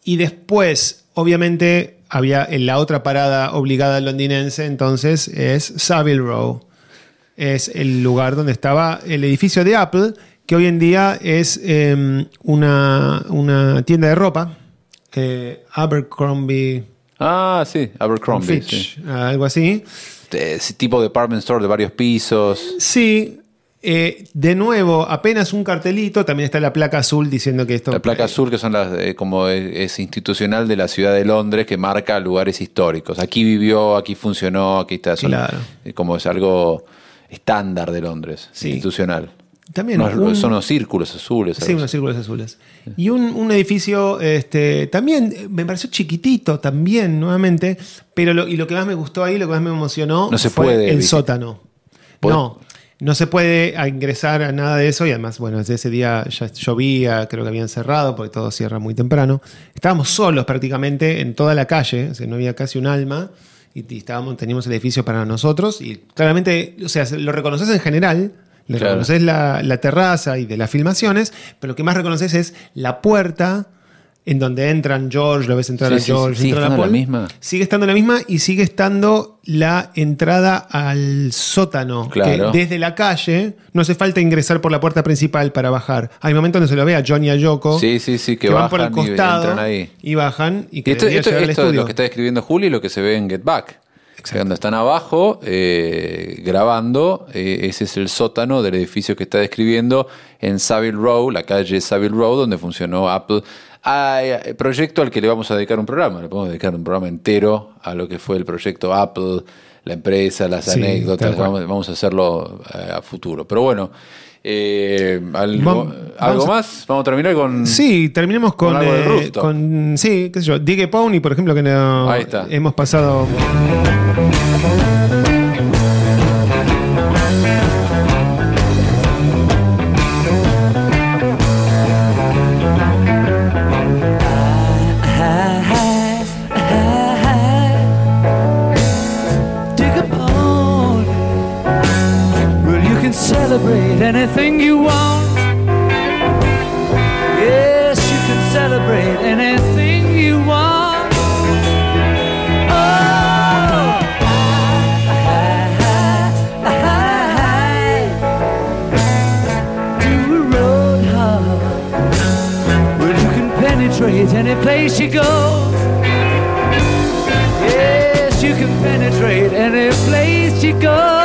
y 0.05 0.17
después, 0.17 1.05
obviamente, 1.15 1.99
había 2.09 2.45
en 2.49 2.65
la 2.67 2.79
otra 2.79 3.03
parada 3.03 3.53
obligada 3.53 4.01
londinense, 4.01 4.65
entonces 4.65 5.29
es 5.29 5.65
Savile 5.77 6.19
Row. 6.23 6.65
Es 7.37 7.69
el 7.75 8.03
lugar 8.03 8.35
donde 8.37 8.53
estaba 8.53 9.01
el 9.07 9.25
edificio 9.25 9.65
de 9.65 9.77
Apple, 9.77 10.15
que 10.51 10.57
hoy 10.57 10.67
en 10.67 10.81
día 10.81 11.17
es 11.23 11.61
eh, 11.63 12.27
una, 12.43 13.25
una 13.29 13.85
tienda 13.85 14.09
de 14.09 14.17
ropa. 14.17 14.57
eh, 15.15 15.63
Abercrombie 15.73 16.83
Ah, 17.21 17.63
sí, 17.65 17.89
Abercrombie. 18.01 18.61
Fitch, 18.61 18.97
Sí. 18.97 19.03
algo 19.09 19.45
así. 19.45 19.85
Ese 20.33 20.75
tipo 20.75 20.99
de 21.01 21.05
department 21.07 21.39
store 21.39 21.63
de 21.63 21.69
varios 21.69 21.93
pisos. 21.93 22.75
Sí, 22.81 23.39
eh, 23.81 24.25
de 24.35 24.57
nuevo, 24.57 25.07
apenas 25.09 25.53
un 25.53 25.63
cartelito, 25.63 26.25
también 26.25 26.47
está 26.47 26.59
la 26.59 26.73
placa 26.73 26.99
azul 26.99 27.31
diciendo 27.31 27.65
que 27.65 27.77
esto... 27.77 27.93
La 27.93 28.01
placa 28.03 28.25
azul, 28.25 28.51
que 28.51 28.59
son 28.59 28.73
las, 28.73 28.93
eh, 28.99 29.15
como 29.15 29.47
es, 29.47 29.71
es 29.77 30.01
institucional 30.01 30.67
de 30.67 30.75
la 30.75 30.89
ciudad 30.89 31.15
de 31.15 31.25
Londres, 31.25 31.65
que 31.65 31.77
marca 31.77 32.19
lugares 32.19 32.61
históricos. 32.61 33.21
Aquí 33.21 33.45
vivió, 33.45 33.95
aquí 33.97 34.17
funcionó, 34.17 34.81
aquí 34.81 34.97
está. 34.97 35.17
son- 35.17 35.31
Claro. 35.31 35.59
eh, 35.85 35.93
Como 35.93 36.17
es 36.17 36.27
algo 36.27 36.87
estándar 37.29 37.93
de 37.93 38.01
Londres, 38.01 38.49
Sí. 38.51 38.71
institucional. 38.71 39.31
También 39.73 40.01
un- 40.01 40.37
Son 40.37 40.51
unos 40.53 40.66
círculos 40.66 41.14
azules. 41.14 41.57
Sí, 41.59 41.75
unos 41.75 41.91
círculos 41.91 42.16
azules. 42.16 42.59
Y 42.97 43.09
un, 43.11 43.23
un 43.37 43.53
edificio 43.53 44.21
este, 44.21 44.87
también, 44.89 45.33
eh, 45.37 45.47
me 45.49 45.64
pareció 45.64 45.91
chiquitito 45.91 46.59
también, 46.59 47.21
nuevamente, 47.21 47.79
pero 48.14 48.35
lo, 48.35 48.49
y 48.49 48.57
lo 48.57 48.66
que 48.66 48.75
más 48.75 48.87
me 48.87 48.95
gustó 48.95 49.23
ahí, 49.23 49.39
lo 49.39 49.47
que 49.47 49.53
más 49.53 49.62
me 49.62 49.71
emocionó 49.71 50.29
No 50.31 50.39
se 50.39 50.51
fue 50.51 50.66
puede 50.66 50.91
el 50.91 51.03
sótano. 51.05 51.61
¿Pod- 52.21 52.31
No, 52.31 52.59
no 52.99 53.14
se 53.14 53.27
puede 53.29 53.75
ingresar 53.89 54.43
a 54.43 54.51
nada 54.53 54.77
de 54.77 54.89
eso 54.89 55.07
y 55.07 55.11
además, 55.11 55.39
bueno, 55.39 55.59
desde 55.59 55.75
ese 55.75 55.89
día 55.89 56.27
ya 56.29 56.49
llovía, 56.53 57.29
creo 57.29 57.45
que 57.45 57.49
habían 57.49 57.68
cerrado 57.68 58.16
porque 58.16 58.31
todo 58.31 58.51
cierra 58.51 58.79
muy 58.79 58.95
temprano. 58.95 59.41
Estábamos 59.75 60.09
solos 60.11 60.45
prácticamente 60.47 61.21
en 61.21 61.35
toda 61.35 61.55
la 61.55 61.66
calle, 61.66 62.11
o 62.11 62.14
sea, 62.14 62.27
no 62.27 62.35
había 62.35 62.55
casi 62.55 62.79
un 62.79 62.87
alma 62.89 63.31
y, 63.73 63.85
y 63.95 63.99
estábamos, 63.99 64.37
teníamos 64.37 64.66
el 64.66 64.73
edificio 64.73 65.05
para 65.05 65.25
nosotros 65.25 65.81
y 65.81 65.97
claramente, 66.14 66.77
o 66.85 66.89
sea, 66.89 67.07
lo 67.16 67.31
reconoces 67.33 67.68
en 67.68 67.79
general. 67.81 68.33
Le 68.71 68.79
Claro. 68.79 68.95
reconoces 68.95 69.23
la, 69.23 69.62
la 69.62 69.79
terraza 69.79 70.39
y 70.39 70.47
de 70.47 70.57
las 70.57 70.71
filmaciones, 70.71 71.33
pero 71.59 71.73
lo 71.73 71.77
que 71.77 71.83
más 71.83 71.97
reconoces 71.97 72.35
es 72.35 72.55
la 72.75 73.01
puerta 73.03 73.66
en 74.27 74.39
donde 74.39 74.68
entran 74.68 75.11
George, 75.11 75.49
lo 75.49 75.57
ves 75.57 75.71
entrar 75.71 75.91
Sí, 75.91 75.95
a 75.97 75.99
sí, 75.99 76.05
sí. 76.05 76.12
George, 76.12 76.41
¿Sigue 76.43 76.53
a 76.53 76.57
estando 76.62 76.85
la 76.85 76.93
misma? 76.93 77.29
Sigue 77.41 77.62
estando 77.62 77.87
la 77.87 77.95
misma 77.95 78.18
y 78.29 78.39
sigue 78.41 78.62
estando 78.62 79.41
la 79.45 79.91
entrada 79.95 80.59
al 80.59 81.33
sótano. 81.33 82.09
Claro. 82.11 82.53
Que 82.53 82.59
desde 82.59 82.79
la 82.79 82.95
calle 82.95 83.57
no 83.73 83.81
hace 83.83 83.95
falta 83.95 84.21
ingresar 84.21 84.61
por 84.61 84.71
la 84.71 84.79
puerta 84.79 85.03
principal 85.03 85.53
para 85.53 85.71
bajar. 85.71 86.11
Hay 86.21 86.35
momentos 86.35 86.61
donde 86.61 86.68
se 86.71 86.77
lo 86.77 86.85
ve 86.85 86.95
a 86.95 87.03
John 87.05 87.25
y 87.25 87.31
a 87.31 87.35
Yoko. 87.37 87.79
Sí, 87.81 87.99
sí, 87.99 88.18
sí, 88.18 88.37
que 88.37 88.51
van 88.51 88.68
por 88.68 88.81
el 88.83 88.89
y 88.89 88.91
costado 88.93 89.45
entran 89.49 89.59
ahí. 89.64 89.91
y 90.03 90.14
bajan 90.14 90.68
y 90.71 90.83
que 90.83 90.93
esto, 90.93 91.07
esto- 91.09 91.31
esto 91.37 91.68
es 91.71 91.75
lo 91.75 91.85
que 91.87 91.93
está 91.93 92.03
describiendo 92.03 92.43
Juli 92.43 92.66
y 92.66 92.71
lo 92.71 92.81
que 92.83 92.91
se 92.91 93.01
ve 93.01 93.16
en 93.16 93.29
Get 93.29 93.43
Back. 93.43 93.81
Cuando 94.33 94.55
están 94.55 94.75
abajo 94.75 95.41
eh, 95.43 96.41
grabando, 96.45 97.27
eh, 97.33 97.61
ese 97.62 97.85
es 97.85 97.97
el 97.97 98.09
sótano 98.09 98.62
del 98.62 98.75
edificio 98.75 99.16
que 99.16 99.25
está 99.25 99.39
describiendo 99.39 100.07
en 100.41 100.59
Savile 100.59 100.97
Row, 100.99 101.31
la 101.31 101.43
calle 101.43 101.81
Savile 101.81 102.14
Row, 102.14 102.37
donde 102.37 102.59
funcionó 102.59 103.09
Apple. 103.11 103.43
Eh, 103.87 104.55
proyecto 104.59 105.03
al 105.03 105.11
que 105.11 105.21
le 105.21 105.29
vamos 105.29 105.51
a 105.51 105.57
dedicar 105.57 105.79
un 105.79 105.87
programa, 105.87 106.21
le 106.21 106.29
podemos 106.29 106.49
dedicar 106.51 106.75
un 106.75 106.85
programa 106.85 107.09
entero 107.09 107.71
a 107.83 107.95
lo 107.95 108.09
que 108.09 108.18
fue 108.18 108.37
el 108.37 108.45
proyecto 108.45 108.93
Apple, 108.93 109.43
la 109.85 109.95
empresa, 109.95 110.49
las 110.49 110.66
Sí, 110.66 110.73
anécdotas, 110.79 111.37
vamos, 111.37 111.61
vamos 111.62 111.89
a 111.89 111.93
hacerlo 111.93 112.61
eh, 112.75 112.93
a 112.93 113.03
futuro. 113.03 113.49
Pero 113.49 113.62
bueno, 113.62 113.91
eh, 114.43 115.20
¿algo, 115.34 115.86
Vam- 115.86 115.95
¿algo 116.18 116.41
vamos 116.41 116.45
a- 116.45 116.49
más? 116.49 116.84
Vamos 116.88 117.03
a 117.03 117.05
terminar 117.05 117.34
con... 117.34 117.66
Sí, 117.66 118.09
terminemos 118.09 118.55
con, 118.55 118.74
Con 118.74 118.84
eh, 118.86 119.30
con 119.38 119.95
sí, 119.99 120.30
qué 120.32 120.41
sé 120.41 120.47
yo, 120.47 120.59
Diggy 120.59 120.86
Pony, 120.86 121.20
por 121.20 121.32
ejemplo, 121.32 121.55
que 121.55 121.62
no 121.62 122.11
Ahí 122.11 122.22
está. 122.22 122.47
hemos 122.51 122.74
pasado. 122.74 123.26
anything 144.01 144.59
you 144.61 144.79
want. 144.79 145.27
Yes, 147.39 147.99
you 148.11 148.19
can 148.27 148.53
celebrate 148.53 149.17
anything 149.27 150.17
you 150.17 150.39
want. 150.39 151.13
Oh, 152.71 152.77
I, 155.13 155.39
I, 156.65 156.81
I, 157.47 158.99
do 160.01 160.15
a 160.35 160.39
road 160.49 161.05
hop 161.13 161.61
where 163.01 163.17
you 163.17 163.31
can 163.37 163.51
penetrate 163.63 164.33
any 164.33 164.55
place 164.63 164.99
you 164.99 165.11
go. 165.11 165.31
Yes, 167.63 168.43
you 168.43 168.55
can 168.55 168.73
penetrate 168.83 169.53
any 169.53 169.91
place 170.07 170.65
you 170.65 170.73
go. 170.81 171.20